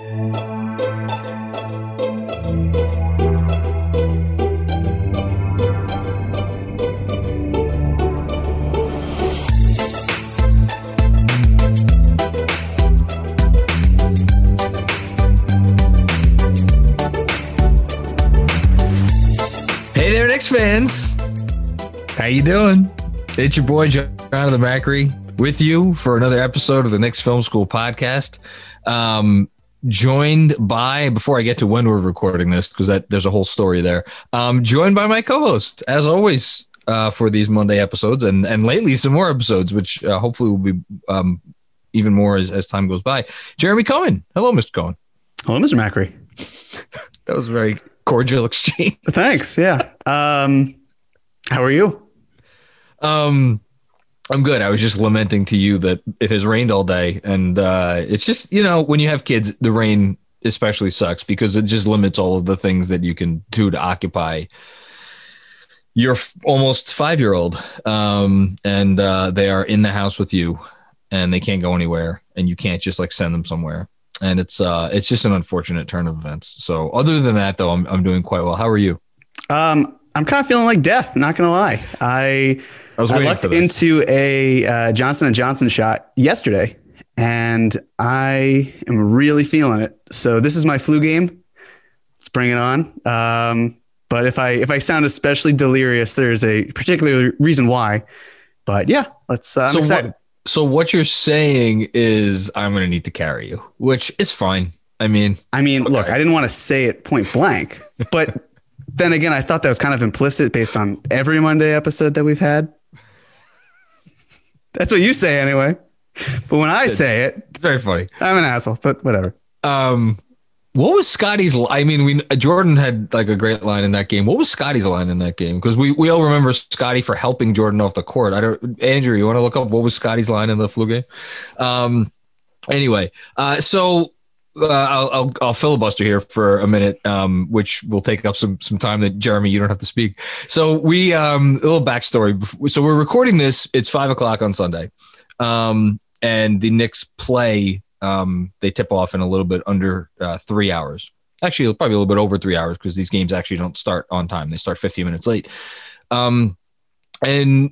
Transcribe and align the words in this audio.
Hey 0.00 0.06
there, 20.12 20.28
Knicks 20.28 20.48
fans. 20.48 21.14
How 22.16 22.24
you 22.24 22.42
doing? 22.42 22.90
It's 23.36 23.58
your 23.58 23.66
boy 23.66 23.88
John 23.88 24.08
of 24.32 24.50
the 24.50 24.56
Macri 24.56 25.12
with 25.38 25.60
you 25.60 25.92
for 25.92 26.16
another 26.16 26.40
episode 26.40 26.86
of 26.86 26.90
the 26.90 26.98
Knicks 26.98 27.20
Film 27.20 27.42
School 27.42 27.66
podcast. 27.66 28.38
Um, 28.86 29.50
joined 29.86 30.54
by 30.58 31.08
before 31.10 31.38
I 31.38 31.42
get 31.42 31.58
to 31.58 31.66
when 31.66 31.88
we're 31.88 31.98
recording 31.98 32.50
this 32.50 32.68
because 32.68 32.86
that 32.86 33.10
there's 33.10 33.26
a 33.26 33.30
whole 33.30 33.44
story 33.44 33.80
there. 33.80 34.04
Um, 34.32 34.62
joined 34.62 34.94
by 34.94 35.06
my 35.06 35.22
co-host 35.22 35.82
as 35.88 36.06
always 36.06 36.66
uh, 36.86 37.10
for 37.10 37.30
these 37.30 37.48
Monday 37.48 37.78
episodes 37.78 38.24
and 38.24 38.46
and 38.46 38.64
lately 38.64 38.96
some 38.96 39.12
more 39.12 39.30
episodes, 39.30 39.72
which 39.72 40.04
uh, 40.04 40.18
hopefully 40.18 40.50
will 40.50 40.72
be 40.72 40.80
um, 41.08 41.40
even 41.92 42.14
more 42.14 42.36
as, 42.36 42.50
as 42.50 42.66
time 42.66 42.88
goes 42.88 43.02
by. 43.02 43.24
Jeremy 43.56 43.84
Cohen. 43.84 44.24
Hello, 44.34 44.52
Mr. 44.52 44.72
Cohen. 44.72 44.96
Hello, 45.44 45.58
Mr. 45.58 45.74
Macri. 45.74 46.14
That 47.26 47.36
was 47.36 47.48
a 47.48 47.52
very 47.52 47.76
cordial 48.06 48.44
exchange. 48.44 48.98
Thanks. 49.10 49.56
Yeah. 49.56 49.90
Um, 50.04 50.74
how 51.48 51.62
are 51.62 51.70
you? 51.70 52.02
Um, 53.02 53.60
I'm 54.30 54.42
good. 54.42 54.62
I 54.62 54.70
was 54.70 54.80
just 54.80 54.98
lamenting 54.98 55.44
to 55.46 55.56
you 55.56 55.78
that 55.78 56.00
it 56.20 56.30
has 56.30 56.46
rained 56.46 56.70
all 56.70 56.84
day, 56.84 57.20
and 57.24 57.58
uh, 57.58 57.96
it's 57.98 58.24
just 58.24 58.52
you 58.52 58.62
know 58.62 58.82
when 58.82 59.00
you 59.00 59.08
have 59.08 59.24
kids, 59.24 59.56
the 59.56 59.72
rain 59.72 60.18
especially 60.44 60.90
sucks 60.90 61.24
because 61.24 61.56
it 61.56 61.64
just 61.66 61.86
limits 61.86 62.18
all 62.18 62.36
of 62.36 62.46
the 62.46 62.56
things 62.56 62.88
that 62.88 63.04
you 63.04 63.14
can 63.14 63.44
do 63.50 63.70
to 63.70 63.78
occupy 63.78 64.44
your 65.94 66.12
f- 66.12 66.34
almost 66.44 66.94
five 66.94 67.20
year 67.20 67.34
old, 67.34 67.62
um, 67.84 68.56
and 68.64 68.98
uh, 68.98 69.30
they 69.30 69.50
are 69.50 69.64
in 69.64 69.82
the 69.82 69.90
house 69.90 70.18
with 70.18 70.32
you, 70.32 70.58
and 71.10 71.32
they 71.32 71.40
can't 71.40 71.62
go 71.62 71.74
anywhere, 71.74 72.22
and 72.36 72.48
you 72.48 72.56
can't 72.56 72.80
just 72.80 72.98
like 72.98 73.12
send 73.12 73.34
them 73.34 73.44
somewhere. 73.44 73.88
And 74.22 74.38
it's 74.38 74.60
uh, 74.60 74.90
it's 74.92 75.08
just 75.08 75.24
an 75.24 75.32
unfortunate 75.32 75.88
turn 75.88 76.06
of 76.06 76.18
events. 76.18 76.62
So 76.64 76.90
other 76.90 77.20
than 77.20 77.34
that, 77.34 77.58
though, 77.58 77.70
I'm 77.70 77.86
I'm 77.86 78.02
doing 78.02 78.22
quite 78.22 78.42
well. 78.42 78.56
How 78.56 78.68
are 78.68 78.78
you? 78.78 79.00
Um, 79.48 79.99
I'm 80.14 80.24
kind 80.24 80.40
of 80.40 80.46
feeling 80.46 80.64
like 80.66 80.82
death. 80.82 81.16
Not 81.16 81.36
gonna 81.36 81.50
lie. 81.50 81.82
I 82.00 82.60
I 82.98 83.00
was 83.00 83.10
I 83.10 83.18
lucked 83.18 83.44
into 83.46 84.04
a 84.08 84.66
uh, 84.66 84.92
Johnson 84.92 85.26
and 85.26 85.34
Johnson 85.36 85.68
shot 85.68 86.10
yesterday, 86.16 86.76
and 87.16 87.76
I 87.98 88.74
am 88.88 89.12
really 89.12 89.44
feeling 89.44 89.80
it. 89.80 89.96
So 90.12 90.40
this 90.40 90.56
is 90.56 90.64
my 90.64 90.78
flu 90.78 91.00
game. 91.00 91.42
Let's 92.18 92.28
bring 92.28 92.50
it 92.50 92.56
on. 92.58 92.92
Um, 93.06 93.76
but 94.08 94.26
if 94.26 94.38
I 94.38 94.50
if 94.50 94.70
I 94.70 94.78
sound 94.78 95.04
especially 95.04 95.52
delirious, 95.52 96.14
there's 96.14 96.42
a 96.44 96.64
particular 96.72 97.32
reason 97.38 97.66
why. 97.68 98.04
But 98.64 98.88
yeah, 98.88 99.06
let's. 99.28 99.56
Uh, 99.56 99.62
I'm 99.62 99.82
So 99.84 99.94
what- 99.94 100.16
So 100.46 100.64
what 100.64 100.92
you're 100.92 101.04
saying 101.04 101.88
is 101.94 102.50
I'm 102.56 102.72
going 102.72 102.82
to 102.84 102.88
need 102.88 103.04
to 103.04 103.10
carry 103.10 103.48
you, 103.48 103.62
which 103.78 104.10
is 104.18 104.32
fine. 104.32 104.72
I 104.98 105.06
mean, 105.06 105.36
I 105.52 105.62
mean, 105.62 105.82
Okay. 105.82 105.92
look, 105.92 106.10
I 106.10 106.18
didn't 106.18 106.32
want 106.32 106.44
to 106.44 106.48
say 106.48 106.86
it 106.86 107.04
point 107.04 107.32
blank, 107.32 107.78
but 108.10 108.48
then 108.94 109.12
again, 109.12 109.32
I 109.32 109.42
thought 109.42 109.62
that 109.62 109.68
was 109.68 109.78
kind 109.78 109.94
of 109.94 110.02
implicit 110.02 110.52
based 110.52 110.76
on 110.76 111.00
every 111.10 111.40
Monday 111.40 111.74
episode 111.74 112.14
that 112.14 112.24
we've 112.24 112.40
had. 112.40 112.72
That's 114.72 114.92
what 114.92 115.00
you 115.00 115.14
say 115.14 115.40
anyway. 115.40 115.76
But 116.48 116.58
when 116.58 116.70
I 116.70 116.86
say 116.86 117.24
it, 117.24 117.46
it's 117.50 117.60
very 117.60 117.78
funny. 117.78 118.06
I'm 118.20 118.36
an 118.36 118.44
asshole, 118.44 118.78
but 118.82 119.04
whatever. 119.04 119.34
Um, 119.62 120.18
what 120.72 120.94
was 120.94 121.08
Scottie's? 121.08 121.56
I 121.68 121.82
mean, 121.84 122.04
we 122.04 122.22
Jordan 122.36 122.76
had 122.76 123.12
like 123.12 123.28
a 123.28 123.36
great 123.36 123.62
line 123.62 123.82
in 123.82 123.92
that 123.92 124.08
game. 124.08 124.26
What 124.26 124.38
was 124.38 124.50
Scottie's 124.50 124.86
line 124.86 125.08
in 125.08 125.18
that 125.18 125.36
game? 125.36 125.56
Because 125.56 125.76
we, 125.76 125.92
we 125.92 126.10
all 126.10 126.22
remember 126.22 126.52
Scottie 126.52 127.02
for 127.02 127.16
helping 127.16 127.54
Jordan 127.54 127.80
off 127.80 127.94
the 127.94 128.04
court. 128.04 128.34
I 128.34 128.40
don't. 128.40 128.82
Andrew, 128.82 129.16
you 129.16 129.26
want 129.26 129.36
to 129.36 129.40
look 129.40 129.56
up 129.56 129.68
what 129.68 129.82
was 129.82 129.94
Scottie's 129.94 130.30
line 130.30 130.48
in 130.48 130.58
the 130.58 130.68
flu 130.68 130.86
game? 130.86 131.04
Um, 131.58 132.12
anyway, 132.70 133.10
uh, 133.36 133.60
so 133.60 134.12
uh, 134.56 134.68
I'll, 134.68 135.10
I'll 135.12 135.32
I'll 135.40 135.54
filibuster 135.54 136.04
here 136.04 136.20
for 136.20 136.58
a 136.58 136.66
minute, 136.66 137.04
um, 137.06 137.46
which 137.50 137.82
will 137.84 138.00
take 138.00 138.24
up 138.24 138.36
some 138.36 138.60
some 138.60 138.78
time 138.78 139.00
that 139.02 139.18
Jeremy 139.18 139.50
you 139.50 139.58
don't 139.58 139.68
have 139.68 139.78
to 139.78 139.86
speak. 139.86 140.20
So 140.48 140.80
we 140.80 141.14
um, 141.14 141.58
a 141.62 141.66
little 141.66 141.84
backstory. 141.84 142.70
So 142.70 142.82
we're 142.82 142.98
recording 142.98 143.36
this. 143.36 143.68
It's 143.72 143.88
five 143.88 144.10
o'clock 144.10 144.42
on 144.42 144.52
Sunday, 144.52 144.90
um, 145.38 146.00
and 146.20 146.60
the 146.60 146.70
Knicks 146.70 147.04
play 147.16 147.82
um, 148.02 148.52
they 148.60 148.70
tip 148.70 148.92
off 148.92 149.14
in 149.14 149.20
a 149.20 149.28
little 149.28 149.44
bit 149.44 149.62
under 149.66 150.10
uh, 150.20 150.38
three 150.38 150.72
hours. 150.72 151.12
Actually, 151.42 151.72
probably 151.74 151.94
a 151.94 151.98
little 151.98 152.14
bit 152.14 152.20
over 152.20 152.38
three 152.38 152.56
hours 152.56 152.76
because 152.76 152.94
these 152.94 153.10
games 153.10 153.32
actually 153.32 153.56
don't 153.56 153.76
start 153.76 154.06
on 154.10 154.28
time. 154.28 154.50
They 154.50 154.56
start 154.56 154.78
15 154.78 155.04
minutes 155.04 155.26
late. 155.26 155.48
Um, 156.10 156.56
and 157.24 157.70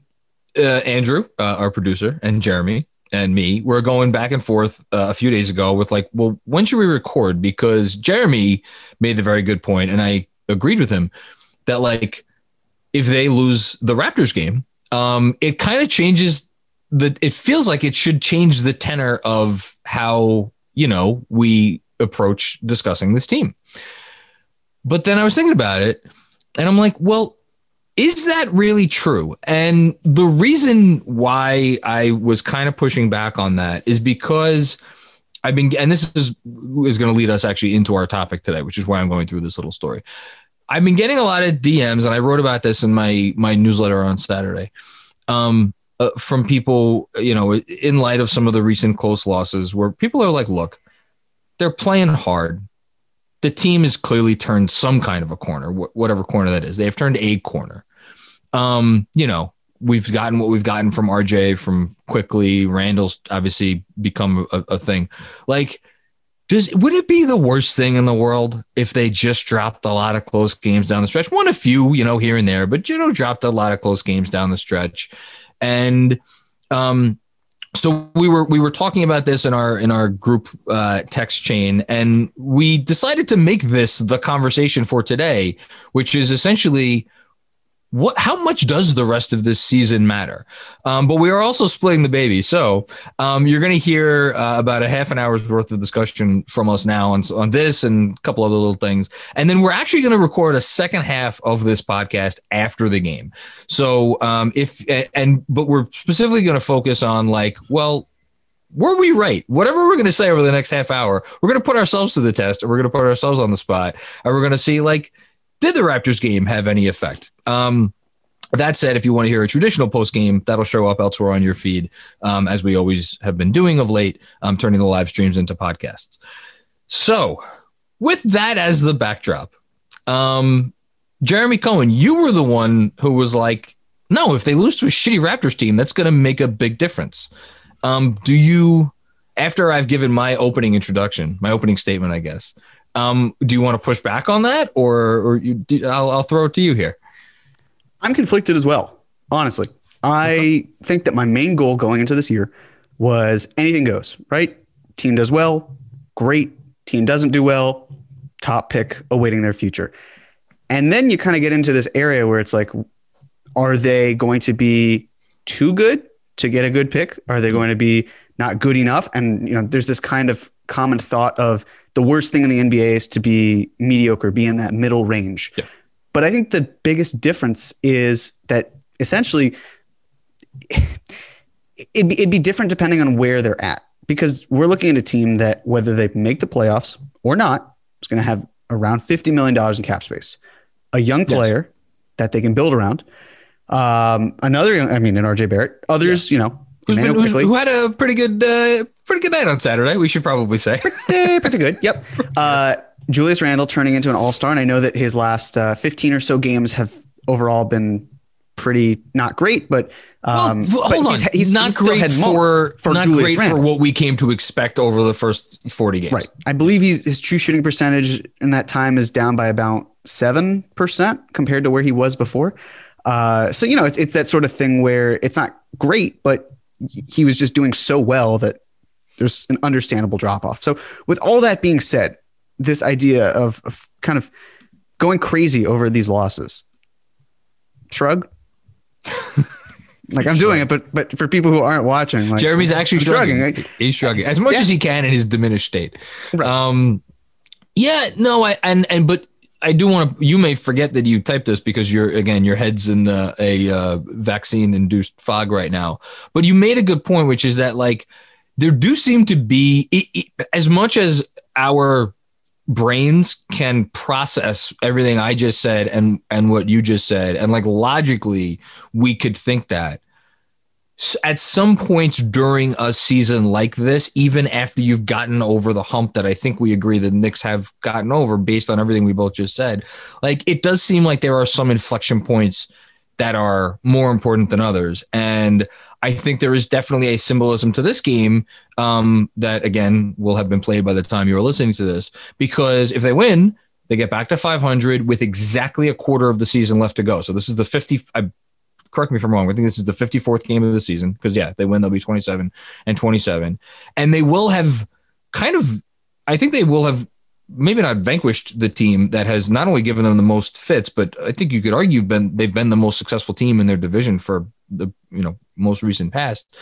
uh, 0.57 0.81
Andrew, 0.85 1.29
uh, 1.39 1.57
our 1.59 1.71
producer, 1.71 2.19
and 2.23 2.41
Jeremy 2.41 2.87
and 3.13 3.35
me 3.35 3.61
were 3.63 3.81
going 3.81 4.13
back 4.13 4.33
and 4.33 4.45
forth 4.45 4.81
uh, 4.93 5.07
a 5.09 5.15
few 5.15 5.31
days 5.31 5.51
ago 5.51 5.73
with 5.73 5.91
like, 5.91 6.09
well, 6.13 6.41
when 6.45 6.65
should 6.65 6.79
we 6.79 6.87
record? 6.87 7.41
Because 7.41 7.95
Jeremy 7.97 8.63
made 9.01 9.17
the 9.17 9.23
very 9.23 9.43
good 9.43 9.63
point, 9.63 9.91
and 9.91 10.03
I 10.03 10.27
agreed 10.49 10.79
with 10.79 10.91
him 10.91 11.11
that 11.67 11.81
like 11.81 12.25
if 12.93 13.07
they 13.07 13.29
lose 13.29 13.73
the 13.81 13.95
Raptors 13.95 14.35
game, 14.35 14.65
um, 14.93 15.37
it 15.41 15.59
kind 15.59 15.83
of 15.83 15.89
changes 15.89 16.49
the. 16.91 17.17
It 17.21 17.35
feels 17.35 17.67
like 17.67 17.85
it 17.85 17.95
should 17.95 18.23
change 18.23 18.63
the 18.63 18.73
tenor 18.73 19.21
of 19.25 19.77
how 19.85 20.53
you 20.75 20.89
know 20.89 21.25
we 21.29 21.83
approach 22.01 22.59
discussing 22.61 23.15
this 23.15 23.27
team. 23.27 23.55
But 24.85 25.05
then 25.05 25.19
I 25.19 25.25
was 25.25 25.35
thinking 25.35 25.53
about 25.53 25.83
it, 25.83 26.05
and 26.57 26.69
I'm 26.69 26.79
like, 26.79 26.99
well, 26.99 27.38
is 27.99 28.27
that 28.27 28.49
really 28.53 28.87
true? 28.87 29.35
And 29.43 29.97
the 30.05 30.25
reason 30.25 30.99
why 30.99 31.79
I 31.83 32.13
was 32.13 32.43
kind 32.43 32.69
of 32.69 32.77
pushing 32.77 33.11
back 33.11 33.39
on 33.39 33.57
that 33.57 33.87
is 33.87 33.99
because 33.99 34.79
I've 35.43 35.57
been, 35.57 35.77
and 35.77 35.91
this 35.91 36.15
is 36.15 36.37
is 36.87 36.99
going 36.99 37.13
to 37.13 37.17
lead 37.17 37.29
us 37.29 37.45
actually 37.45 37.75
into 37.75 37.97
our 37.97 38.07
topic 38.07 38.45
today, 38.45 38.63
which 38.63 38.79
is 38.79 38.87
why 38.87 39.01
I'm 39.01 39.09
going 39.09 39.27
through 39.27 39.41
this 39.41 39.59
little 39.59 39.73
story. 39.73 40.03
I've 40.69 40.85
been 40.85 40.95
getting 40.95 41.19
a 41.19 41.23
lot 41.23 41.43
of 41.43 41.57
DMs, 41.57 42.07
and 42.07 42.15
I 42.15 42.21
wrote 42.21 42.39
about 42.39 42.63
this 42.63 42.85
in 42.85 42.95
my 42.95 43.35
my 43.37 43.57
newsletter 43.57 44.05
on 44.05 44.17
Saturday, 44.17 44.71
um, 45.27 45.75
uh, 45.99 46.11
from 46.19 46.47
people, 46.47 47.11
you 47.17 47.35
know, 47.35 47.55
in 47.55 47.99
light 47.99 48.21
of 48.21 48.31
some 48.31 48.47
of 48.47 48.53
the 48.53 48.63
recent 48.63 48.97
close 48.97 49.27
losses, 49.27 49.75
where 49.75 49.91
people 49.91 50.23
are 50.23 50.31
like, 50.31 50.49
"Look, 50.49 50.81
they're 51.59 51.73
playing 51.73 52.09
hard. 52.09 52.63
The 53.41 53.51
team 53.51 53.83
has 53.83 53.97
clearly 53.97 54.37
turned 54.37 54.71
some 54.71 55.01
kind 55.01 55.25
of 55.25 55.33
a 55.33 55.37
corner, 55.37 55.73
wh- 55.73 55.97
whatever 55.97 56.23
corner 56.23 56.51
that 56.51 56.63
is. 56.63 56.77
They 56.77 56.85
have 56.85 56.97
turned 56.97 57.17
a 57.19 57.39
corner. 57.41 57.85
Um, 58.53 59.07
you 59.15 59.27
know, 59.27 59.53
we've 59.81 60.11
gotten 60.13 60.39
what 60.39 60.49
we've 60.49 60.63
gotten 60.63 60.91
from 60.91 61.09
RJ, 61.09 61.59
from 61.59 61.97
Quickley. 62.07 62.67
Randle's 62.67 63.21
obviously 63.31 63.85
become 64.01 64.47
a, 64.53 64.65
a 64.69 64.79
thing. 64.79 65.09
Like." 65.47 65.83
Does 66.49 66.75
would 66.75 66.95
it 66.95 67.07
be 67.07 67.27
the 67.27 67.37
worst 67.37 67.77
thing 67.77 67.97
in 67.97 68.07
the 68.07 68.15
world 68.15 68.65
if 68.75 68.95
they 68.95 69.11
just 69.11 69.45
dropped 69.45 69.85
a 69.85 69.93
lot 69.93 70.17
of 70.17 70.25
close 70.25 70.55
games 70.55 70.89
down 70.89 71.03
the 71.03 71.07
stretch? 71.07 71.31
Won 71.31 71.47
a 71.47 71.53
few, 71.53 71.93
you 71.93 72.05
know, 72.05 72.17
here 72.17 72.39
and 72.39 72.49
there, 72.49 72.67
but 72.67 72.89
you 72.89 72.97
know, 72.97 73.13
dropped 73.13 73.45
a 73.45 73.51
lot 73.51 73.73
of 73.73 73.83
close 73.83 74.03
games 74.03 74.31
down 74.31 74.51
the 74.51 74.57
stretch. 74.57 75.11
And 75.61 76.19
um, 76.71 77.19
so 77.75 78.11
we 78.15 78.29
were 78.29 78.45
we 78.45 78.61
were 78.61 78.71
talking 78.71 79.05
about 79.05 79.27
this 79.27 79.45
in 79.45 79.53
our 79.53 79.79
in 79.79 79.91
our 79.91 80.09
group 80.09 80.49
uh, 80.69 81.03
text 81.11 81.43
chain, 81.43 81.85
and 81.89 82.33
we 82.37 82.79
decided 82.79 83.29
to 83.29 83.37
make 83.37 83.63
this 83.63 83.99
the 83.99 84.19
conversation 84.19 84.85
for 84.85 85.03
today, 85.03 85.57
which 85.93 86.15
is 86.15 86.31
essentially 86.31 87.07
what 87.91 88.19
how 88.19 88.43
much 88.43 88.67
does 88.67 88.95
the 88.95 89.05
rest 89.05 89.33
of 89.33 89.45
this 89.45 89.61
season 89.61 90.07
matter? 90.07 90.45
Um, 90.85 91.09
but 91.09 91.17
we 91.17 91.31
are 91.31 91.41
also 91.41 91.67
splitting 91.67 92.03
the 92.03 92.09
baby. 92.09 92.43
So 92.43 92.87
um, 93.19 93.47
you're 93.47 93.61
going 93.61 93.73
to 93.73 93.79
hear 93.79 94.35
uh, 94.35 94.59
about 94.59 94.83
a 94.83 94.89
half 94.89 95.11
an 95.11 95.19
hour's 95.19 95.51
worth 95.51 95.73
of 95.73 95.81
discussion 95.81 96.45
from 96.45 96.69
us 96.69 96.85
now 96.85 97.13
on, 97.13 97.23
on 97.35 97.51
this 97.51 97.85
and 97.85 98.17
a 98.17 98.21
couple 98.21 98.45
other 98.45 98.55
little 98.55 98.75
things. 98.75 99.09
And 99.37 99.49
then 99.49 99.63
we're 99.63 99.73
actually 99.73 100.03
going 100.03 100.13
to 100.13 100.19
record 100.19 100.55
a 100.55 100.61
second 100.61 101.03
half 101.03 101.41
of 101.45 101.65
this 101.65 101.81
podcast 101.81 102.41
after 102.51 102.89
the 102.89 103.01
game. 103.01 103.33
So 103.69 104.19
um, 104.21 104.53
if 104.55 104.85
and 105.15 105.45
but 105.49 105.67
we're 105.67 105.87
specifically 105.87 106.43
going 106.43 106.59
to 106.59 106.65
focus 106.65 107.03
on 107.03 107.29
like 107.29 107.59
well 107.71 108.09
were 108.75 108.99
we 108.99 109.13
right? 109.13 109.45
Whatever 109.47 109.79
we're 109.79 109.95
going 109.95 110.05
to 110.05 110.13
say 110.13 110.31
over 110.31 110.43
the 110.43 110.53
next 110.53 110.71
half 110.71 110.91
hour, 110.91 111.23
we're 111.41 111.49
going 111.49 111.61
to 111.61 111.65
put 111.65 111.77
ourselves 111.77 112.15
to 112.15 112.21
the 112.21 112.33
test, 112.33 112.63
and 112.63 112.69
we're 112.69 112.77
going 112.77 112.91
to 112.91 112.95
put 112.97 113.05
ourselves 113.05 113.41
on 113.41 113.51
the 113.51 113.57
spot, 113.57 113.97
and 114.25 114.35
we're 114.35 114.43
going 114.43 114.53
to 114.53 114.59
see 114.59 114.83
like 114.83 115.11
did 115.61 115.75
the 115.75 115.81
Raptors 115.81 116.21
game 116.21 116.47
have 116.47 116.67
any 116.67 116.87
effect? 116.87 117.31
Um, 117.47 117.93
that 118.53 118.77
said, 118.77 118.97
if 118.97 119.05
you 119.05 119.13
want 119.13 119.27
to 119.27 119.31
hear 119.31 119.43
a 119.43 119.49
traditional 119.49 119.89
post 119.89 120.15
game, 120.15 120.43
that'll 120.47 120.65
show 120.65 120.87
up 120.87 121.01
elsewhere 121.01 121.33
on 121.33 121.43
your 121.43 121.55
feed, 121.55 121.91
um, 122.23 122.49
as 122.49 122.65
we 122.65 122.77
always 122.77 123.19
have 123.21 123.37
been 123.37 123.53
doing 123.53 123.79
of 123.79 123.91
late, 123.91 124.21
um, 124.41 124.57
turning 124.57 124.81
the 124.81 124.87
live 124.87 125.09
streams 125.09 125.37
into 125.37 125.55
podcasts. 125.55 126.19
So, 126.87 127.43
with 128.01 128.23
that 128.23 128.57
as 128.57 128.81
the 128.81 128.95
backdrop, 128.95 129.53
um, 130.07 130.73
Jeremy 131.23 131.59
Cohen, 131.59 131.91
you 131.91 132.23
were 132.23 132.33
the 132.33 132.43
one 132.43 132.93
who 133.01 133.15
was 133.15 133.35
like, 133.35 133.77
no, 134.09 134.35
if 134.35 134.45
they 134.45 134.55
lose 134.55 134.77
to 134.77 134.87
a 134.87 134.89
shitty 134.89 135.21
Raptors 135.21 135.57
team, 135.57 135.77
that's 135.77 135.93
going 135.93 136.07
to 136.07 136.11
make 136.13 136.41
a 136.41 136.49
big 136.49 136.79
difference. 136.79 137.29
Um, 137.83 138.17
do 138.25 138.35
you, 138.35 138.93
after 139.37 139.71
I've 139.71 139.89
given 139.89 140.13
my 140.13 140.37
opening 140.37 140.75
introduction, 140.75 141.39
my 141.43 141.51
opening 141.51 141.77
statement, 141.77 142.15
I 142.15 142.21
guess, 142.21 142.55
um, 142.99 143.35
do 143.41 143.55
you 143.55 143.61
want 143.61 143.75
to 143.75 143.85
push 143.85 144.01
back 144.01 144.29
on 144.29 144.43
that, 144.43 144.71
or 144.75 145.19
or 145.21 145.37
you, 145.37 145.55
do, 145.55 145.87
I'll, 145.87 146.11
I'll 146.11 146.23
throw 146.23 146.47
it 146.47 146.55
to 146.55 146.61
you 146.61 146.75
here. 146.75 146.99
I'm 148.01 148.15
conflicted 148.15 148.57
as 148.57 148.65
well. 148.67 149.01
Honestly, 149.31 149.69
I 150.03 150.67
think 150.83 151.05
that 151.05 151.15
my 151.15 151.25
main 151.25 151.57
goal 151.57 151.77
going 151.77 152.01
into 152.01 152.15
this 152.15 152.31
year 152.31 152.53
was 152.99 153.49
anything 153.57 153.85
goes. 153.85 154.17
Right, 154.31 154.59
team 154.97 155.15
does 155.15 155.31
well, 155.31 155.77
great. 156.15 156.53
Team 156.87 157.05
doesn't 157.05 157.31
do 157.31 157.45
well, 157.45 157.89
top 158.41 158.71
pick 158.71 159.03
awaiting 159.11 159.43
their 159.43 159.53
future. 159.53 159.93
And 160.71 160.93
then 160.93 161.11
you 161.11 161.19
kind 161.19 161.37
of 161.37 161.43
get 161.43 161.53
into 161.53 161.73
this 161.73 161.89
area 161.95 162.27
where 162.27 162.41
it's 162.41 162.53
like, 162.53 162.71
are 163.57 163.77
they 163.77 164.15
going 164.15 164.41
to 164.41 164.53
be 164.53 165.09
too 165.45 165.73
good 165.73 166.03
to 166.37 166.49
get 166.49 166.65
a 166.65 166.71
good 166.71 166.91
pick? 166.91 167.19
Are 167.29 167.41
they 167.41 167.51
going 167.51 167.69
to 167.69 167.77
be 167.77 168.09
not 168.39 168.59
good 168.59 168.77
enough? 168.77 169.09
And 169.15 169.49
you 169.49 169.55
know, 169.55 169.63
there's 169.63 169.87
this 169.87 170.01
kind 170.01 170.31
of 170.31 170.51
common 170.67 170.99
thought 170.99 171.39
of 171.39 171.65
the 171.95 172.03
worst 172.03 172.33
thing 172.33 172.45
in 172.45 172.51
the 172.51 172.61
NBA 172.61 172.97
is 172.97 173.09
to 173.09 173.21
be 173.21 173.71
mediocre, 173.79 174.31
be 174.31 174.47
in 174.47 174.57
that 174.59 174.73
middle 174.73 175.05
range. 175.05 175.53
Yeah. 175.57 175.65
But 176.13 176.25
I 176.25 176.31
think 176.31 176.51
the 176.51 176.63
biggest 176.83 177.21
difference 177.21 177.75
is 177.83 178.33
that 178.49 178.75
essentially 179.01 179.57
it'd 181.95 182.09
be, 182.09 182.15
it'd 182.15 182.31
be 182.31 182.39
different 182.39 182.71
depending 182.71 183.01
on 183.01 183.17
where 183.17 183.43
they're 183.43 183.63
at 183.65 183.83
because 184.07 184.47
we're 184.51 184.67
looking 184.67 184.91
at 184.91 184.97
a 184.97 185.03
team 185.03 185.37
that 185.37 185.67
whether 185.67 185.95
they 185.95 186.09
make 186.15 186.41
the 186.41 186.47
playoffs 186.47 186.97
or 187.23 187.37
not 187.37 187.75
is 188.03 188.09
going 188.09 188.19
to 188.19 188.25
have 188.25 188.47
around 188.71 189.01
$50 189.01 189.33
million 189.33 189.57
in 189.57 189.83
cap 189.83 190.03
space, 190.03 190.37
a 190.93 190.99
young 190.99 191.25
player 191.25 191.65
yes. 191.67 191.75
that 192.17 192.33
they 192.33 192.41
can 192.41 192.55
build 192.55 192.73
around. 192.73 193.05
Um, 193.69 194.35
another, 194.43 194.81
I 194.81 194.99
mean, 194.99 195.17
an 195.17 195.25
RJ 195.25 195.49
Barrett, 195.49 195.85
others, 195.89 196.31
yeah. 196.31 196.37
you 196.37 196.43
know, 196.43 196.67
who's 196.87 196.97
been, 196.97 197.15
who's, 197.15 197.33
who 197.33 197.55
had 197.55 197.69
a 197.69 197.91
pretty 197.91 198.15
good, 198.15 198.43
uh, 198.43 198.85
pretty 199.09 199.23
good 199.23 199.33
night 199.33 199.49
on 199.49 199.59
Saturday. 199.59 199.97
We 199.97 200.09
should 200.09 200.23
probably 200.23 200.59
say 200.59 200.79
pretty, 200.79 201.41
pretty 201.41 201.59
good. 201.59 201.79
Yep. 201.83 202.05
Uh, 202.37 202.77
Julius 203.11 203.43
Randle 203.43 203.67
turning 203.67 203.95
into 203.95 204.11
an 204.11 204.17
All 204.17 204.33
Star, 204.33 204.51
and 204.51 204.61
I 204.61 204.65
know 204.65 204.81
that 204.81 204.95
his 204.95 205.17
last 205.17 205.57
uh, 205.57 205.75
15 205.75 206.13
or 206.13 206.21
so 206.21 206.39
games 206.39 206.75
have 206.75 206.95
overall 207.27 207.65
been 207.65 208.07
pretty 208.55 209.03
not 209.15 209.35
great, 209.37 209.69
but 209.69 209.91
um, 210.25 210.65
well, 210.67 210.83
hold 210.83 211.05
but 211.05 211.13
on, 211.13 211.13
he's, 211.13 211.29
he's 211.33 211.55
not 211.55 211.67
he's 211.67 211.79
great 211.79 212.13
for, 212.13 212.77
for 212.79 212.93
not 212.93 213.05
Julius 213.05 213.23
great 213.23 213.39
Randle. 213.39 213.59
for 213.59 213.65
what 213.65 213.81
we 213.81 213.93
came 213.93 214.17
to 214.17 214.31
expect 214.31 214.79
over 214.79 215.03
the 215.03 215.15
first 215.15 215.71
40 215.71 216.01
games. 216.01 216.13
Right. 216.13 216.29
I 216.47 216.53
believe 216.53 216.83
he, 216.83 216.99
his 216.99 217.19
true 217.19 217.39
shooting 217.39 217.63
percentage 217.63 218.23
in 218.41 218.51
that 218.51 218.69
time 218.69 218.99
is 218.99 219.11
down 219.11 219.37
by 219.37 219.47
about 219.47 219.91
seven 220.05 220.63
percent 220.75 221.33
compared 221.33 221.65
to 221.65 221.71
where 221.71 221.83
he 221.83 221.93
was 221.93 222.15
before. 222.15 222.55
Uh, 223.05 223.53
so 223.53 223.65
you 223.65 223.75
know, 223.75 223.85
it's 223.87 223.97
it's 223.97 224.13
that 224.13 224.27
sort 224.27 224.45
of 224.45 224.53
thing 224.53 224.83
where 224.83 225.19
it's 225.23 225.37
not 225.37 225.59
great, 225.79 226.23
but 226.23 226.53
he 227.09 227.25
was 227.25 227.39
just 227.39 227.55
doing 227.55 227.73
so 227.73 227.99
well 227.99 228.39
that 228.39 228.61
there's 229.19 229.47
an 229.51 229.59
understandable 229.63 230.19
drop 230.19 230.45
off. 230.45 230.63
So, 230.63 230.79
with 231.07 231.19
all 231.19 231.41
that 231.43 231.63
being 231.63 231.81
said, 231.81 232.19
this 232.59 232.83
idea 232.83 233.29
of, 233.29 233.61
of 233.65 233.89
kind 234.01 234.17
of 234.17 234.31
going 234.99 235.19
crazy 235.19 235.67
over 235.67 235.91
these 235.91 236.09
losses, 236.09 236.65
shrug. 237.93 238.29
like 240.11 240.27
I'm 240.27 240.37
doing 240.37 240.61
it, 240.61 240.69
but 240.69 240.93
but 240.93 241.17
for 241.17 241.29
people 241.29 241.51
who 241.51 241.61
aren't 241.61 241.85
watching, 241.85 242.31
like 242.31 242.41
Jeremy's 242.41 242.73
actually 242.73 243.01
shrugging. 243.01 243.41
Right? 243.41 243.59
He's 243.79 243.95
shrugging 243.95 244.25
as 244.25 244.41
much 244.41 244.55
yeah. 244.55 244.61
as 244.61 244.69
he 244.69 244.79
can 244.79 245.05
in 245.05 245.13
his 245.13 245.25
diminished 245.25 245.67
state. 245.67 245.97
Right. 246.33 246.49
Um, 246.49 247.03
yeah, 247.75 248.11
no, 248.17 248.45
I 248.45 248.59
and 248.63 248.87
and 248.91 249.07
but 249.07 249.27
I 249.63 249.73
do 249.73 249.87
want 249.89 250.19
to. 250.19 250.25
You 250.25 250.39
may 250.39 250.55
forget 250.55 250.95
that 250.95 251.07
you 251.07 251.21
typed 251.21 251.47
this 251.47 251.61
because 251.61 251.93
you're 251.93 252.11
again 252.11 252.45
your 252.45 252.57
head's 252.57 252.89
in 252.89 253.09
uh, 253.09 253.35
a 253.39 253.71
uh, 253.71 253.99
vaccine 254.05 254.75
induced 254.75 255.21
fog 255.21 255.53
right 255.53 255.71
now. 255.71 256.01
But 256.33 256.45
you 256.45 256.55
made 256.55 256.79
a 256.79 256.83
good 256.83 257.05
point, 257.05 257.29
which 257.29 257.45
is 257.45 257.57
that 257.57 257.77
like 257.77 258.09
there 258.59 258.71
do 258.71 258.95
seem 258.95 259.25
to 259.27 259.37
be 259.37 259.89
it, 259.91 260.07
it, 260.13 260.49
as 260.53 260.69
much 260.69 260.97
as 260.97 261.29
our 261.57 262.15
brains 262.67 263.47
can 263.51 263.87
process 263.87 264.75
everything 264.83 265.19
I 265.19 265.35
just 265.35 265.63
said 265.63 265.89
and 265.89 266.21
and 266.31 266.51
what 266.51 266.69
you 266.69 266.83
just 266.83 267.09
said, 267.09 267.37
and 267.37 267.51
like 267.51 267.65
logically 267.65 268.61
we 268.93 269.15
could 269.15 269.37
think 269.37 269.69
that 269.69 270.03
at 271.25 271.39
some 271.39 271.77
points 271.77 272.19
during 272.19 272.75
a 272.79 272.93
season 272.93 273.45
like 273.45 273.77
this, 273.77 274.11
even 274.17 274.49
after 274.49 274.83
you've 274.83 275.07
gotten 275.07 275.43
over 275.43 275.73
the 275.73 275.83
hump 275.83 276.15
that 276.15 276.27
I 276.27 276.35
think 276.35 276.59
we 276.59 276.73
agree 276.73 276.99
the 276.99 277.13
Knicks 277.13 277.43
have 277.43 277.73
gotten 277.83 278.11
over 278.11 278.37
based 278.37 278.69
on 278.69 278.81
everything 278.81 279.05
we 279.05 279.13
both 279.13 279.35
just 279.35 279.55
said, 279.55 279.85
like 280.23 280.43
it 280.47 280.61
does 280.61 280.83
seem 280.83 281.05
like 281.05 281.21
there 281.21 281.37
are 281.37 281.47
some 281.47 281.71
inflection 281.71 282.21
points 282.25 282.71
that 283.19 283.37
are 283.37 283.79
more 283.85 284.11
important 284.11 284.51
than 284.51 284.61
others. 284.61 285.05
And 285.13 285.69
I 286.03 286.13
think 286.13 286.41
there 286.41 286.55
is 286.55 286.69
definitely 286.69 287.09
a 287.09 287.19
symbolism 287.19 287.73
to 287.73 287.83
this 287.83 288.01
game 288.01 288.47
um, 288.77 289.31
that, 289.37 289.65
again, 289.65 290.15
will 290.17 290.37
have 290.37 290.49
been 290.49 290.61
played 290.61 290.85
by 290.85 290.93
the 290.93 291.03
time 291.03 291.29
you 291.29 291.37
are 291.37 291.43
listening 291.43 291.75
to 291.75 291.85
this. 291.85 292.11
Because 292.39 292.93
if 292.93 293.03
they 293.03 293.13
win, 293.13 293.57
they 293.89 293.97
get 293.97 294.11
back 294.11 294.29
to 294.29 294.37
500 294.37 295.09
with 295.09 295.23
exactly 295.23 295.89
a 295.89 295.95
quarter 295.95 296.29
of 296.29 296.39
the 296.39 296.47
season 296.47 296.79
left 296.79 296.97
to 296.97 297.03
go. 297.03 297.21
So 297.23 297.33
this 297.33 297.49
is 297.49 297.57
the 297.57 297.65
50. 297.65 298.01
I 298.15 298.31
correct 298.91 299.13
me 299.13 299.17
if 299.17 299.25
I'm 299.25 299.33
wrong. 299.33 299.51
I 299.51 299.55
think 299.55 299.67
this 299.67 299.79
is 299.79 299.85
the 299.85 299.93
54th 299.93 300.45
game 300.45 300.63
of 300.63 300.73
the 300.73 300.81
season 300.81 301.13
because 301.13 301.37
yeah, 301.37 301.53
they 301.57 301.65
win, 301.65 301.83
they'll 301.83 301.91
be 301.91 302.01
27 302.01 302.53
and 302.87 302.97
27, 302.97 303.59
and 303.97 304.15
they 304.15 304.23
will 304.23 304.49
have 304.51 304.87
kind 305.33 305.57
of. 305.57 305.83
I 306.27 306.37
think 306.37 306.53
they 306.53 306.65
will 306.65 306.85
have 306.85 307.09
maybe 307.49 307.81
not 307.81 307.99
vanquished 307.99 308.61
the 308.61 308.69
team 308.69 309.11
that 309.11 309.27
has 309.27 309.51
not 309.51 309.67
only 309.67 309.81
given 309.81 310.05
them 310.05 310.19
the 310.19 310.23
most 310.23 310.59
fits, 310.59 310.91
but 310.91 311.19
I 311.23 311.33
think 311.33 311.53
you 311.53 311.63
could 311.63 311.73
argue 311.73 312.03
been 312.03 312.37
they've 312.37 312.53
been 312.53 312.69
the 312.69 312.77
most 312.77 312.99
successful 312.99 313.35
team 313.35 313.61
in 313.61 313.67
their 313.67 313.77
division 313.77 314.19
for 314.19 314.47
the 314.71 314.89
you 315.11 315.23
know 315.23 315.39
most 315.57 315.83
recent 315.83 316.13
past. 316.13 316.57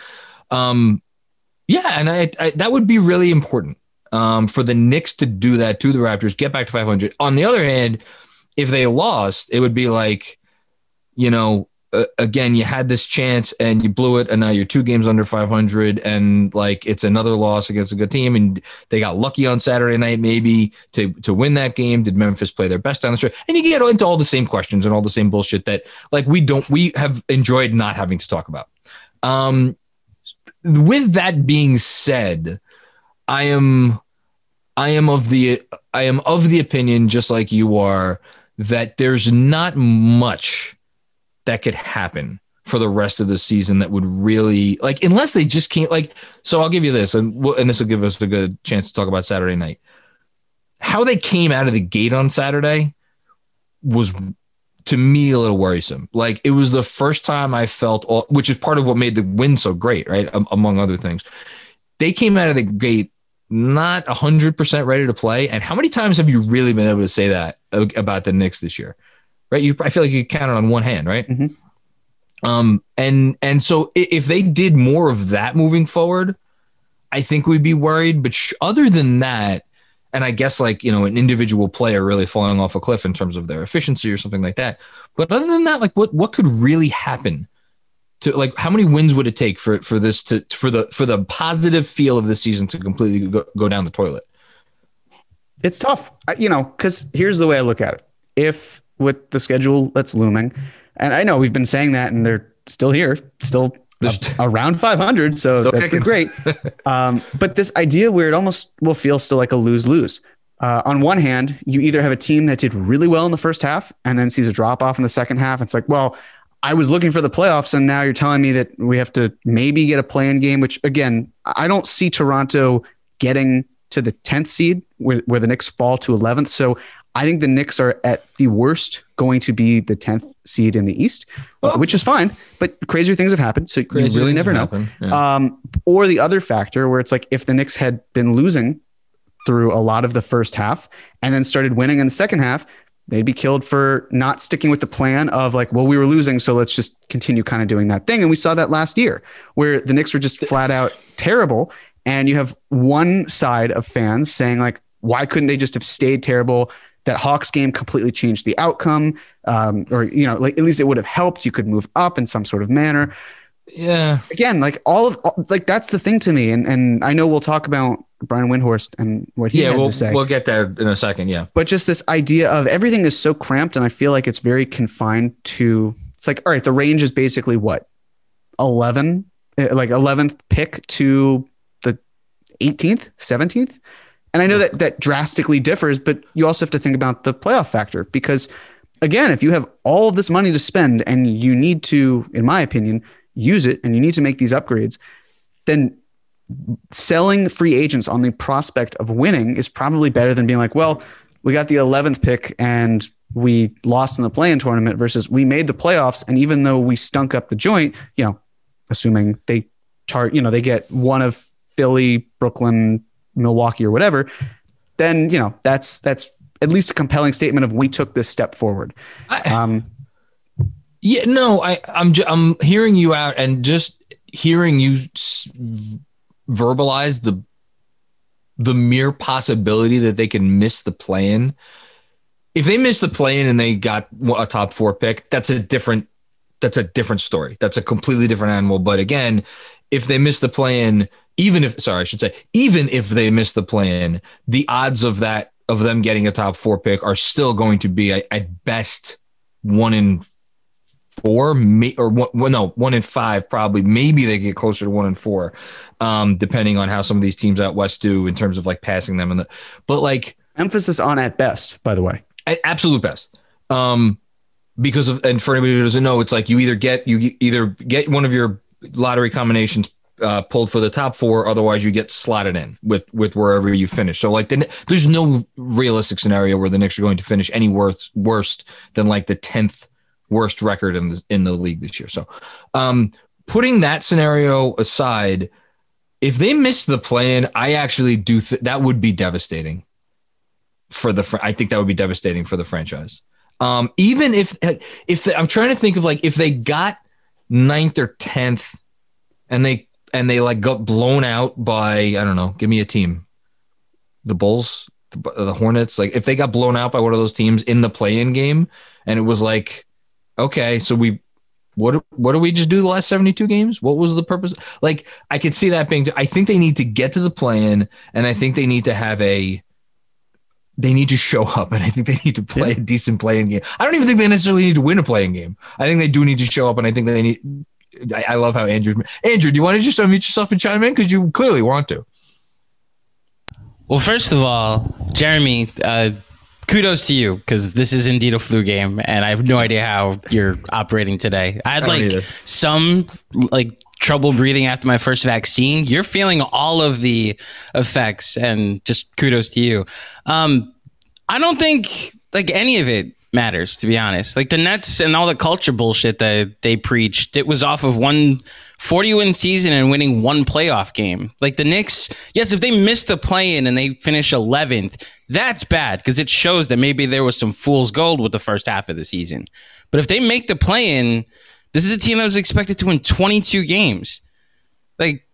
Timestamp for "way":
97.47-97.59, 262.03-262.23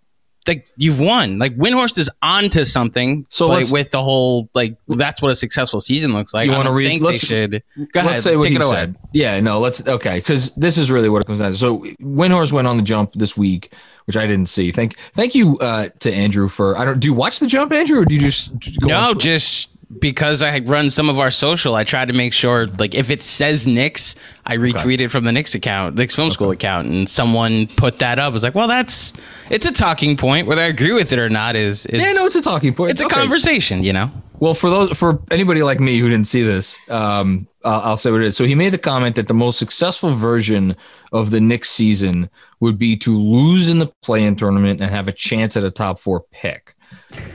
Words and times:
like 0.47 0.67
you've 0.77 1.01
won. 1.01 1.39
Like 1.39 1.57
Windhorst 1.57 1.99
is 1.99 2.11
onto 2.23 2.65
something. 2.65 3.27
So 3.29 3.49
like, 3.49 3.69
with 3.71 3.91
the 3.91 4.03
whole 4.03 4.49
like 4.55 4.77
that's 4.89 5.23
what 5.23 5.31
a 5.31 5.37
successful 5.37 5.81
season 5.81 6.13
looks 6.13 6.35
like. 6.35 6.47
You 6.47 6.53
want 6.53 6.67
to 6.67 6.75
read? 6.75 6.87
Think 6.87 7.03
they 7.03 7.19
should. 7.19 7.63
Go 7.77 7.85
let's 7.95 8.09
ahead. 8.09 8.23
say 8.23 8.37
what 8.37 8.49
he 8.49 8.61
said. 8.61 8.97
Yeah, 9.13 9.39
no, 9.41 9.61
let's 9.61 9.87
okay 9.87 10.17
because 10.17 10.55
this 10.55 10.79
is 10.79 10.91
really 10.91 11.09
what 11.09 11.23
it 11.23 11.27
comes 11.27 11.39
down 11.39 11.53
to. 11.53 11.59
So 11.59 11.81
Windhorst 12.01 12.53
went 12.53 12.67
on 12.67 12.77
the 12.77 12.83
jump 12.83 13.13
this 13.15 13.37
week, 13.37 13.73
which 14.07 14.17
I 14.17 14.27
didn't 14.27 14.47
see. 14.47 14.73
Thank 14.73 14.97
thank 15.13 15.35
you 15.35 15.59
uh, 15.59 15.89
to 16.01 16.13
Andrew 16.13 16.49
for 16.49 16.77
I 16.77 16.85
don't 16.85 16.99
do 16.99 17.09
you 17.09 17.15
watch 17.15 17.39
the 17.39 17.47
jump, 17.47 17.73
Andrew, 17.73 18.01
or 18.01 18.05
do 18.05 18.15
you 18.15 18.21
just 18.21 18.55
no 18.83 19.15
just 19.15 19.72
because 19.99 20.43
I 20.43 20.51
had 20.51 20.69
run 20.69 20.91
some 20.91 21.09
of 21.09 21.19
our 21.19 21.31
social, 21.31 21.75
I 21.75 21.85
try 21.85 22.05
to 22.05 22.13
make 22.13 22.33
sure, 22.33 22.67
like, 22.79 22.95
if 22.95 23.11
it 23.11 23.23
says 23.23 23.67
Knicks, 23.67 24.17
I 24.47 24.57
retweet 24.57 24.95
okay. 24.95 25.05
it 25.05 25.11
from 25.11 25.25
the 25.25 25.33
Knicks 25.33 25.55
account, 25.55 25.97
Knicks 25.97 26.15
Film 26.15 26.27
okay. 26.27 26.35
School 26.35 26.51
account, 26.51 26.89
and 26.89 27.09
someone 27.09 27.67
put 27.67 27.99
that 28.01 28.19
up. 28.19 28.35
It's 28.35 28.45
like, 28.45 28.55
well, 28.55 28.69
that's 28.69 29.15
it's 29.51 29.67
a 29.67 29.73
talking 29.73 30.17
point. 30.17 30.47
Whether 30.47 30.63
I 30.63 30.67
agree 30.67 30.93
with 30.93 31.13
it 31.13 31.19
or 31.19 31.29
not 31.29 31.57
is, 31.57 31.87
is 31.87 32.03
yeah, 32.03 32.13
no, 32.13 32.27
it's 32.27 32.37
a 32.37 32.43
talking 32.43 32.75
point. 32.75 32.93
It's 32.93 33.03
okay. 33.03 33.15
a 33.15 33.19
conversation, 33.19 33.83
you 33.83 33.93
know. 33.93 34.11
Well, 34.41 34.55
for 34.55 34.71
those 34.71 34.99
for 34.99 35.23
anybody 35.31 35.63
like 35.63 35.79
me 35.79 35.99
who 35.99 36.09
didn't 36.09 36.27
see 36.27 36.43
this, 36.43 36.77
um, 36.89 37.47
uh, 37.65 37.81
I'll 37.85 37.97
say 37.97 38.11
what 38.11 38.23
it 38.23 38.27
is. 38.27 38.37
So 38.37 38.45
he 38.45 38.57
made 38.57 38.71
the 38.71 38.79
comment 38.79 39.15
that 39.15 39.29
the 39.29 39.35
most 39.35 39.57
successful 39.57 40.11
version 40.11 40.75
of 41.13 41.31
the 41.31 41.41
Knicks 41.41 41.71
season 41.71 42.29
would 42.59 42.77
be 42.77 42.97
to 42.97 43.17
lose 43.17 43.69
in 43.69 43.79
the 43.79 43.87
play-in 44.03 44.35
tournament 44.35 44.81
and 44.81 44.91
have 44.91 45.07
a 45.07 45.13
chance 45.13 45.57
at 45.57 45.63
a 45.63 45.71
top 45.71 46.01
four 46.01 46.25
pick. 46.33 46.75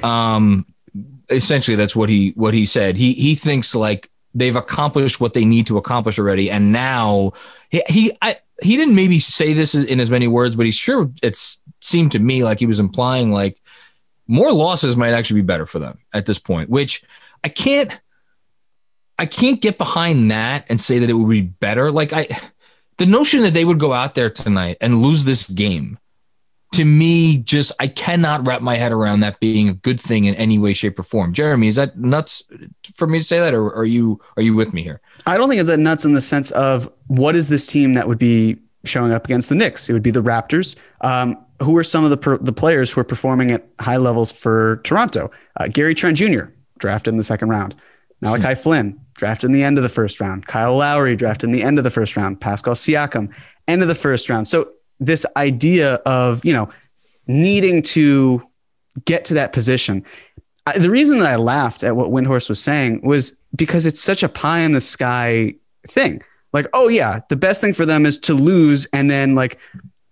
Um, 0.03 0.65
essentially 1.29 1.75
that's 1.75 1.95
what 1.95 2.09
he 2.09 2.31
what 2.35 2.53
he 2.53 2.65
said. 2.65 2.97
He 2.97 3.13
he 3.13 3.35
thinks 3.35 3.75
like 3.75 4.09
they've 4.33 4.55
accomplished 4.55 5.19
what 5.19 5.33
they 5.33 5.45
need 5.45 5.67
to 5.67 5.77
accomplish 5.77 6.19
already, 6.19 6.49
and 6.49 6.71
now 6.71 7.33
he 7.69 7.83
he 7.87 8.11
I, 8.21 8.37
he 8.61 8.75
didn't 8.75 8.95
maybe 8.95 9.19
say 9.19 9.53
this 9.53 9.75
in 9.75 9.99
as 9.99 10.11
many 10.11 10.27
words, 10.27 10.55
but 10.55 10.65
he 10.65 10.71
sure 10.71 11.09
it 11.21 11.37
seemed 11.81 12.11
to 12.13 12.19
me 12.19 12.43
like 12.43 12.59
he 12.59 12.65
was 12.65 12.79
implying 12.79 13.31
like 13.31 13.61
more 14.27 14.51
losses 14.51 14.97
might 14.97 15.13
actually 15.13 15.41
be 15.41 15.45
better 15.45 15.65
for 15.65 15.79
them 15.79 15.99
at 16.13 16.25
this 16.25 16.39
point, 16.39 16.69
which 16.69 17.03
I 17.43 17.49
can't 17.49 17.91
I 19.19 19.25
can't 19.25 19.61
get 19.61 19.77
behind 19.77 20.29
that 20.31 20.65
and 20.69 20.79
say 20.79 20.99
that 20.99 21.09
it 21.09 21.13
would 21.13 21.29
be 21.29 21.41
better. 21.41 21.91
Like 21.91 22.13
I 22.13 22.27
the 22.97 23.05
notion 23.05 23.41
that 23.41 23.53
they 23.53 23.65
would 23.65 23.79
go 23.79 23.93
out 23.93 24.15
there 24.15 24.29
tonight 24.29 24.77
and 24.81 25.01
lose 25.01 25.23
this 25.23 25.47
game 25.47 25.99
to 26.77 26.85
me, 26.85 27.39
just 27.39 27.71
I 27.79 27.87
cannot 27.87 28.45
wrap 28.45 28.61
my 28.61 28.75
head 28.75 28.91
around 28.91 29.21
that 29.21 29.39
being 29.39 29.67
a 29.67 29.73
good 29.73 29.99
thing 29.99 30.25
in 30.25 30.35
any 30.35 30.59
way, 30.59 30.73
shape, 30.73 30.99
or 30.99 31.03
form. 31.03 31.33
Jeremy, 31.33 31.67
is 31.67 31.75
that 31.77 31.97
nuts 31.97 32.43
for 32.93 33.07
me 33.07 33.17
to 33.17 33.23
say 33.23 33.39
that, 33.39 33.55
or 33.55 33.73
are 33.73 33.83
you 33.83 34.19
are 34.35 34.43
you 34.43 34.53
with 34.53 34.75
me 34.75 34.83
here? 34.83 35.01
I 35.25 35.37
don't 35.37 35.49
think 35.49 35.59
it's 35.59 35.69
that 35.69 35.79
nuts 35.79 36.05
in 36.05 36.13
the 36.13 36.21
sense 36.21 36.51
of 36.51 36.87
what 37.07 37.35
is 37.35 37.49
this 37.49 37.65
team 37.65 37.95
that 37.95 38.07
would 38.07 38.19
be 38.19 38.59
showing 38.85 39.11
up 39.11 39.25
against 39.25 39.49
the 39.49 39.55
Knicks? 39.55 39.89
It 39.89 39.93
would 39.93 40.03
be 40.03 40.11
the 40.11 40.21
Raptors. 40.21 40.75
Um, 41.01 41.43
who 41.63 41.75
are 41.77 41.83
some 41.83 42.03
of 42.03 42.11
the 42.11 42.17
per, 42.17 42.37
the 42.37 42.53
players 42.53 42.91
who 42.91 43.01
are 43.01 43.03
performing 43.03 43.49
at 43.49 43.67
high 43.79 43.97
levels 43.97 44.31
for 44.31 44.79
Toronto? 44.83 45.31
Uh, 45.59 45.67
Gary 45.69 45.95
Trent 45.95 46.15
Jr. 46.15 46.51
drafted 46.77 47.11
in 47.11 47.17
the 47.17 47.23
second 47.23 47.49
round. 47.49 47.73
Malachi 48.21 48.53
hmm. 48.53 48.61
Flynn 48.61 49.01
drafted 49.15 49.47
in 49.47 49.53
the 49.53 49.63
end 49.63 49.79
of 49.79 49.83
the 49.83 49.89
first 49.89 50.21
round. 50.21 50.45
Kyle 50.45 50.77
Lowry 50.77 51.15
drafted 51.15 51.49
in 51.49 51.53
the 51.53 51.63
end 51.63 51.79
of 51.79 51.83
the 51.83 51.89
first 51.89 52.15
round. 52.15 52.39
Pascal 52.39 52.75
Siakam 52.75 53.33
end 53.67 53.81
of 53.81 53.87
the 53.87 53.95
first 53.95 54.29
round. 54.29 54.47
So 54.47 54.71
this 54.99 55.25
idea 55.35 55.95
of 56.05 56.43
you 56.43 56.53
know 56.53 56.69
needing 57.27 57.81
to 57.81 58.41
get 59.05 59.25
to 59.25 59.33
that 59.35 59.53
position. 59.53 60.03
I, 60.65 60.77
the 60.77 60.89
reason 60.89 61.19
that 61.19 61.27
I 61.27 61.35
laughed 61.35 61.83
at 61.83 61.95
what 61.95 62.09
Windhorst 62.09 62.49
was 62.49 62.61
saying 62.61 63.01
was 63.03 63.37
because 63.55 63.85
it's 63.85 64.01
such 64.01 64.23
a 64.23 64.29
pie 64.29 64.59
in 64.59 64.73
the 64.73 64.81
sky 64.81 65.55
thing. 65.87 66.21
Like, 66.53 66.67
oh 66.73 66.89
yeah, 66.89 67.19
the 67.29 67.35
best 67.35 67.61
thing 67.61 67.73
for 67.73 67.85
them 67.85 68.05
is 68.05 68.17
to 68.19 68.33
lose, 68.33 68.87
and 68.93 69.09
then 69.09 69.35
like, 69.35 69.57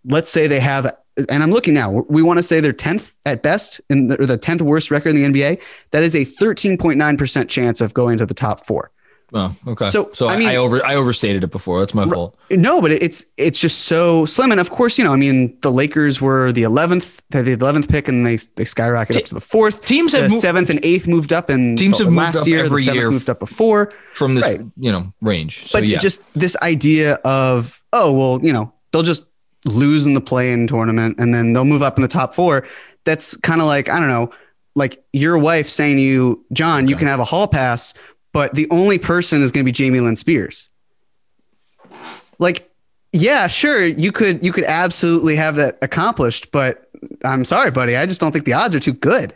let's 0.04 0.30
say 0.30 0.48
they 0.48 0.60
have, 0.60 0.96
and 1.30 1.42
I'm 1.42 1.52
looking 1.52 1.74
now. 1.74 2.04
We 2.10 2.22
want 2.22 2.40
to 2.40 2.44
say 2.44 2.60
they're 2.60 2.74
tenth 2.74 3.18
at 3.26 3.42
best, 3.42 3.82
in 3.90 4.10
the, 4.10 4.22
or 4.22 4.26
the 4.26 4.38
tenth 4.38 4.62
worst 4.62 4.92
record 4.92 5.16
in 5.16 5.16
the 5.16 5.24
NBA. 5.24 5.62
That 5.92 6.04
is 6.04 6.16
a 6.16 6.26
13.9 6.26 7.18
percent 7.18 7.50
chance 7.50 7.82
of 7.82 7.94
going 7.94 8.18
to 8.18 8.26
the 8.26 8.34
top 8.34 8.66
four. 8.66 8.92
Oh, 9.34 9.56
okay. 9.68 9.88
So, 9.88 10.12
so 10.14 10.28
I, 10.28 10.38
mean, 10.38 10.50
I 10.50 10.56
over 10.58 10.86
I 10.86 10.96
overstated 10.96 11.44
it 11.44 11.52
before. 11.52 11.80
That's 11.80 11.96
my 11.96 12.06
fault. 12.06 12.38
No, 12.52 12.80
but 12.80 12.92
it's 12.92 13.34
it's 13.38 13.60
just 13.60 13.86
so 13.86 14.26
slim. 14.26 14.52
And 14.52 14.60
of 14.60 14.70
course, 14.70 14.98
you 14.98 15.04
know, 15.04 15.14
I 15.14 15.16
mean, 15.16 15.58
the 15.62 15.72
Lakers 15.72 16.22
were 16.22 16.52
the 16.52 16.64
eleventh, 16.64 17.22
the 17.30 17.52
eleventh 17.52 17.90
pick, 17.90 18.08
and 18.08 18.26
they 18.26 18.38
they 18.38 18.66
skyrocket 18.66 19.16
Te- 19.16 19.22
up 19.22 19.26
to 19.28 19.34
the 19.34 19.42
fourth. 19.42 19.86
Teams 19.86 20.14
have 20.14 20.30
moved, 20.30 20.42
seventh 20.42 20.70
and 20.70 20.80
eighth 20.84 21.08
moved 21.08 21.34
up, 21.34 21.50
and 21.50 21.78
teams 21.78 22.00
have 22.00 22.14
last 22.14 22.46
year 22.46 22.64
every 22.64 22.84
the 22.84 22.94
year 22.94 23.10
moved 23.10 23.30
up 23.30 23.40
before 23.40 23.88
from 24.14 24.36
this 24.36 24.46
right. 24.46 24.62
you 24.76 24.92
know 24.92 25.12
range. 25.22 25.68
So, 25.70 25.80
but 25.80 25.88
yeah. 25.88 25.98
just 25.98 26.24
this 26.34 26.56
idea 26.62 27.16
of 27.26 27.84
oh 27.94 28.14
well, 28.14 28.46
you 28.46 28.54
know, 28.54 28.74
they'll 28.92 29.04
just 29.04 29.26
lose 29.66 30.06
in 30.06 30.14
the 30.14 30.22
play-in 30.22 30.68
tournament, 30.68 31.20
and 31.20 31.34
then 31.34 31.54
they'll 31.54 31.66
move 31.66 31.82
up 31.82 31.98
in 31.98 32.04
the 32.04 32.08
top 32.08 32.36
four. 32.36 32.68
That's 33.06 33.36
kind 33.38 33.60
of 33.60 33.66
like 33.66 33.90
I 33.90 34.00
don't 34.00 34.08
know, 34.10 34.32
like 34.76 35.04
your 35.14 35.38
wife 35.38 35.68
saying 35.68 35.98
to 35.98 36.02
you, 36.02 36.46
John, 36.54 36.84
okay. 36.84 36.90
you 36.92 36.96
can 36.96 37.08
have 37.08 37.20
a 37.20 37.26
hall 37.26 37.48
pass 37.48 37.94
but 38.36 38.54
the 38.54 38.68
only 38.70 39.00
person 39.00 39.42
is 39.42 39.54
going 39.54 39.64
to 39.64 39.66
be 39.66 39.72
Jamie 39.72 40.02
Lynn 40.02 40.18
Spears. 40.18 40.70
Like, 42.38 42.70
yeah, 43.14 43.48
sure, 43.48 43.86
you 43.86 44.12
could 44.12 44.44
you 44.44 44.52
could 44.52 44.66
absolutely 44.66 45.38
have 45.38 45.56
that 45.56 45.78
accomplished, 45.82 46.52
but 46.52 46.90
I'm 47.24 47.46
sorry, 47.46 47.72
buddy, 47.72 47.96
I 47.96 48.06
just 48.06 48.20
don't 48.20 48.34
think 48.34 48.44
the 48.44 48.52
odds 48.52 48.76
are 48.76 48.82
too 48.82 48.92
good. 48.92 49.34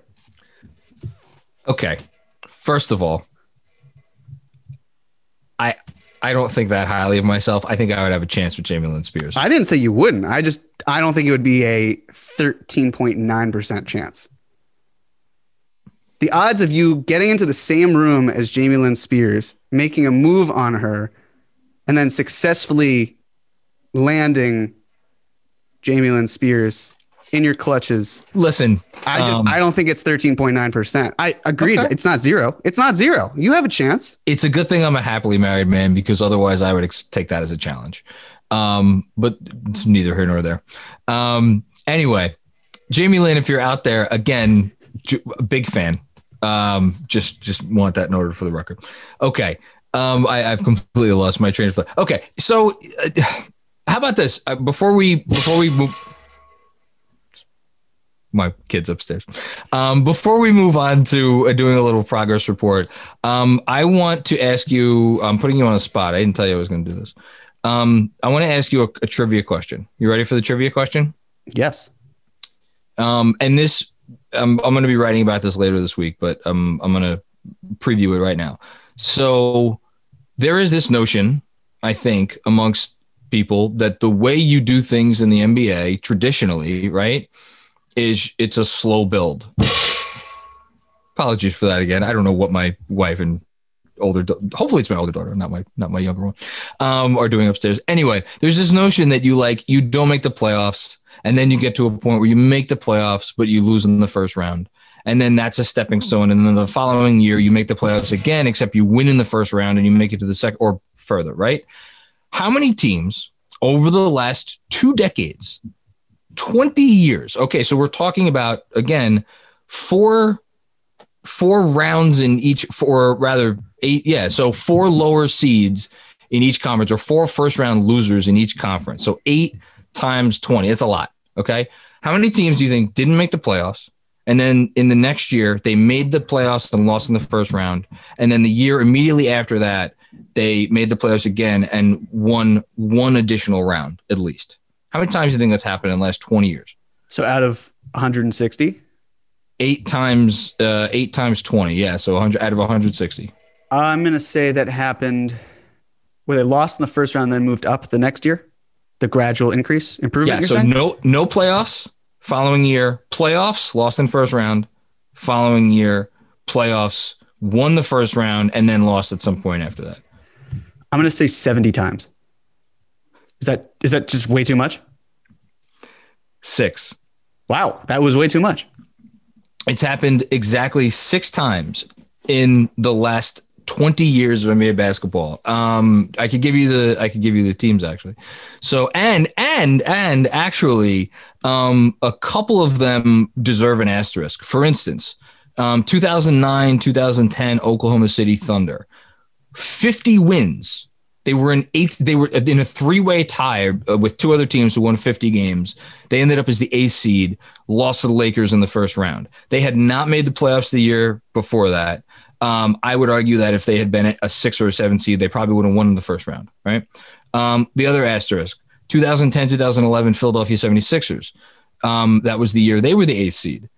Okay, 1.66 1.98
first 2.50 2.92
of 2.92 3.02
all, 3.02 3.24
I 5.58 5.76
I 6.22 6.34
don't 6.34 6.52
think 6.52 6.68
that 6.68 6.90
highly 6.90 7.20
of 7.20 7.24
myself. 7.24 7.66
I 7.66 7.78
think 7.78 7.94
I 7.94 8.04
would 8.04 8.12
have 8.12 8.24
a 8.24 8.26
chance 8.26 8.58
with 8.58 8.66
Jamie 8.66 8.88
Lynn 8.88 9.06
Spears. 9.06 9.38
I 9.38 9.48
didn't 9.48 9.68
say 9.68 9.78
you 9.78 9.94
wouldn't. 9.94 10.26
I 10.26 10.42
just 10.42 10.62
I 10.88 11.00
don't 11.00 11.14
think 11.14 11.30
it 11.30 11.32
would 11.32 11.42
be 11.42 11.64
a 11.64 11.96
13.9 11.96 13.52
percent 13.54 13.88
chance 13.88 14.28
the 16.20 16.32
odds 16.32 16.62
of 16.62 16.72
you 16.72 16.98
getting 16.98 17.30
into 17.30 17.46
the 17.46 17.54
same 17.54 17.96
room 17.96 18.30
as 18.30 18.50
Jamie 18.50 18.78
Lynn 18.78 18.96
Spears, 18.96 19.56
making 19.72 20.06
a 20.06 20.12
move 20.12 20.52
on 20.52 20.74
her, 20.74 21.12
and 21.88 21.98
then 21.98 22.10
successfully 22.10 23.18
landing 23.94 24.74
Jamie 25.82 26.12
Lynn 26.12 26.28
Spears 26.28 26.94
in 27.32 27.44
your 27.44 27.54
clutches. 27.56 28.24
Listen, 28.34 28.82
I 29.06 29.20
just 29.20 29.40
um, 29.40 29.48
I 29.48 29.60
don't 29.60 29.74
think 29.74 29.88
it's 29.88 30.04
13.9%. 30.04 31.14
I 31.20 31.36
agreed. 31.46 31.80
Okay. 31.80 31.88
It's 31.92 32.04
not 32.06 32.20
zero. 32.20 32.60
It's 32.66 32.78
not 32.78 32.96
zero. 32.96 33.32
You 33.36 33.54
have 33.54 33.66
a 33.66 33.70
chance. 33.70 34.18
It's 34.26 34.44
a 34.44 34.50
good 34.50 34.68
thing 34.68 34.84
I'm 34.84 34.96
a 34.96 35.02
happily 35.02 35.38
married 35.38 35.68
man 35.68 35.94
because 35.94 36.22
otherwise 36.22 36.62
I 36.62 36.74
would 36.74 36.84
ex- 36.84 37.04
take 37.04 37.30
that 37.30 37.44
as 37.44 37.52
a 37.52 37.58
challenge. 37.58 38.04
Um, 38.52 39.08
but 39.16 39.38
it's 39.68 39.86
neither 39.86 40.16
here 40.16 40.26
nor 40.26 40.42
there. 40.42 40.64
Um, 41.08 41.66
anyway, 41.88 42.36
Jamie 42.92 43.20
Lynn, 43.20 43.38
if 43.38 43.48
you're 43.48 43.60
out 43.60 43.84
there, 43.84 44.08
again, 44.10 44.72
j- 45.06 45.20
big 45.48 45.68
fan. 45.68 46.02
Um, 46.42 46.96
just 47.08 47.42
just 47.42 47.64
want 47.64 47.96
that 47.96 48.10
noted 48.10 48.36
for 48.36 48.46
the 48.46 48.52
record. 48.52 48.80
Okay. 49.22 49.58
Um, 49.94 50.28
I, 50.28 50.40
have 50.40 50.64
completely 50.64 51.14
lost 51.14 51.40
my 51.40 51.50
train 51.50 51.70
of 51.70 51.76
thought. 51.76 51.98
Okay, 51.98 52.24
so 52.38 52.78
uh, 53.04 53.10
how 53.88 53.98
about 53.98 54.16
this? 54.16 54.42
Uh, 54.46 54.56
before 54.56 54.96
we 54.96 55.16
before 55.24 55.58
we 55.58 55.72
move, 55.72 55.96
my 58.32 58.54
kids 58.68 58.88
upstairs. 58.88 59.26
Um, 59.72 60.04
before 60.04 60.40
we 60.40 60.52
move 60.52 60.78
on 60.78 61.06
to 61.06 61.50
uh, 61.50 61.54
doing 61.54 61.76
a 61.76 61.82
little 61.82 62.04
progress 62.04 62.48
report, 62.48 62.88
um, 63.24 63.62
I 63.66 63.86
want 63.86 64.26
to 64.26 64.40
ask 64.40 64.70
you. 64.70 65.20
I'm 65.24 65.40
putting 65.40 65.58
you 65.58 65.66
on 65.66 65.74
a 65.74 65.80
spot. 65.80 66.14
I 66.14 66.20
didn't 66.20 66.36
tell 66.36 66.46
you 66.46 66.54
I 66.54 66.60
was 66.60 66.70
going 66.70 66.86
to 66.86 66.92
do 66.92 67.00
this. 67.00 67.16
Um, 67.64 68.12
I 68.22 68.30
want 68.30 68.44
to 68.44 68.52
ask 68.52 68.72
you 68.72 68.84
a, 68.84 68.88
a 69.02 69.08
trivia 69.08 69.42
question. 69.42 69.88
You 69.98 70.10
ready 70.10 70.24
for 70.24 70.36
the 70.36 70.42
trivia 70.42 70.70
question? 70.70 71.16
Yes. 71.48 71.90
Um, 72.98 73.36
and 73.40 73.58
this, 73.58 73.92
um, 74.34 74.60
I'm 74.64 74.74
going 74.74 74.84
to 74.84 74.88
be 74.88 74.98
writing 74.98 75.22
about 75.22 75.42
this 75.42 75.56
later 75.56 75.80
this 75.80 75.98
week, 75.98 76.18
but 76.20 76.46
um, 76.46 76.80
I'm 76.84 76.92
going 76.92 77.04
to 77.04 77.22
preview 77.78 78.16
it 78.16 78.22
right 78.22 78.38
now. 78.38 78.60
So 78.96 79.80
there 80.38 80.58
is 80.58 80.72
this 80.72 80.90
notion, 80.90 81.42
I 81.84 81.94
think, 81.94 82.38
amongst 82.46 82.98
people 83.32 83.70
that 83.70 84.00
the 84.00 84.10
way 84.10 84.36
you 84.36 84.62
do 84.62 84.82
things 84.82 85.22
in 85.22 85.30
the 85.30 85.42
NBA 85.42 86.02
traditionally, 86.02 86.90
right, 86.90 87.30
is 87.96 88.34
it's 88.38 88.58
a 88.58 88.66
slow 88.66 89.06
build. 89.06 89.48
Apologies 91.16 91.56
for 91.56 91.66
that 91.68 91.82
again. 91.82 92.04
I 92.04 92.14
don't 92.14 92.24
know 92.24 92.32
what 92.32 92.52
my 92.52 92.76
wife 92.88 93.20
and 93.20 93.42
older 94.00 94.26
hopefully 94.54 94.80
it's 94.80 94.90
my 94.90 94.96
older 94.96 95.12
daughter 95.12 95.36
not 95.36 95.52
my 95.52 95.64
not 95.78 95.92
my 95.92 96.00
younger 96.00 96.28
one 96.28 96.36
um 96.80 97.18
are 97.18 97.28
doing 97.28 97.50
upstairs 97.50 97.82
anyway 97.88 98.24
there's 98.40 98.58
this 98.58 98.72
notion 98.72 99.10
that 99.10 99.26
you 99.26 99.36
like 99.36 99.68
you 99.68 99.82
don't 99.82 100.08
make 100.08 100.24
the 100.24 100.32
playoffs 100.32 101.00
and 101.24 101.38
then 101.38 101.52
you 101.52 101.60
get 101.60 101.76
to 101.76 101.88
a 101.88 101.92
point 101.92 102.20
where 102.20 102.30
you 102.30 102.36
make 102.36 102.68
the 102.68 102.76
playoffs 102.76 103.34
but 103.36 103.48
you 103.48 103.62
lose 103.62 103.86
in 103.86 104.00
the 104.00 104.08
first 104.08 104.36
round. 104.38 104.70
And 105.06 105.22
then 105.22 105.36
that's 105.36 105.60
a 105.60 105.66
stepping 105.66 106.02
stone. 106.02 106.30
And 106.30 106.46
then 106.46 106.56
the 106.56 106.68
following 106.68 107.20
year 107.20 107.40
you 107.40 107.52
make 107.52 107.68
the 107.68 107.76
playoffs 107.76 108.12
again 108.12 108.48
except 108.48 108.76
you 108.76 108.86
win 108.86 109.08
in 109.08 109.18
the 109.18 109.26
first 109.26 109.54
round 109.54 109.78
and 109.78 109.86
you 109.86 109.92
make 109.92 110.14
it 110.14 110.20
to 110.20 110.26
the 110.26 110.36
second 110.36 110.58
or 110.60 110.82
further 110.96 111.34
right? 111.34 111.66
How 112.32 112.50
many 112.50 112.74
teams 112.74 113.32
over 113.62 113.90
the 113.90 114.10
last 114.10 114.62
two 114.70 114.94
decades 114.96 115.60
20 116.36 116.82
years 116.82 117.36
okay 117.36 117.62
so 117.62 117.76
we're 117.76 117.88
talking 117.88 118.30
about 118.30 118.62
again 118.74 119.26
four 119.68 120.40
four 121.26 121.68
rounds 121.68 122.22
in 122.22 122.40
each 122.40 122.64
four 122.72 123.16
rather 123.16 123.58
eight 123.82 124.06
yeah 124.06 124.30
so 124.30 124.54
four 124.54 124.88
lower 124.88 125.28
seeds 125.28 125.90
in 126.32 126.44
each 126.44 126.62
conference 126.62 126.92
or 126.92 126.98
four 126.98 127.28
first 127.28 127.58
round 127.58 127.86
losers 127.86 128.28
in 128.28 128.38
each 128.38 128.58
conference. 128.58 129.04
So 129.04 129.20
eight 129.26 129.58
times 129.94 130.40
20 130.40 130.70
it's 130.70 130.82
a 130.82 130.88
lot 130.88 131.12
okay? 131.40 131.70
How 132.02 132.12
many 132.12 132.30
teams 132.30 132.58
do 132.58 132.66
you 132.66 132.70
think 132.70 132.94
didn't 132.94 133.18
make 133.18 133.32
the 133.32 133.40
playoffs? 133.40 133.90
And 134.28 134.40
then 134.40 134.72
in 134.76 134.90
the 134.90 134.96
next 134.96 135.32
year 135.32 135.60
they 135.64 135.76
made 135.76 136.12
the 136.12 136.20
playoffs 136.20 136.72
and 136.72 136.86
lost 136.86 137.10
in 137.10 137.14
the 137.14 137.20
first 137.20 137.52
round. 137.52 137.88
And 138.18 138.32
then 138.32 138.44
the 138.44 138.50
year 138.50 138.82
immediately 138.82 139.30
after 139.30 139.58
that 139.60 139.96
they 140.34 140.68
made 140.68 140.90
the 140.90 140.96
playoffs 140.96 141.26
again 141.26 141.64
and 141.66 142.08
won 142.12 142.64
one 142.76 143.16
additional 143.16 143.64
round 143.64 144.02
at 144.10 144.20
least. 144.20 144.60
How 144.90 145.00
many 145.00 145.12
times 145.12 145.32
do 145.32 145.36
you 145.36 145.40
think 145.40 145.52
that's 145.52 145.64
happened 145.64 145.94
in 145.94 146.00
the 146.00 146.04
last 146.04 146.20
20 146.20 146.48
years? 146.48 146.76
So 147.10 147.24
out 147.24 147.44
of 147.44 147.72
160 147.94 148.82
eight 149.62 149.86
times 149.86 150.56
uh, 150.60 150.88
eight 150.92 151.12
times 151.12 151.42
20 151.42 151.74
yeah 151.74 151.98
so 151.98 152.14
100 152.14 152.42
out 152.42 152.54
of 152.54 152.60
160 152.60 153.34
i'm 153.72 154.04
going 154.04 154.14
to 154.14 154.20
say 154.20 154.52
that 154.52 154.70
happened 154.70 155.36
where 156.26 156.38
they 156.38 156.44
lost 156.44 156.80
in 156.80 156.84
the 156.84 156.92
first 156.92 157.16
round 157.16 157.34
then 157.34 157.44
moved 157.44 157.66
up 157.66 157.90
the 157.90 157.98
next 157.98 158.24
year 158.26 158.49
the 159.00 159.08
gradual 159.08 159.52
increase? 159.52 160.00
Improvement 160.00 160.42
yeah 160.42 160.48
so 160.48 160.56
saying? 160.56 160.70
no 160.70 160.98
no 161.04 161.26
playoffs 161.26 161.90
following 162.20 162.66
year. 162.66 163.02
Playoffs 163.12 163.74
lost 163.76 164.00
in 164.00 164.08
first 164.08 164.34
round. 164.34 164.68
Following 165.14 165.72
year 165.72 166.10
playoffs 166.48 167.16
won 167.42 167.76
the 167.76 167.84
first 167.84 168.16
round 168.16 168.52
and 168.54 168.68
then 168.68 168.84
lost 168.84 169.12
at 169.12 169.22
some 169.22 169.42
point 169.42 169.64
after 169.64 169.84
that. 169.84 170.00
I'm 170.92 170.98
going 171.00 171.04
to 171.04 171.12
say 171.12 171.28
70 171.28 171.72
times. 171.72 172.08
Is 173.42 173.48
that 173.48 173.74
is 173.84 173.92
that 173.92 174.08
just 174.08 174.28
way 174.30 174.44
too 174.44 174.56
much? 174.56 174.80
Six. 176.42 176.96
Wow 177.48 177.82
that 177.88 178.02
was 178.02 178.16
way 178.18 178.28
too 178.28 178.40
much. 178.40 178.68
It's 179.68 179.82
happened 179.82 180.24
exactly 180.32 180.90
six 180.90 181.30
times 181.30 181.86
in 182.28 182.70
the 182.78 182.94
last 182.94 183.44
20 183.70 184.04
years 184.04 184.46
of 184.46 184.58
NBA 184.58 184.76
basketball. 184.76 185.40
Um, 185.46 186.10
I 186.18 186.28
could 186.28 186.42
give 186.42 186.56
you 186.56 186.70
the 186.70 187.00
I 187.00 187.08
could 187.08 187.22
give 187.22 187.36
you 187.36 187.44
the 187.44 187.54
teams 187.54 187.84
actually. 187.84 188.16
So 188.62 188.90
and 188.96 189.32
and 189.38 189.84
and 189.84 190.28
actually, 190.30 191.12
um, 191.44 191.96
a 192.02 192.12
couple 192.12 192.64
of 192.64 192.80
them 192.80 193.32
deserve 193.40 193.80
an 193.80 193.88
asterisk. 193.88 194.44
For 194.44 194.66
instance, 194.66 195.18
um, 195.60 195.84
2009, 195.84 196.80
2010 196.80 197.60
Oklahoma 197.60 198.08
City 198.08 198.36
Thunder, 198.36 198.88
50 199.54 200.18
wins 200.18 200.90
they 201.30 201.36
were 201.36 201.52
in 201.52 201.68
eighth. 201.76 202.00
They 202.00 202.16
were 202.16 202.28
in 202.28 202.60
a 202.60 202.66
three-way 202.66 203.24
tie 203.24 203.74
uh, 203.88 204.00
with 204.00 204.18
two 204.18 204.34
other 204.34 204.48
teams 204.48 204.74
who 204.74 204.82
won 204.82 204.96
50 204.96 205.30
games. 205.30 205.76
They 206.10 206.22
ended 206.22 206.40
up 206.40 206.50
as 206.50 206.58
the 206.58 206.74
A 206.74 206.88
seed, 206.88 207.38
lost 207.68 208.02
to 208.02 208.08
the 208.08 208.14
Lakers 208.14 208.52
in 208.52 208.62
the 208.62 208.68
first 208.68 208.98
round. 208.98 209.30
They 209.50 209.62
had 209.62 209.78
not 209.78 210.08
made 210.08 210.26
the 210.26 210.32
playoffs 210.32 210.72
the 210.72 210.82
year 210.82 211.22
before 211.34 211.70
that. 211.70 212.04
Um, 212.42 212.78
I 212.84 212.96
would 212.96 213.10
argue 213.10 213.38
that 213.38 213.54
if 213.54 213.66
they 213.66 213.78
had 213.78 213.92
been 213.92 214.18
a 214.22 214.30
six 214.30 214.62
or 214.62 214.68
a 214.68 214.72
seven 214.72 214.98
seed, 214.98 215.20
they 215.20 215.28
probably 215.28 215.56
would 215.56 215.66
have 215.66 215.74
won 215.74 215.88
in 215.88 215.96
the 215.96 216.02
first 216.02 216.28
round. 216.28 216.50
Right. 216.64 216.88
Um, 217.34 217.70
the 217.76 217.86
other 217.86 218.06
asterisk: 218.06 218.62
2010, 218.88 219.50
2011 219.50 220.14
Philadelphia 220.14 220.58
76ers. 220.58 221.36
Um, 221.84 222.22
that 222.26 222.40
was 222.40 222.52
the 222.54 222.62
year 222.62 222.82
they 222.82 222.94
were 222.94 223.06
the 223.06 223.18
eighth 223.18 223.36
seed. 223.36 223.70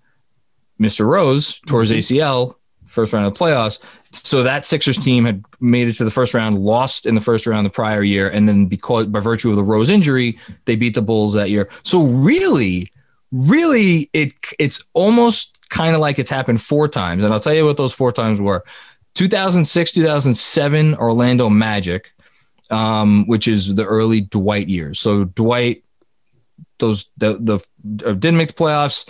Mr. 0.80 1.06
Rose 1.06 1.60
tore 1.62 1.82
his 1.82 1.92
ACL 1.92 2.56
first 2.92 3.14
round 3.14 3.26
of 3.26 3.34
playoffs. 3.34 3.84
So 4.14 4.44
that 4.44 4.66
Sixers 4.66 4.98
team 4.98 5.26
had 5.26 5.44
made 5.60 5.88
it 5.88 5.94
to 5.94 6.04
the 6.04 6.12
first 6.12 6.34
round, 6.34 6.60
lost 6.60 7.06
in 7.06 7.16
the 7.16 7.22
first 7.22 7.48
round 7.48 7.66
the 7.66 7.72
prior 7.72 8.04
year, 8.04 8.30
and 8.30 8.48
then 8.48 8.66
because 8.66 9.08
by 9.08 9.22
virtue 9.22 9.50
of 9.50 9.56
the 9.56 9.64
Rose 9.64 9.90
injury, 9.90 10.38
they 10.66 10.76
beat 10.76 10.96
the 10.96 11.02
Bulls 11.02 11.34
that 11.34 11.50
year. 11.50 11.70
So 11.84 12.04
really, 12.04 12.92
really, 13.32 14.10
it 14.12 14.34
it's 14.60 14.84
almost 14.94 15.61
kind 15.72 15.96
of 15.96 16.02
like 16.02 16.20
it's 16.20 16.30
happened 16.30 16.62
four 16.62 16.88
times, 16.88 17.24
and 17.24 17.34
I'll 17.34 17.40
tell 17.40 17.56
you 17.56 17.66
what 17.66 17.78
those 17.78 17.94
four 17.94 18.12
times 18.12 18.40
were: 18.40 18.64
2006, 19.16 19.92
2007, 19.92 20.94
Orlando 20.96 21.50
Magic, 21.50 22.12
um, 22.70 23.26
which 23.26 23.48
is 23.48 23.74
the 23.74 23.86
early 23.86 24.22
Dwight 24.22 24.70
years. 24.70 25.00
So 25.00 25.24
Dwight, 25.24 25.84
those 26.78 27.10
the 27.18 27.38
the 27.40 27.56
uh, 28.08 28.14
didn't 28.14 28.38
make 28.38 28.50
the 28.50 28.64
playoffs, 28.64 29.10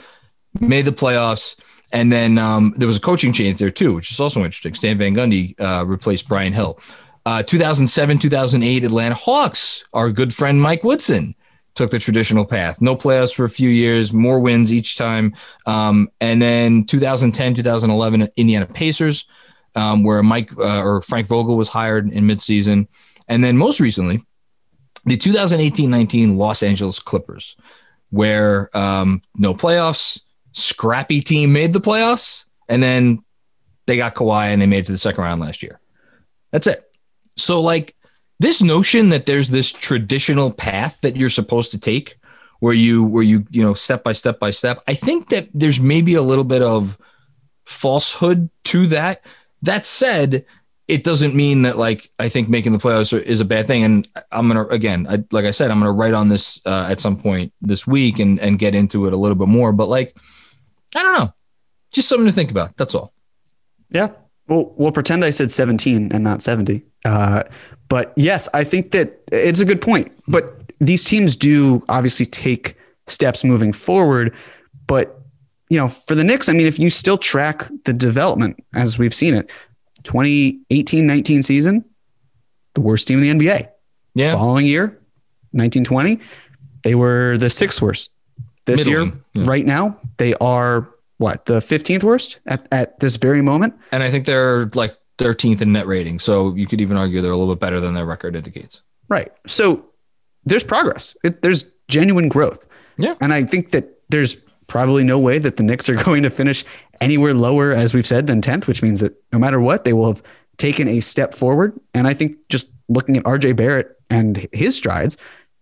made 0.61 0.85
the 0.85 0.91
playoffs 0.91 1.57
and 1.91 2.11
then 2.11 2.37
um, 2.37 2.73
there 2.77 2.87
was 2.87 2.97
a 2.97 3.01
coaching 3.01 3.33
change 3.33 3.57
there 3.57 3.69
too, 3.69 3.93
which 3.93 4.11
is 4.11 4.19
also 4.19 4.43
interesting. 4.43 4.73
Stan 4.73 4.97
Van 4.97 5.13
Gundy 5.13 5.59
uh, 5.59 5.85
replaced 5.85 6.27
Brian 6.27 6.53
Hill. 6.53 6.79
Uh, 7.25 7.43
2007, 7.43 8.17
2008 8.17 8.83
Atlanta 8.83 9.15
Hawks. 9.15 9.83
Our 9.93 10.09
good 10.09 10.33
friend 10.33 10.61
Mike 10.61 10.83
Woodson 10.83 11.35
took 11.75 11.91
the 11.91 11.99
traditional 11.99 12.45
path. 12.45 12.81
No 12.81 12.95
playoffs 12.95 13.33
for 13.33 13.45
a 13.45 13.49
few 13.49 13.69
years, 13.69 14.11
more 14.11 14.39
wins 14.39 14.73
each 14.73 14.97
time. 14.97 15.35
Um, 15.65 16.09
and 16.19 16.41
then 16.41 16.85
2010, 16.85 17.53
2011 17.55 18.29
Indiana 18.35 18.65
Pacers, 18.65 19.27
um, 19.75 20.03
where 20.03 20.21
Mike 20.21 20.51
uh, 20.57 20.83
or 20.83 21.01
Frank 21.01 21.27
Vogel 21.27 21.55
was 21.55 21.69
hired 21.69 22.11
in 22.11 22.25
midseason. 22.25 22.87
And 23.27 23.43
then 23.43 23.57
most 23.57 23.79
recently, 23.79 24.23
the 25.05 25.17
2018-19 25.17 26.35
Los 26.35 26.61
Angeles 26.61 26.99
Clippers, 26.99 27.55
where 28.09 28.75
um, 28.77 29.21
no 29.37 29.53
playoffs 29.53 30.21
scrappy 30.53 31.21
team 31.21 31.53
made 31.53 31.73
the 31.73 31.79
playoffs, 31.79 32.45
and 32.67 32.83
then 32.83 33.23
they 33.85 33.97
got 33.97 34.15
Kawhi 34.15 34.47
and 34.47 34.61
they 34.61 34.65
made 34.65 34.79
it 34.79 34.85
to 34.87 34.91
the 34.91 34.97
second 34.97 35.23
round 35.23 35.41
last 35.41 35.63
year. 35.63 35.79
That's 36.51 36.67
it. 36.67 36.83
So, 37.37 37.61
like, 37.61 37.95
this 38.41 38.61
notion 38.61 39.09
that 39.09 39.25
there's 39.25 39.49
this 39.49 39.71
traditional 39.71 40.51
path 40.51 41.01
that 41.01 41.15
you're 41.15 41.29
supposed 41.29 41.71
to 41.71 41.79
take 41.79 42.17
where 42.59 42.73
you 42.73 43.03
where 43.03 43.23
you 43.23 43.45
you 43.49 43.63
know 43.63 43.73
step 43.73 44.03
by 44.03 44.13
step 44.13 44.39
by 44.39 44.51
step 44.51 44.83
i 44.87 44.93
think 44.93 45.29
that 45.29 45.47
there's 45.53 45.79
maybe 45.79 46.15
a 46.15 46.21
little 46.21 46.43
bit 46.43 46.61
of 46.61 46.97
falsehood 47.65 48.49
to 48.63 48.87
that 48.87 49.23
that 49.61 49.85
said 49.85 50.45
it 50.87 51.03
doesn't 51.03 51.35
mean 51.35 51.61
that 51.61 51.77
like 51.77 52.09
i 52.19 52.27
think 52.27 52.49
making 52.49 52.71
the 52.71 52.77
playoffs 52.77 53.17
is 53.21 53.39
a 53.39 53.45
bad 53.45 53.67
thing 53.67 53.83
and 53.83 54.07
i'm 54.31 54.47
gonna 54.47 54.65
again 54.67 55.07
I, 55.09 55.23
like 55.31 55.45
i 55.45 55.51
said 55.51 55.71
i'm 55.71 55.79
gonna 55.79 55.91
write 55.91 56.13
on 56.13 56.29
this 56.29 56.61
uh, 56.65 56.87
at 56.89 56.99
some 56.99 57.17
point 57.17 57.53
this 57.61 57.87
week 57.87 58.19
and 58.19 58.39
and 58.39 58.59
get 58.59 58.75
into 58.75 59.05
it 59.05 59.13
a 59.13 59.17
little 59.17 59.37
bit 59.37 59.47
more 59.47 59.71
but 59.71 59.87
like 59.87 60.15
I 60.95 61.03
don't 61.03 61.19
know. 61.19 61.33
Just 61.91 62.09
something 62.09 62.27
to 62.27 62.33
think 62.33 62.51
about. 62.51 62.75
That's 62.77 62.95
all. 62.95 63.13
Yeah. 63.89 64.09
Well, 64.51 64.73
we'll 64.75 64.91
pretend 64.91 65.23
I 65.23 65.29
said 65.29 65.49
17 65.49 66.11
and 66.11 66.23
not 66.25 66.43
70. 66.43 66.83
Uh, 67.05 67.43
but 67.87 68.11
yes, 68.17 68.49
I 68.53 68.65
think 68.65 68.91
that 68.91 69.21
it's 69.31 69.61
a 69.61 69.65
good 69.65 69.81
point. 69.81 70.11
But 70.27 70.73
these 70.79 71.05
teams 71.05 71.37
do 71.37 71.81
obviously 71.87 72.25
take 72.25 72.75
steps 73.07 73.45
moving 73.45 73.71
forward. 73.71 74.35
But, 74.87 75.21
you 75.69 75.77
know, 75.77 75.87
for 75.87 76.15
the 76.15 76.25
Knicks, 76.25 76.49
I 76.49 76.51
mean, 76.51 76.67
if 76.67 76.79
you 76.79 76.89
still 76.89 77.17
track 77.17 77.63
the 77.85 77.93
development 77.93 78.61
as 78.73 78.99
we've 78.99 79.13
seen 79.13 79.35
it, 79.35 79.49
2018 80.03 81.07
19 81.07 81.43
season, 81.43 81.85
the 82.73 82.81
worst 82.81 83.07
team 83.07 83.23
in 83.23 83.39
the 83.39 83.45
NBA. 83.45 83.69
Yeah. 84.15 84.33
Following 84.33 84.65
year, 84.65 84.87
1920, 85.51 86.19
they 86.83 86.95
were 86.95 87.37
the 87.37 87.49
sixth 87.49 87.81
worst 87.81 88.11
this 88.65 88.85
Middling. 88.85 89.07
year, 89.07 89.21
yeah. 89.33 89.45
right 89.45 89.65
now, 89.65 89.95
they 90.17 90.33
are 90.35 90.89
what 91.21 91.45
the 91.45 91.59
15th 91.59 92.03
worst 92.03 92.39
at, 92.47 92.67
at 92.71 92.99
this 92.99 93.17
very 93.17 93.41
moment. 93.43 93.75
And 93.91 94.01
I 94.01 94.09
think 94.09 94.25
they're 94.25 94.65
like 94.73 94.97
13th 95.19 95.61
in 95.61 95.71
net 95.71 95.85
rating. 95.85 96.17
So 96.17 96.55
you 96.55 96.65
could 96.65 96.81
even 96.81 96.97
argue 96.97 97.21
they're 97.21 97.31
a 97.31 97.37
little 97.37 97.53
bit 97.53 97.61
better 97.61 97.79
than 97.79 97.93
their 97.93 98.05
record 98.05 98.35
indicates. 98.35 98.81
Right. 99.07 99.31
So 99.45 99.85
there's 100.45 100.63
progress. 100.63 101.15
It, 101.23 101.43
there's 101.43 101.71
genuine 101.87 102.27
growth. 102.27 102.65
Yeah. 102.97 103.15
And 103.21 103.33
I 103.33 103.43
think 103.43 103.71
that 103.71 104.01
there's 104.09 104.35
probably 104.67 105.03
no 105.03 105.19
way 105.19 105.37
that 105.37 105.57
the 105.57 105.63
Knicks 105.63 105.87
are 105.89 105.95
going 106.03 106.23
to 106.23 106.31
finish 106.31 106.65
anywhere 106.99 107.35
lower, 107.35 107.71
as 107.71 107.93
we've 107.93 108.07
said, 108.07 108.25
than 108.25 108.41
10th, 108.41 108.65
which 108.65 108.81
means 108.81 109.01
that 109.01 109.13
no 109.31 109.37
matter 109.37 109.61
what, 109.61 109.83
they 109.83 109.93
will 109.93 110.07
have 110.07 110.23
taken 110.57 110.87
a 110.87 111.01
step 111.01 111.35
forward. 111.35 111.79
And 111.93 112.07
I 112.07 112.15
think 112.15 112.35
just 112.49 112.71
looking 112.89 113.15
at 113.15 113.23
RJ 113.23 113.55
Barrett 113.55 113.95
and 114.09 114.47
his 114.51 114.75
strides 114.75 115.17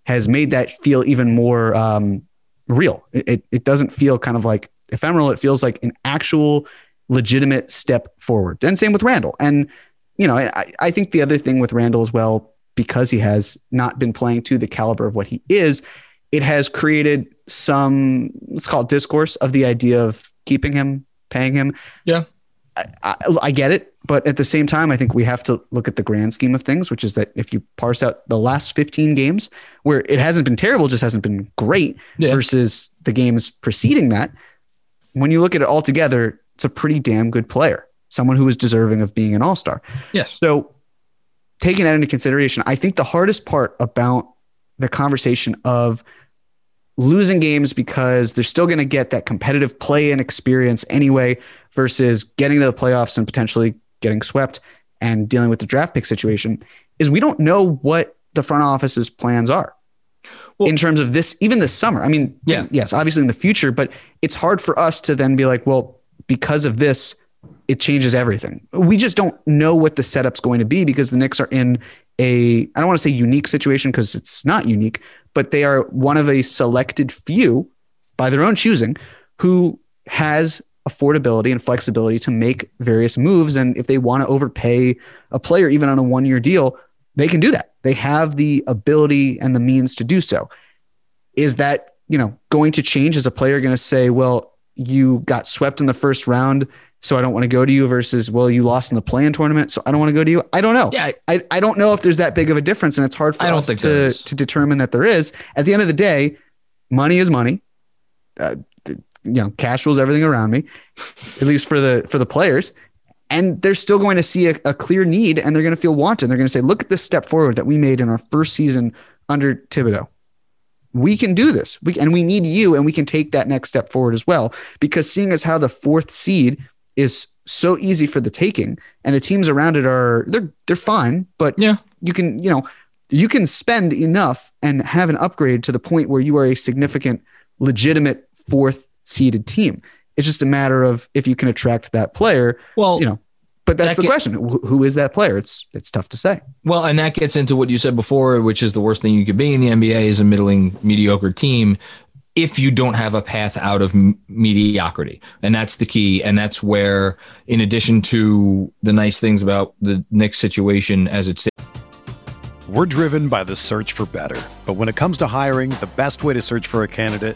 has 0.05 0.29
made 0.29 0.51
that 0.51 0.71
feel 0.71 1.03
even 1.03 1.35
more 1.35 1.75
um, 1.75 2.23
real. 2.69 3.05
It, 3.11 3.43
it 3.51 3.65
doesn't 3.65 3.91
feel 3.91 4.17
kind 4.17 4.37
of 4.37 4.45
like 4.45 4.69
ephemeral. 4.91 5.31
It 5.31 5.39
feels 5.39 5.63
like 5.63 5.81
an 5.83 5.91
actual 6.05 6.67
legitimate 7.09 7.71
step 7.71 8.07
forward. 8.19 8.63
And 8.63 8.77
same 8.77 8.93
with 8.93 9.03
Randle. 9.03 9.35
And, 9.39 9.67
you 10.17 10.27
know, 10.27 10.37
I, 10.37 10.71
I 10.79 10.91
think 10.91 11.11
the 11.11 11.21
other 11.21 11.37
thing 11.37 11.59
with 11.59 11.73
Randle 11.73 12.01
as 12.01 12.13
well, 12.13 12.53
because 12.75 13.09
he 13.09 13.19
has 13.19 13.57
not 13.71 13.99
been 13.99 14.13
playing 14.13 14.43
to 14.43 14.57
the 14.57 14.67
caliber 14.67 15.05
of 15.05 15.15
what 15.15 15.27
he 15.27 15.41
is, 15.49 15.81
it 16.31 16.43
has 16.43 16.69
created 16.69 17.33
some, 17.47 18.29
let's 18.47 18.67
call 18.67 18.81
it 18.81 18.89
discourse 18.89 19.35
of 19.37 19.51
the 19.51 19.65
idea 19.65 20.03
of 20.03 20.31
keeping 20.45 20.73
him, 20.73 21.05
paying 21.29 21.53
him. 21.53 21.75
Yeah. 22.05 22.25
I, 23.03 23.15
I, 23.41 23.51
get 23.51 23.71
it, 23.71 23.93
but 24.05 24.25
at 24.25 24.37
the 24.37 24.45
same 24.45 24.65
time, 24.65 24.89
I 24.89 24.95
think 24.95 25.13
we 25.13 25.25
have 25.25 25.43
to 25.43 25.61
look 25.71 25.89
at 25.89 25.97
the 25.97 26.03
grand 26.03 26.33
scheme 26.33 26.55
of 26.55 26.61
things, 26.61 26.89
which 26.89 27.03
is 27.03 27.15
that 27.15 27.31
if 27.35 27.51
you 27.51 27.61
parse 27.75 28.01
out 28.01 28.27
the 28.29 28.37
last 28.37 28.73
15 28.75 29.15
games 29.15 29.49
where 29.83 30.01
it 30.07 30.17
hasn't 30.17 30.45
been 30.45 30.55
terrible, 30.55 30.87
just 30.87 31.01
hasn't 31.01 31.23
been 31.23 31.51
great, 31.57 31.97
yeah. 32.17 32.33
versus 32.33 32.89
the 33.03 33.11
games 33.11 33.49
preceding 33.49 34.09
that, 34.09 34.31
when 35.13 35.31
you 35.31 35.41
look 35.41 35.55
at 35.55 35.61
it 35.61 35.67
all 35.67 35.81
together, 35.81 36.39
it's 36.55 36.65
a 36.65 36.69
pretty 36.69 36.99
damn 36.99 37.31
good 37.31 37.47
player, 37.47 37.87
someone 38.09 38.37
who 38.37 38.47
is 38.47 38.57
deserving 38.57 39.01
of 39.01 39.15
being 39.15 39.35
an 39.35 39.41
all 39.41 39.55
star. 39.55 39.81
Yes. 40.13 40.31
So, 40.31 40.75
taking 41.59 41.85
that 41.85 41.95
into 41.95 42.07
consideration, 42.07 42.63
I 42.65 42.75
think 42.75 42.95
the 42.95 43.03
hardest 43.03 43.45
part 43.45 43.75
about 43.79 44.27
the 44.77 44.87
conversation 44.87 45.55
of 45.65 46.03
losing 46.97 47.39
games 47.39 47.71
because 47.71 48.33
they're 48.33 48.43
still 48.43 48.65
going 48.65 48.77
to 48.77 48.85
get 48.85 49.09
that 49.11 49.25
competitive 49.25 49.77
play 49.79 50.11
and 50.11 50.19
experience 50.19 50.83
anyway 50.89 51.37
versus 51.71 52.23
getting 52.23 52.59
to 52.59 52.65
the 52.65 52.73
playoffs 52.73 53.17
and 53.17 53.25
potentially 53.25 53.73
getting 54.01 54.21
swept 54.21 54.59
and 54.99 55.29
dealing 55.29 55.49
with 55.49 55.59
the 55.59 55.65
draft 55.65 55.93
pick 55.93 56.05
situation 56.05 56.59
is 56.99 57.09
we 57.09 57.21
don't 57.21 57.39
know 57.39 57.75
what 57.81 58.17
the 58.33 58.43
front 58.43 58.63
office's 58.63 59.09
plans 59.09 59.49
are 59.49 59.73
well, 60.59 60.69
in 60.69 60.75
terms 60.75 60.99
of 60.99 61.13
this 61.13 61.35
even 61.39 61.59
this 61.59 61.73
summer. 61.73 62.03
I 62.03 62.07
mean 62.07 62.37
yeah. 62.45 62.67
yes 62.71 62.93
obviously 62.93 63.21
in 63.21 63.27
the 63.27 63.33
future 63.33 63.71
but 63.71 63.91
it's 64.21 64.35
hard 64.35 64.61
for 64.61 64.77
us 64.77 65.01
to 65.01 65.15
then 65.15 65.35
be 65.35 65.45
like 65.45 65.65
well 65.65 65.99
because 66.27 66.65
of 66.65 66.77
this 66.77 67.15
it 67.67 67.79
changes 67.79 68.15
everything. 68.15 68.67
We 68.73 68.97
just 68.97 69.15
don't 69.15 69.39
know 69.47 69.75
what 69.75 69.95
the 69.95 70.03
setup's 70.03 70.39
going 70.39 70.59
to 70.59 70.65
be 70.65 70.85
because 70.85 71.11
the 71.11 71.17
Knicks 71.17 71.39
are 71.39 71.47
in 71.51 71.79
a 72.19 72.61
I 72.75 72.79
don't 72.79 72.87
want 72.87 72.97
to 72.97 73.03
say 73.03 73.11
unique 73.11 73.47
situation 73.47 73.91
because 73.91 74.15
it's 74.15 74.45
not 74.45 74.67
unique, 74.67 75.01
but 75.33 75.51
they 75.51 75.63
are 75.63 75.83
one 75.89 76.17
of 76.17 76.29
a 76.29 76.41
selected 76.41 77.11
few 77.11 77.69
by 78.17 78.29
their 78.29 78.43
own 78.43 78.55
choosing 78.55 78.97
who 79.39 79.79
has 80.07 80.61
affordability 80.87 81.51
and 81.51 81.61
flexibility 81.61 82.19
to 82.19 82.31
make 82.31 82.69
various 82.79 83.17
moves. 83.17 83.55
And 83.55 83.77
if 83.77 83.87
they 83.87 83.97
want 83.97 84.23
to 84.23 84.27
overpay 84.27 84.95
a 85.31 85.39
player, 85.39 85.69
even 85.69 85.87
on 85.89 85.99
a 85.99 86.03
one 86.03 86.25
year 86.25 86.39
deal, 86.39 86.77
they 87.15 87.27
can 87.27 87.39
do 87.39 87.51
that. 87.51 87.73
They 87.81 87.93
have 87.93 88.35
the 88.35 88.63
ability 88.67 89.39
and 89.39 89.55
the 89.55 89.59
means 89.59 89.95
to 89.95 90.03
do 90.03 90.21
so. 90.21 90.49
Is 91.33 91.57
that, 91.57 91.95
you 92.07 92.17
know, 92.17 92.37
going 92.49 92.71
to 92.73 92.81
change? 92.81 93.17
Is 93.17 93.25
a 93.25 93.31
player 93.31 93.61
going 93.61 93.73
to 93.73 93.77
say, 93.77 94.09
well, 94.09 94.53
you 94.75 95.19
got 95.19 95.47
swept 95.47 95.79
in 95.79 95.85
the 95.85 95.93
first 95.93 96.27
round 96.27 96.67
so 97.01 97.17
I 97.17 97.21
don't 97.21 97.33
want 97.33 97.43
to 97.43 97.47
go 97.47 97.65
to 97.65 97.71
you 97.71 97.87
versus 97.87 98.29
well 98.29 98.49
you 98.49 98.63
lost 98.63 98.91
in 98.91 98.95
the 98.95 99.01
play-in 99.01 99.31
tournament 99.31 99.71
so 99.71 99.81
I 99.85 99.91
don't 99.91 99.99
want 99.99 100.09
to 100.09 100.13
go 100.13 100.23
to 100.23 100.31
you. 100.31 100.43
I 100.51 100.61
don't 100.61 100.73
know. 100.73 100.89
Yeah, 100.91 101.11
I, 101.27 101.41
I 101.49 101.59
don't 101.59 101.77
know 101.77 101.93
if 101.93 102.01
there's 102.01 102.17
that 102.17 102.35
big 102.35 102.49
of 102.49 102.57
a 102.57 102.61
difference 102.61 102.97
and 102.97 103.05
it's 103.05 103.15
hard 103.15 103.35
for 103.35 103.43
I 103.43 103.51
us 103.51 103.67
to 103.67 104.11
to 104.11 104.35
determine 104.35 104.79
that 104.79 104.91
there 104.91 105.05
is. 105.05 105.33
At 105.55 105.65
the 105.65 105.73
end 105.73 105.81
of 105.81 105.87
the 105.87 105.93
day, 105.93 106.37
money 106.89 107.17
is 107.17 107.29
money. 107.29 107.61
Uh, 108.39 108.55
you 109.23 109.33
know, 109.33 109.51
cash 109.51 109.85
rules 109.85 109.99
everything 109.99 110.23
around 110.23 110.51
me, 110.51 110.65
at 110.97 111.43
least 111.43 111.67
for 111.67 111.79
the 111.79 112.05
for 112.07 112.17
the 112.17 112.25
players. 112.25 112.73
And 113.29 113.61
they're 113.61 113.75
still 113.75 113.99
going 113.99 114.17
to 114.17 114.23
see 114.23 114.47
a, 114.47 114.55
a 114.65 114.73
clear 114.73 115.05
need 115.05 115.37
and 115.37 115.55
they're 115.55 115.63
going 115.63 115.75
to 115.75 115.81
feel 115.81 115.95
wanted. 115.95 116.27
They're 116.27 116.37
going 116.37 116.47
to 116.47 116.51
say, 116.51 116.61
look 116.61 116.81
at 116.81 116.89
this 116.89 117.03
step 117.03 117.25
forward 117.25 117.55
that 117.57 117.65
we 117.65 117.77
made 117.77 118.01
in 118.01 118.09
our 118.09 118.17
first 118.17 118.53
season 118.53 118.93
under 119.27 119.55
Thibodeau 119.55 120.07
we 120.93 121.15
can 121.15 121.33
do 121.33 121.51
this. 121.51 121.79
We, 121.83 121.95
and 121.99 122.11
we 122.11 122.23
need 122.23 122.47
you, 122.47 122.75
and 122.75 122.85
we 122.85 122.91
can 122.91 123.05
take 123.05 123.31
that 123.31 123.47
next 123.47 123.69
step 123.69 123.91
forward 123.91 124.13
as 124.13 124.25
well. 124.25 124.53
Because 124.79 125.07
seeing 125.07 125.31
as 125.31 125.43
how 125.43 125.57
the 125.57 125.69
fourth 125.69 126.09
seed 126.09 126.57
is 126.95 127.27
so 127.45 127.77
easy 127.77 128.05
for 128.05 128.19
the 128.19 128.29
taking 128.29 128.77
and 129.03 129.15
the 129.15 129.19
teams 129.19 129.49
around 129.49 129.77
it 129.77 129.85
are 129.85 130.25
they're 130.27 130.51
they're 130.67 130.75
fine 130.75 131.25
but 131.37 131.57
yeah 131.57 131.77
you 132.01 132.13
can 132.13 132.37
you 132.43 132.49
know 132.49 132.61
you 133.09 133.27
can 133.27 133.47
spend 133.47 133.91
enough 133.91 134.51
and 134.61 134.83
have 134.83 135.09
an 135.09 135.17
upgrade 135.17 135.63
to 135.63 135.71
the 135.71 135.79
point 135.79 136.09
where 136.09 136.21
you 136.21 136.37
are 136.37 136.45
a 136.45 136.55
significant 136.55 137.23
legitimate 137.59 138.27
fourth 138.49 138.87
seeded 139.05 139.47
team 139.47 139.81
it's 140.19 140.27
just 140.27 140.41
a 140.41 140.45
matter 140.45 140.83
of 140.83 141.09
if 141.13 141.27
you 141.27 141.35
can 141.35 141.47
attract 141.47 141.93
that 141.93 142.13
player 142.13 142.59
well 142.75 142.99
you 142.99 143.05
know 143.05 143.17
but 143.65 143.77
that's 143.77 143.95
that 143.95 144.01
the 144.01 144.07
get, 144.07 144.09
question 144.09 144.33
who 144.33 144.83
is 144.83 144.95
that 144.95 145.13
player 145.13 145.37
it's 145.37 145.65
it's 145.73 145.89
tough 145.89 146.09
to 146.09 146.17
say 146.17 146.41
well 146.65 146.85
and 146.85 146.99
that 146.99 147.13
gets 147.13 147.35
into 147.35 147.55
what 147.55 147.69
you 147.69 147.77
said 147.77 147.95
before 147.95 148.41
which 148.41 148.61
is 148.61 148.73
the 148.73 148.81
worst 148.81 149.01
thing 149.01 149.13
you 149.13 149.25
could 149.25 149.37
be 149.37 149.53
in 149.53 149.61
the 149.61 149.67
nba 149.67 150.01
is 150.01 150.19
a 150.19 150.25
middling 150.25 150.75
mediocre 150.83 151.31
team 151.31 151.77
if 152.35 152.57
you 152.57 152.71
don't 152.71 152.93
have 152.93 153.13
a 153.15 153.21
path 153.21 153.57
out 153.57 153.81
of 153.81 153.93
mediocrity. 154.29 155.21
And 155.41 155.53
that's 155.53 155.75
the 155.75 155.85
key. 155.85 156.23
And 156.23 156.37
that's 156.37 156.63
where, 156.63 157.17
in 157.47 157.59
addition 157.59 158.01
to 158.03 158.71
the 158.81 158.93
nice 158.93 159.19
things 159.19 159.43
about 159.43 159.73
the 159.81 160.05
Knicks 160.09 160.37
situation 160.37 161.07
as 161.07 161.27
it's. 161.27 161.49
We're 162.69 162.85
driven 162.85 163.27
by 163.29 163.43
the 163.43 163.55
search 163.55 163.93
for 163.93 164.05
better. 164.05 164.41
But 164.65 164.73
when 164.73 164.87
it 164.87 164.95
comes 164.95 165.17
to 165.17 165.27
hiring, 165.27 165.71
the 165.71 165.89
best 165.95 166.23
way 166.23 166.33
to 166.33 166.41
search 166.41 166.67
for 166.67 166.83
a 166.83 166.87
candidate 166.87 167.35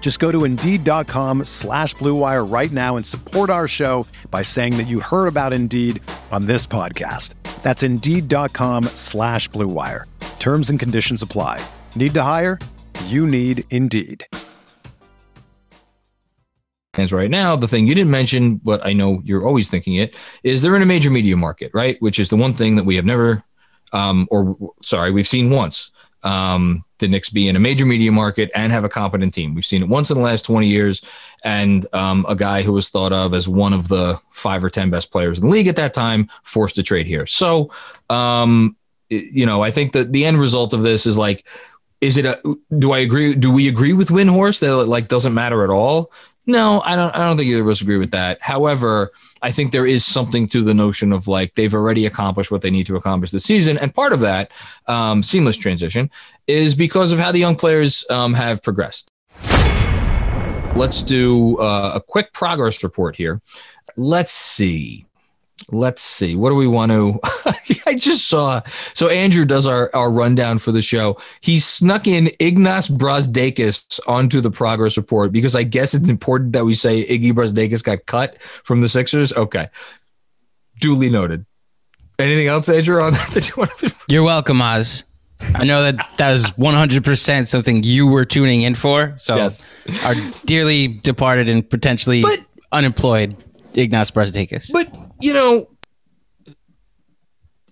Just 0.00 0.20
go 0.20 0.30
to 0.30 0.44
Indeed.com 0.44 1.46
slash 1.46 1.96
BlueWire 1.96 2.48
right 2.48 2.70
now 2.70 2.96
and 2.96 3.04
support 3.04 3.50
our 3.50 3.66
show 3.66 4.06
by 4.30 4.42
saying 4.42 4.76
that 4.76 4.86
you 4.86 5.00
heard 5.00 5.26
about 5.26 5.52
Indeed 5.52 6.00
on 6.30 6.46
this 6.46 6.64
podcast. 6.64 7.34
That's 7.64 7.82
Indeed.com 7.82 8.84
slash 8.94 9.50
BlueWire. 9.50 10.04
Terms 10.38 10.70
and 10.70 10.78
conditions 10.78 11.22
apply. 11.22 11.60
Need 11.96 12.14
to 12.14 12.22
hire? 12.22 12.60
You 13.06 13.26
need 13.26 13.64
Indeed 13.70 14.24
And 16.94 17.12
right 17.12 17.30
now. 17.30 17.56
The 17.56 17.68
thing 17.68 17.88
you 17.88 17.94
didn't 17.96 18.12
mention, 18.12 18.56
but 18.56 18.86
I 18.86 18.92
know 18.92 19.20
you're 19.24 19.44
always 19.44 19.68
thinking 19.68 19.96
it, 19.96 20.14
is 20.44 20.62
they're 20.62 20.76
in 20.76 20.82
a 20.82 20.86
major 20.86 21.10
media 21.10 21.36
market, 21.36 21.72
right? 21.74 21.96
Which 22.00 22.20
is 22.20 22.30
the 22.30 22.36
one 22.36 22.52
thing 22.52 22.76
that 22.76 22.84
we 22.84 22.96
have 22.96 23.04
never, 23.04 23.42
um, 23.92 24.28
or 24.30 24.56
sorry, 24.82 25.10
we've 25.10 25.28
seen 25.28 25.50
once. 25.50 25.90
Um, 26.22 26.84
the 26.98 27.08
Knicks 27.08 27.30
be 27.30 27.48
in 27.48 27.56
a 27.56 27.60
major 27.60 27.84
media 27.84 28.10
market 28.10 28.50
and 28.54 28.72
have 28.72 28.84
a 28.84 28.88
competent 28.88 29.34
team. 29.34 29.54
We've 29.54 29.66
seen 29.66 29.82
it 29.82 29.88
once 29.88 30.10
in 30.10 30.16
the 30.16 30.22
last 30.22 30.42
20 30.42 30.66
years, 30.66 31.04
and 31.44 31.86
um, 31.92 32.24
a 32.28 32.34
guy 32.34 32.62
who 32.62 32.72
was 32.72 32.88
thought 32.88 33.12
of 33.12 33.34
as 33.34 33.48
one 33.48 33.72
of 33.72 33.88
the 33.88 34.18
five 34.30 34.64
or 34.64 34.70
10 34.70 34.90
best 34.90 35.12
players 35.12 35.38
in 35.38 35.46
the 35.46 35.52
league 35.52 35.66
at 35.66 35.76
that 35.76 35.94
time 35.94 36.30
forced 36.42 36.76
to 36.76 36.82
trade 36.82 37.06
here. 37.06 37.26
So, 37.26 37.70
um, 38.08 38.76
you 39.08 39.46
know, 39.46 39.62
I 39.62 39.70
think 39.70 39.92
that 39.92 40.12
the 40.12 40.24
end 40.24 40.38
result 40.40 40.72
of 40.72 40.82
this 40.82 41.06
is 41.06 41.18
like, 41.18 41.46
is 42.00 42.16
it 42.16 42.24
a, 42.24 42.40
do 42.78 42.92
I 42.92 42.98
agree? 42.98 43.34
Do 43.34 43.52
we 43.52 43.68
agree 43.68 43.92
with 43.92 44.08
Windhorst 44.08 44.60
that 44.60 44.80
it 44.80 44.86
like 44.86 45.08
doesn't 45.08 45.34
matter 45.34 45.64
at 45.64 45.70
all? 45.70 46.12
No, 46.46 46.80
I 46.84 46.94
don't. 46.94 47.14
I 47.14 47.18
don't 47.18 47.36
think 47.36 47.48
either 47.50 47.62
of 47.62 47.68
us 47.68 47.82
agree 47.82 47.96
with 47.98 48.12
that. 48.12 48.40
However, 48.40 49.12
I 49.42 49.52
think 49.52 49.72
there 49.72 49.86
is 49.86 50.04
something 50.04 50.48
to 50.48 50.62
the 50.62 50.74
notion 50.74 51.12
of 51.12 51.28
like 51.28 51.54
they've 51.54 51.74
already 51.74 52.06
accomplished 52.06 52.50
what 52.50 52.62
they 52.62 52.70
need 52.70 52.86
to 52.86 52.96
accomplish 52.96 53.30
this 53.30 53.44
season, 53.44 53.78
and 53.78 53.94
part 53.94 54.12
of 54.12 54.20
that 54.20 54.50
um, 54.86 55.22
seamless 55.22 55.56
transition 55.56 56.10
is 56.46 56.74
because 56.74 57.12
of 57.12 57.18
how 57.18 57.32
the 57.32 57.38
young 57.38 57.56
players 57.56 58.04
um, 58.10 58.34
have 58.34 58.62
progressed. 58.62 59.10
Let's 60.74 61.02
do 61.02 61.56
uh, 61.58 61.92
a 61.94 62.00
quick 62.00 62.32
progress 62.32 62.82
report 62.82 63.16
here. 63.16 63.40
Let's 63.96 64.32
see 64.32 65.05
let's 65.72 66.02
see 66.02 66.36
what 66.36 66.50
do 66.50 66.54
we 66.54 66.66
want 66.66 66.92
to 66.92 67.18
i 67.86 67.94
just 67.94 68.28
saw 68.28 68.60
so 68.94 69.08
andrew 69.08 69.44
does 69.44 69.66
our, 69.66 69.90
our 69.94 70.12
rundown 70.12 70.58
for 70.58 70.70
the 70.70 70.82
show 70.82 71.16
he 71.40 71.58
snuck 71.58 72.06
in 72.06 72.26
ignas 72.38 72.90
brazdeikis 72.90 73.98
onto 74.06 74.40
the 74.40 74.50
progress 74.50 74.96
report 74.96 75.32
because 75.32 75.56
i 75.56 75.62
guess 75.62 75.94
it's 75.94 76.08
important 76.08 76.52
that 76.52 76.64
we 76.64 76.74
say 76.74 77.04
iggy 77.08 77.32
brazdeikis 77.32 77.82
got 77.82 78.04
cut 78.06 78.40
from 78.40 78.80
the 78.80 78.88
sixers 78.88 79.32
okay 79.32 79.68
Duly 80.80 81.08
noted. 81.08 81.46
Anything 82.18 82.46
else, 82.46 82.68
Andrew, 82.68 83.00
on 83.00 83.12
that? 83.14 83.94
You're 84.08 84.22
welcome, 84.22 84.60
Oz. 84.60 85.04
I 85.54 85.64
know 85.64 85.82
that 85.82 85.96
that 86.16 86.30
was 86.30 86.46
100% 86.52 87.46
something 87.46 87.82
you 87.82 88.06
were 88.06 88.24
tuning 88.24 88.62
in 88.62 88.74
for. 88.74 89.14
So, 89.18 89.36
yes. 89.36 89.62
our 90.04 90.14
dearly 90.46 90.88
departed 90.88 91.48
and 91.48 91.68
potentially 91.68 92.22
but, 92.22 92.38
unemployed 92.72 93.36
Ignas 93.76 94.12
Brazdeikis. 94.12 94.72
But, 94.72 94.92
you 95.20 95.34
know, 95.34 95.68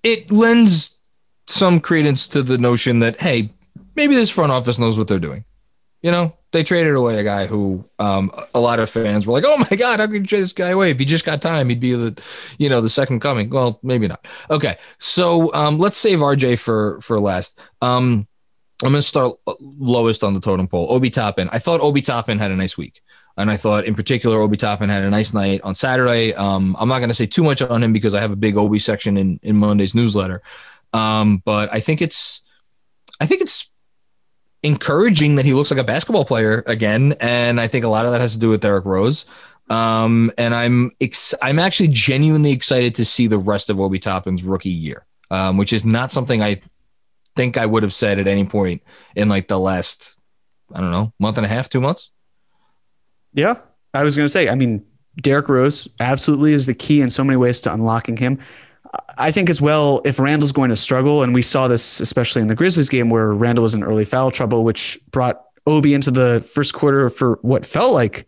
it 0.03 0.31
lends 0.31 1.01
some 1.47 1.81
credence 1.81 2.29
to 2.29 2.43
the 2.43 2.59
notion 2.59 3.01
that, 3.01 3.21
hey, 3.21 3.51
maybe 3.97 4.15
this 4.15 4.31
front 4.31 4.53
office 4.53 4.79
knows 4.79 4.99
what 4.99 5.09
they're 5.09 5.19
doing. 5.19 5.45
You 6.03 6.11
know, 6.11 6.37
they 6.53 6.63
traded 6.63 6.95
away 6.95 7.19
a 7.19 7.25
guy 7.25 7.47
who 7.47 7.83
um, 7.99 8.31
a 8.55 8.61
lot 8.61 8.79
of 8.79 8.91
fans 8.91 9.27
were 9.27 9.33
like, 9.33 9.45
"Oh 9.47 9.65
my 9.71 9.75
god, 9.75 10.01
how 10.01 10.07
could 10.07 10.17
you 10.17 10.27
trade 10.27 10.43
this 10.43 10.53
guy 10.53 10.69
away? 10.69 10.91
If 10.91 10.99
he 10.99 11.07
just 11.07 11.25
got 11.25 11.41
time, 11.41 11.71
he'd 11.71 11.81
be 11.81 11.95
the, 11.95 12.23
you 12.59 12.69
know, 12.69 12.83
the 12.83 12.91
second 12.91 13.21
coming." 13.21 13.49
Well, 13.49 13.81
maybe 13.83 14.07
not. 14.07 14.27
Okay, 14.51 14.77
so 14.99 15.53
um, 15.55 15.79
let's 15.79 15.97
save 15.97 16.19
RJ 16.19 16.59
for 16.59 17.01
for 17.01 17.19
last. 17.19 17.59
Um, 17.81 18.29
I'm 18.83 18.91
going 18.91 19.01
to 19.01 19.03
start 19.03 19.33
lowest 19.61 20.23
on 20.23 20.35
the 20.35 20.41
totem 20.41 20.69
pole. 20.69 20.87
Obi 20.91 21.09
Toppin. 21.09 21.49
I 21.53 21.59
thought 21.59 21.81
Obi 21.81 22.03
Toppin 22.03 22.39
had 22.39 22.51
a 22.51 22.57
nice 22.57 22.77
week. 22.77 23.01
And 23.37 23.51
I 23.51 23.57
thought, 23.57 23.85
in 23.85 23.95
particular, 23.95 24.39
Obi 24.39 24.57
Toppin 24.57 24.89
had 24.89 25.03
a 25.03 25.11
nice 25.11 25.35
night 25.35 25.61
on 25.63 25.75
Saturday. 25.75 26.35
Um, 26.35 26.77
I'm 26.79 26.89
not 26.89 26.99
going 26.99 27.09
to 27.09 27.15
say 27.15 27.27
too 27.27 27.43
much 27.43 27.63
on 27.63 27.83
him 27.83 27.93
because 27.93 28.15
I 28.15 28.21
have 28.21 28.31
a 28.31 28.37
big 28.37 28.57
Obi 28.57 28.79
section 28.79 29.17
in, 29.17 29.41
in 29.43 29.57
Monday's 29.57 29.95
newsletter. 29.95 30.43
Um, 30.93 31.43
but 31.45 31.73
I 31.73 31.81
think 31.81 32.01
it's, 32.01 32.43
I 33.21 33.27
think 33.27 33.43
it's 33.43 33.73
encouraging 34.65 35.37
that 35.37 35.45
he 35.45 35.53
looks 35.53 35.71
like 35.71 35.81
a 35.81 35.85
basketball 35.85 36.25
player 36.25 36.65
again, 36.67 37.15
and 37.21 37.61
I 37.61 37.69
think 37.69 37.85
a 37.85 37.89
lot 37.89 38.07
of 38.07 38.13
that 38.13 38.21
has 38.21 38.33
to 38.33 38.39
do 38.41 38.51
with 38.51 38.63
Derrick 38.63 38.85
Rose. 38.85 39.27
Um, 39.71 40.33
and 40.37 40.55
I'm 40.55 40.91
ex- 41.01 41.35
I'm 41.41 41.59
actually 41.59 41.89
genuinely 41.89 42.53
excited 42.53 42.95
to 42.97 43.05
see 43.05 43.27
the 43.27 43.39
rest 43.39 43.71
of 43.71 43.81
Obi 43.81 43.99
Toppin's 43.99 44.43
rookie 44.43 44.71
year, 44.71 45.07
um, 45.31 45.57
which 45.57 45.73
is 45.73 45.85
not 45.85 46.13
something 46.13 46.43
I 46.43 46.61
think 47.37 47.57
I 47.57 47.67
would 47.67 47.83
have 47.83 47.95
said 47.95 48.19
at 48.19 48.27
any 48.27 48.45
point 48.45 48.83
in 49.17 49.29
like 49.29 49.49
the 49.49 49.59
last 49.59 50.17
I 50.73 50.81
don't 50.81 50.91
know 50.91 51.13
month 51.19 51.39
and 51.39 51.47
a 51.47 51.49
half, 51.49 51.69
two 51.69 51.81
months. 51.81 52.11
Yeah, 53.35 53.59
I 53.93 54.03
was 54.03 54.17
going 54.17 54.25
to 54.25 54.31
say. 54.31 54.49
I 54.49 54.55
mean, 54.55 54.85
Derrick 55.21 55.49
Rose 55.49 55.89
absolutely 56.01 56.55
is 56.55 56.67
the 56.67 56.75
key 56.75 57.01
in 57.01 57.11
so 57.11 57.23
many 57.23 57.37
ways 57.37 57.61
to 57.63 57.73
unlocking 57.73 58.17
him. 58.17 58.39
I 59.19 59.33
think 59.33 59.51
as 59.51 59.61
well, 59.61 60.01
if 60.05 60.19
Randle's 60.19 60.53
going 60.53 60.71
to 60.71 60.77
struggle, 60.77 61.23
and 61.23 61.35
we 61.35 61.43
saw 61.43 61.69
this 61.69 62.01
especially 62.01 62.43
in 62.43 62.49
the 62.49 62.55
Grizzlies 62.55 62.89
game 62.89 63.11
where 63.11 63.33
Randall 63.33 63.63
was 63.63 63.75
in 63.75 63.83
early 63.83 64.05
foul 64.05 64.31
trouble, 64.31 64.65
which 64.65 64.99
brought 65.11 65.45
Obi 65.67 65.95
into 65.95 66.11
the 66.11 66.47
first 66.55 66.75
quarter 66.75 67.09
for 67.09 67.39
what 67.43 67.67
felt 67.67 67.93
like. 67.93 68.27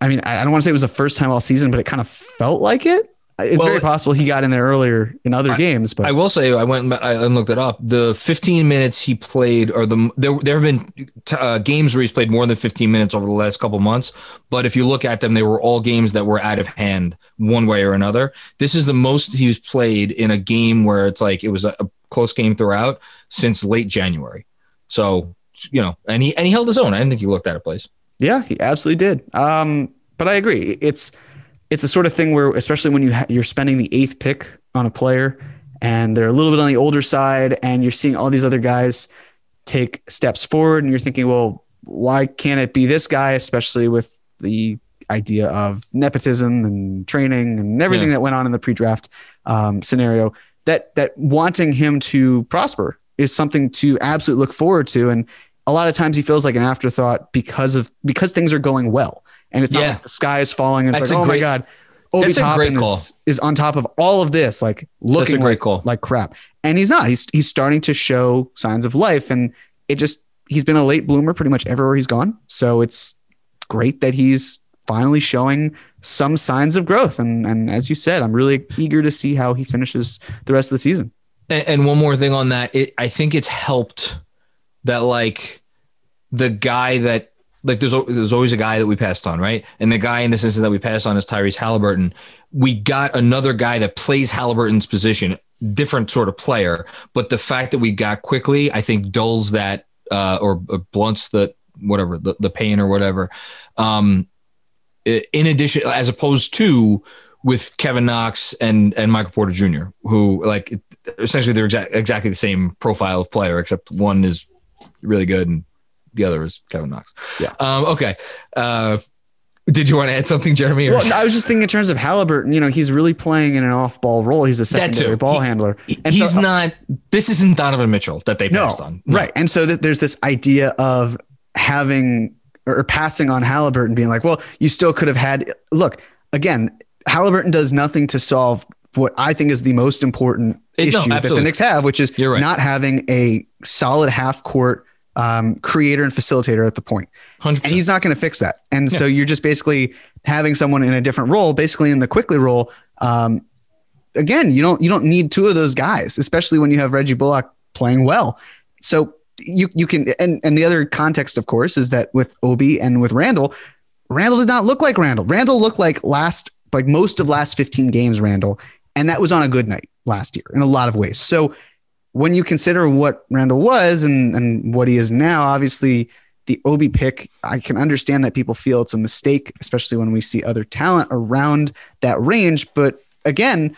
I 0.00 0.08
mean, 0.08 0.20
I 0.20 0.42
don't 0.42 0.52
want 0.52 0.62
to 0.62 0.64
say 0.64 0.70
it 0.70 0.72
was 0.72 0.82
the 0.82 0.88
first 0.88 1.18
time 1.18 1.30
all 1.30 1.40
season, 1.40 1.70
but 1.70 1.80
it 1.80 1.84
kind 1.84 2.00
of 2.00 2.08
felt 2.08 2.62
like 2.62 2.86
it. 2.86 3.08
It's 3.38 3.58
well, 3.58 3.68
very 3.68 3.80
possible 3.80 4.14
he 4.14 4.24
got 4.24 4.44
in 4.44 4.50
there 4.50 4.64
earlier 4.64 5.14
in 5.24 5.34
other 5.34 5.52
I, 5.52 5.56
games, 5.58 5.92
but 5.92 6.06
I 6.06 6.12
will 6.12 6.30
say 6.30 6.54
I 6.54 6.64
went 6.64 6.90
and 6.90 7.34
looked 7.34 7.50
it 7.50 7.58
up. 7.58 7.76
The 7.80 8.14
15 8.14 8.66
minutes 8.66 9.02
he 9.02 9.14
played, 9.14 9.70
or 9.70 9.84
the 9.84 10.10
there 10.16 10.38
there 10.40 10.58
have 10.58 10.62
been 10.62 11.10
uh, 11.38 11.58
games 11.58 11.94
where 11.94 12.00
he's 12.00 12.12
played 12.12 12.30
more 12.30 12.46
than 12.46 12.56
15 12.56 12.90
minutes 12.90 13.14
over 13.14 13.26
the 13.26 13.32
last 13.32 13.58
couple 13.58 13.78
months. 13.78 14.12
But 14.48 14.64
if 14.64 14.74
you 14.74 14.86
look 14.86 15.04
at 15.04 15.20
them, 15.20 15.34
they 15.34 15.42
were 15.42 15.60
all 15.60 15.80
games 15.80 16.14
that 16.14 16.24
were 16.24 16.40
out 16.40 16.58
of 16.58 16.68
hand 16.68 17.18
one 17.36 17.66
way 17.66 17.84
or 17.84 17.92
another. 17.92 18.32
This 18.56 18.74
is 18.74 18.86
the 18.86 18.94
most 18.94 19.34
he's 19.34 19.58
played 19.58 20.12
in 20.12 20.30
a 20.30 20.38
game 20.38 20.84
where 20.84 21.06
it's 21.06 21.20
like 21.20 21.44
it 21.44 21.50
was 21.50 21.66
a, 21.66 21.76
a 21.78 21.90
close 22.08 22.32
game 22.32 22.56
throughout 22.56 23.00
since 23.28 23.62
late 23.62 23.88
January. 23.88 24.46
So 24.88 25.34
you 25.70 25.82
know, 25.82 25.98
and 26.08 26.22
he 26.22 26.34
and 26.38 26.46
he 26.46 26.52
held 26.52 26.68
his 26.68 26.78
own. 26.78 26.94
I 26.94 26.98
didn't 26.98 27.10
think 27.10 27.20
he 27.20 27.26
looked 27.26 27.46
out 27.46 27.56
of 27.56 27.64
place. 27.64 27.88
Yeah, 28.18 28.44
he 28.44 28.58
absolutely 28.60 28.96
did. 28.96 29.34
Um, 29.34 29.92
but 30.16 30.26
I 30.26 30.34
agree. 30.34 30.78
It's 30.80 31.12
it's 31.70 31.82
the 31.82 31.88
sort 31.88 32.06
of 32.06 32.12
thing 32.12 32.32
where, 32.32 32.50
especially 32.50 32.90
when 32.92 33.02
you 33.02 33.12
ha- 33.12 33.26
you're 33.28 33.42
spending 33.42 33.78
the 33.78 33.92
eighth 33.92 34.18
pick 34.18 34.48
on 34.74 34.86
a 34.86 34.90
player 34.90 35.38
and 35.82 36.16
they're 36.16 36.28
a 36.28 36.32
little 36.32 36.52
bit 36.52 36.60
on 36.60 36.68
the 36.68 36.76
older 36.76 37.02
side, 37.02 37.58
and 37.62 37.82
you're 37.82 37.92
seeing 37.92 38.16
all 38.16 38.30
these 38.30 38.44
other 38.44 38.58
guys 38.58 39.08
take 39.66 40.02
steps 40.08 40.44
forward, 40.44 40.84
and 40.84 40.90
you're 40.90 40.98
thinking, 40.98 41.26
well, 41.26 41.64
why 41.84 42.26
can't 42.26 42.60
it 42.60 42.72
be 42.72 42.86
this 42.86 43.06
guy? 43.06 43.32
Especially 43.32 43.88
with 43.88 44.16
the 44.38 44.78
idea 45.10 45.48
of 45.48 45.82
nepotism 45.92 46.64
and 46.64 47.06
training 47.06 47.58
and 47.58 47.82
everything 47.82 48.08
yeah. 48.08 48.14
that 48.14 48.20
went 48.20 48.34
on 48.34 48.46
in 48.46 48.52
the 48.52 48.58
pre-draft 48.58 49.08
um, 49.44 49.82
scenario. 49.82 50.32
That 50.64 50.94
that 50.96 51.12
wanting 51.16 51.72
him 51.72 52.00
to 52.00 52.44
prosper 52.44 52.98
is 53.18 53.34
something 53.34 53.70
to 53.70 53.98
absolutely 54.00 54.40
look 54.40 54.52
forward 54.52 54.88
to, 54.88 55.10
and 55.10 55.28
a 55.66 55.72
lot 55.72 55.88
of 55.88 55.94
times 55.94 56.16
he 56.16 56.22
feels 56.22 56.44
like 56.44 56.54
an 56.54 56.62
afterthought 56.62 57.32
because 57.32 57.76
of 57.76 57.90
because 58.04 58.32
things 58.32 58.52
are 58.52 58.58
going 58.58 58.92
well 58.92 59.24
and 59.52 59.64
it's 59.64 59.74
yeah. 59.74 59.90
like 59.90 60.02
the 60.02 60.08
sky 60.08 60.40
is 60.40 60.52
falling. 60.52 60.86
And 60.86 60.96
it's 60.96 61.00
that's 61.00 61.12
like, 61.12 61.20
oh 61.20 61.24
great, 61.24 61.36
my 61.36 61.40
god, 61.40 61.66
Obi 62.12 62.32
Toppin 62.32 62.82
is, 62.82 63.12
is 63.26 63.38
on 63.38 63.54
top 63.54 63.76
of 63.76 63.86
all 63.98 64.22
of 64.22 64.32
this, 64.32 64.62
like 64.62 64.88
looking 65.00 65.40
like, 65.40 65.60
call. 65.60 65.82
like 65.84 66.00
crap. 66.00 66.34
And 66.62 66.78
he's 66.78 66.90
not. 66.90 67.08
He's 67.08 67.26
he's 67.32 67.48
starting 67.48 67.80
to 67.82 67.94
show 67.94 68.50
signs 68.54 68.84
of 68.84 68.94
life, 68.94 69.30
and 69.30 69.52
it 69.88 69.96
just 69.96 70.20
he's 70.48 70.64
been 70.64 70.76
a 70.76 70.84
late 70.84 71.06
bloomer 71.06 71.34
pretty 71.34 71.50
much 71.50 71.66
everywhere 71.66 71.94
he's 71.94 72.06
gone. 72.06 72.38
So 72.46 72.80
it's 72.80 73.16
great 73.68 74.00
that 74.00 74.14
he's 74.14 74.60
finally 74.86 75.20
showing 75.20 75.76
some 76.02 76.36
signs 76.36 76.76
of 76.76 76.86
growth. 76.86 77.18
And 77.18 77.46
and 77.46 77.70
as 77.70 77.88
you 77.88 77.94
said, 77.94 78.22
I'm 78.22 78.32
really 78.32 78.66
eager 78.76 79.02
to 79.02 79.10
see 79.10 79.34
how 79.34 79.54
he 79.54 79.64
finishes 79.64 80.18
the 80.44 80.52
rest 80.52 80.70
of 80.70 80.74
the 80.74 80.80
season. 80.80 81.12
And, 81.48 81.66
and 81.68 81.86
one 81.86 81.98
more 81.98 82.16
thing 82.16 82.32
on 82.32 82.48
that, 82.48 82.74
it, 82.74 82.94
I 82.98 83.08
think 83.08 83.34
it's 83.34 83.48
helped 83.48 84.18
that 84.84 84.98
like 84.98 85.62
the 86.32 86.50
guy 86.50 86.98
that 86.98 87.32
like 87.66 87.80
there's 87.80 87.92
there's 88.06 88.32
always 88.32 88.52
a 88.52 88.56
guy 88.56 88.78
that 88.78 88.86
we 88.86 88.96
passed 88.96 89.26
on, 89.26 89.40
right? 89.40 89.64
And 89.80 89.90
the 89.90 89.98
guy 89.98 90.20
in 90.20 90.30
this 90.30 90.44
instance 90.44 90.62
that 90.62 90.70
we 90.70 90.78
passed 90.78 91.06
on 91.06 91.16
is 91.16 91.26
Tyrese 91.26 91.56
Halliburton. 91.56 92.14
We 92.52 92.78
got 92.78 93.16
another 93.16 93.52
guy 93.52 93.78
that 93.80 93.96
plays 93.96 94.30
Halliburton's 94.30 94.86
position, 94.86 95.38
different 95.74 96.10
sort 96.10 96.28
of 96.28 96.36
player, 96.36 96.86
but 97.12 97.28
the 97.28 97.38
fact 97.38 97.72
that 97.72 97.78
we 97.78 97.90
got 97.90 98.22
Quickley, 98.22 98.72
I 98.72 98.80
think 98.80 99.10
dulls 99.10 99.50
that 99.50 99.86
uh, 100.10 100.38
or, 100.40 100.62
or 100.68 100.78
blunts 100.78 101.28
the 101.30 101.54
whatever 101.80 102.18
the, 102.18 102.36
the 102.38 102.50
pain 102.50 102.78
or 102.78 102.86
whatever. 102.86 103.28
Um, 103.76 104.28
in 105.04 105.46
addition, 105.46 105.82
as 105.86 106.08
opposed 106.08 106.54
to 106.54 107.02
with 107.42 107.76
Kevin 107.76 108.06
Knox 108.06 108.54
and 108.54 108.94
and 108.94 109.10
Michael 109.10 109.32
Porter 109.32 109.52
Jr., 109.52 109.86
who 110.02 110.44
like 110.46 110.72
essentially 111.18 111.52
they're 111.52 111.68
exa- 111.68 111.92
exactly 111.92 112.30
the 112.30 112.36
same 112.36 112.76
profile 112.78 113.20
of 113.20 113.30
player, 113.30 113.58
except 113.58 113.90
one 113.90 114.24
is 114.24 114.46
really 115.02 115.26
good 115.26 115.48
and 115.48 115.64
the 116.16 116.24
other 116.24 116.42
is 116.42 116.62
Kevin 116.70 116.90
Knox. 116.90 117.14
Yeah. 117.40 117.54
Um, 117.60 117.84
okay. 117.84 118.16
Uh, 118.56 118.98
did 119.68 119.88
you 119.88 119.96
want 119.96 120.08
to 120.10 120.14
add 120.14 120.28
something, 120.28 120.54
Jeremy? 120.54 120.90
Well, 120.90 121.12
I 121.12 121.24
was 121.24 121.32
just 121.32 121.48
thinking 121.48 121.62
in 121.62 121.68
terms 121.68 121.88
of 121.88 121.96
Halliburton. 121.96 122.52
You 122.52 122.60
know, 122.60 122.68
he's 122.68 122.92
really 122.92 123.14
playing 123.14 123.56
in 123.56 123.64
an 123.64 123.72
off-ball 123.72 124.22
role. 124.22 124.44
He's 124.44 124.60
a 124.60 124.66
secondary 124.66 125.16
ball 125.16 125.40
he, 125.40 125.46
handler. 125.46 125.76
And 126.04 126.14
he's 126.14 126.34
so, 126.34 126.40
not. 126.40 126.72
This 127.10 127.28
isn't 127.28 127.56
Donovan 127.56 127.90
Mitchell 127.90 128.22
that 128.26 128.38
they 128.38 128.48
passed 128.48 128.78
no, 128.78 128.86
on, 128.86 129.02
no. 129.06 129.16
right? 129.16 129.32
And 129.34 129.50
so 129.50 129.66
that 129.66 129.82
there's 129.82 129.98
this 129.98 130.16
idea 130.22 130.68
of 130.78 131.16
having 131.56 132.36
or 132.64 132.84
passing 132.84 133.28
on 133.28 133.42
Halliburton, 133.42 133.96
being 133.96 134.08
like, 134.08 134.22
well, 134.22 134.40
you 134.60 134.68
still 134.68 134.92
could 134.92 135.08
have 135.08 135.16
had. 135.16 135.52
Look, 135.72 136.00
again, 136.32 136.78
Halliburton 137.08 137.50
does 137.50 137.72
nothing 137.72 138.06
to 138.08 138.20
solve 138.20 138.64
what 138.94 139.14
I 139.18 139.32
think 139.32 139.50
is 139.50 139.62
the 139.62 139.72
most 139.72 140.02
important 140.02 140.60
it, 140.78 140.88
issue 140.88 141.08
no, 141.08 141.20
that 141.20 141.28
the 141.28 141.42
Knicks 141.42 141.58
have, 141.58 141.84
which 141.84 142.00
is 142.00 142.16
right. 142.18 142.40
not 142.40 142.60
having 142.60 143.04
a 143.10 143.46
solid 143.64 144.10
half 144.10 144.42
court 144.44 144.85
um, 145.16 145.56
creator 145.56 146.04
and 146.04 146.12
facilitator 146.12 146.66
at 146.66 146.74
the 146.74 146.82
point. 146.82 147.08
100%. 147.40 147.64
And 147.64 147.72
he's 147.72 147.88
not 147.88 148.02
going 148.02 148.14
to 148.14 148.20
fix 148.20 148.38
that. 148.38 148.60
And 148.70 148.90
yeah. 148.90 148.98
so 148.98 149.06
you're 149.06 149.26
just 149.26 149.42
basically 149.42 149.94
having 150.24 150.54
someone 150.54 150.82
in 150.82 150.92
a 150.92 151.00
different 151.00 151.30
role, 151.30 151.52
basically 151.52 151.90
in 151.90 151.98
the 151.98 152.06
Quickley 152.06 152.38
role. 152.38 152.70
Um, 152.98 153.44
again, 154.14 154.50
you 154.50 154.62
don't 154.62 154.80
you 154.80 154.88
don't 154.88 155.04
need 155.04 155.32
two 155.32 155.46
of 155.46 155.54
those 155.54 155.74
guys, 155.74 156.18
especially 156.18 156.58
when 156.58 156.70
you 156.70 156.78
have 156.78 156.92
Reggie 156.92 157.14
Bullock 157.14 157.52
playing 157.74 158.04
well. 158.04 158.38
So 158.82 159.14
you 159.40 159.68
you 159.74 159.86
can 159.86 160.08
and 160.18 160.40
and 160.44 160.56
the 160.56 160.64
other 160.64 160.84
context, 160.84 161.38
of 161.38 161.46
course, 161.46 161.76
is 161.76 161.90
that 161.90 162.12
with 162.14 162.36
Obi 162.42 162.80
and 162.80 163.00
with 163.00 163.12
Randle, 163.12 163.54
Randle 164.08 164.38
did 164.38 164.48
not 164.48 164.64
look 164.64 164.82
like 164.82 164.98
Randle. 164.98 165.24
Randle 165.24 165.60
looked 165.60 165.78
like 165.78 166.02
last 166.04 166.50
like 166.72 166.86
most 166.86 167.20
of 167.20 167.28
last 167.28 167.56
15 167.56 167.88
games, 167.88 168.20
Randle, 168.20 168.60
and 168.94 169.08
that 169.08 169.20
was 169.20 169.32
on 169.32 169.42
a 169.42 169.48
good 169.48 169.68
night 169.68 169.88
last 170.04 170.36
year 170.36 170.44
in 170.52 170.60
a 170.60 170.66
lot 170.66 170.88
of 170.88 170.96
ways. 170.96 171.18
So 171.18 171.54
when 172.16 172.34
you 172.34 172.42
consider 172.42 172.88
what 172.88 173.26
Randle 173.28 173.60
was 173.60 174.02
and, 174.02 174.34
and 174.34 174.74
what 174.74 174.88
he 174.88 174.96
is 174.96 175.10
now, 175.10 175.44
obviously 175.44 176.08
the 176.46 176.58
Obi 176.64 176.88
pick, 176.88 177.30
I 177.44 177.58
can 177.58 177.76
understand 177.76 178.24
that 178.24 178.32
people 178.32 178.54
feel 178.54 178.80
it's 178.80 178.94
a 178.94 178.98
mistake, 178.98 179.52
especially 179.60 179.98
when 179.98 180.12
we 180.12 180.22
see 180.22 180.42
other 180.42 180.64
talent 180.64 181.08
around 181.10 181.72
that 182.00 182.18
range. 182.18 182.72
But 182.72 182.94
again, 183.26 183.76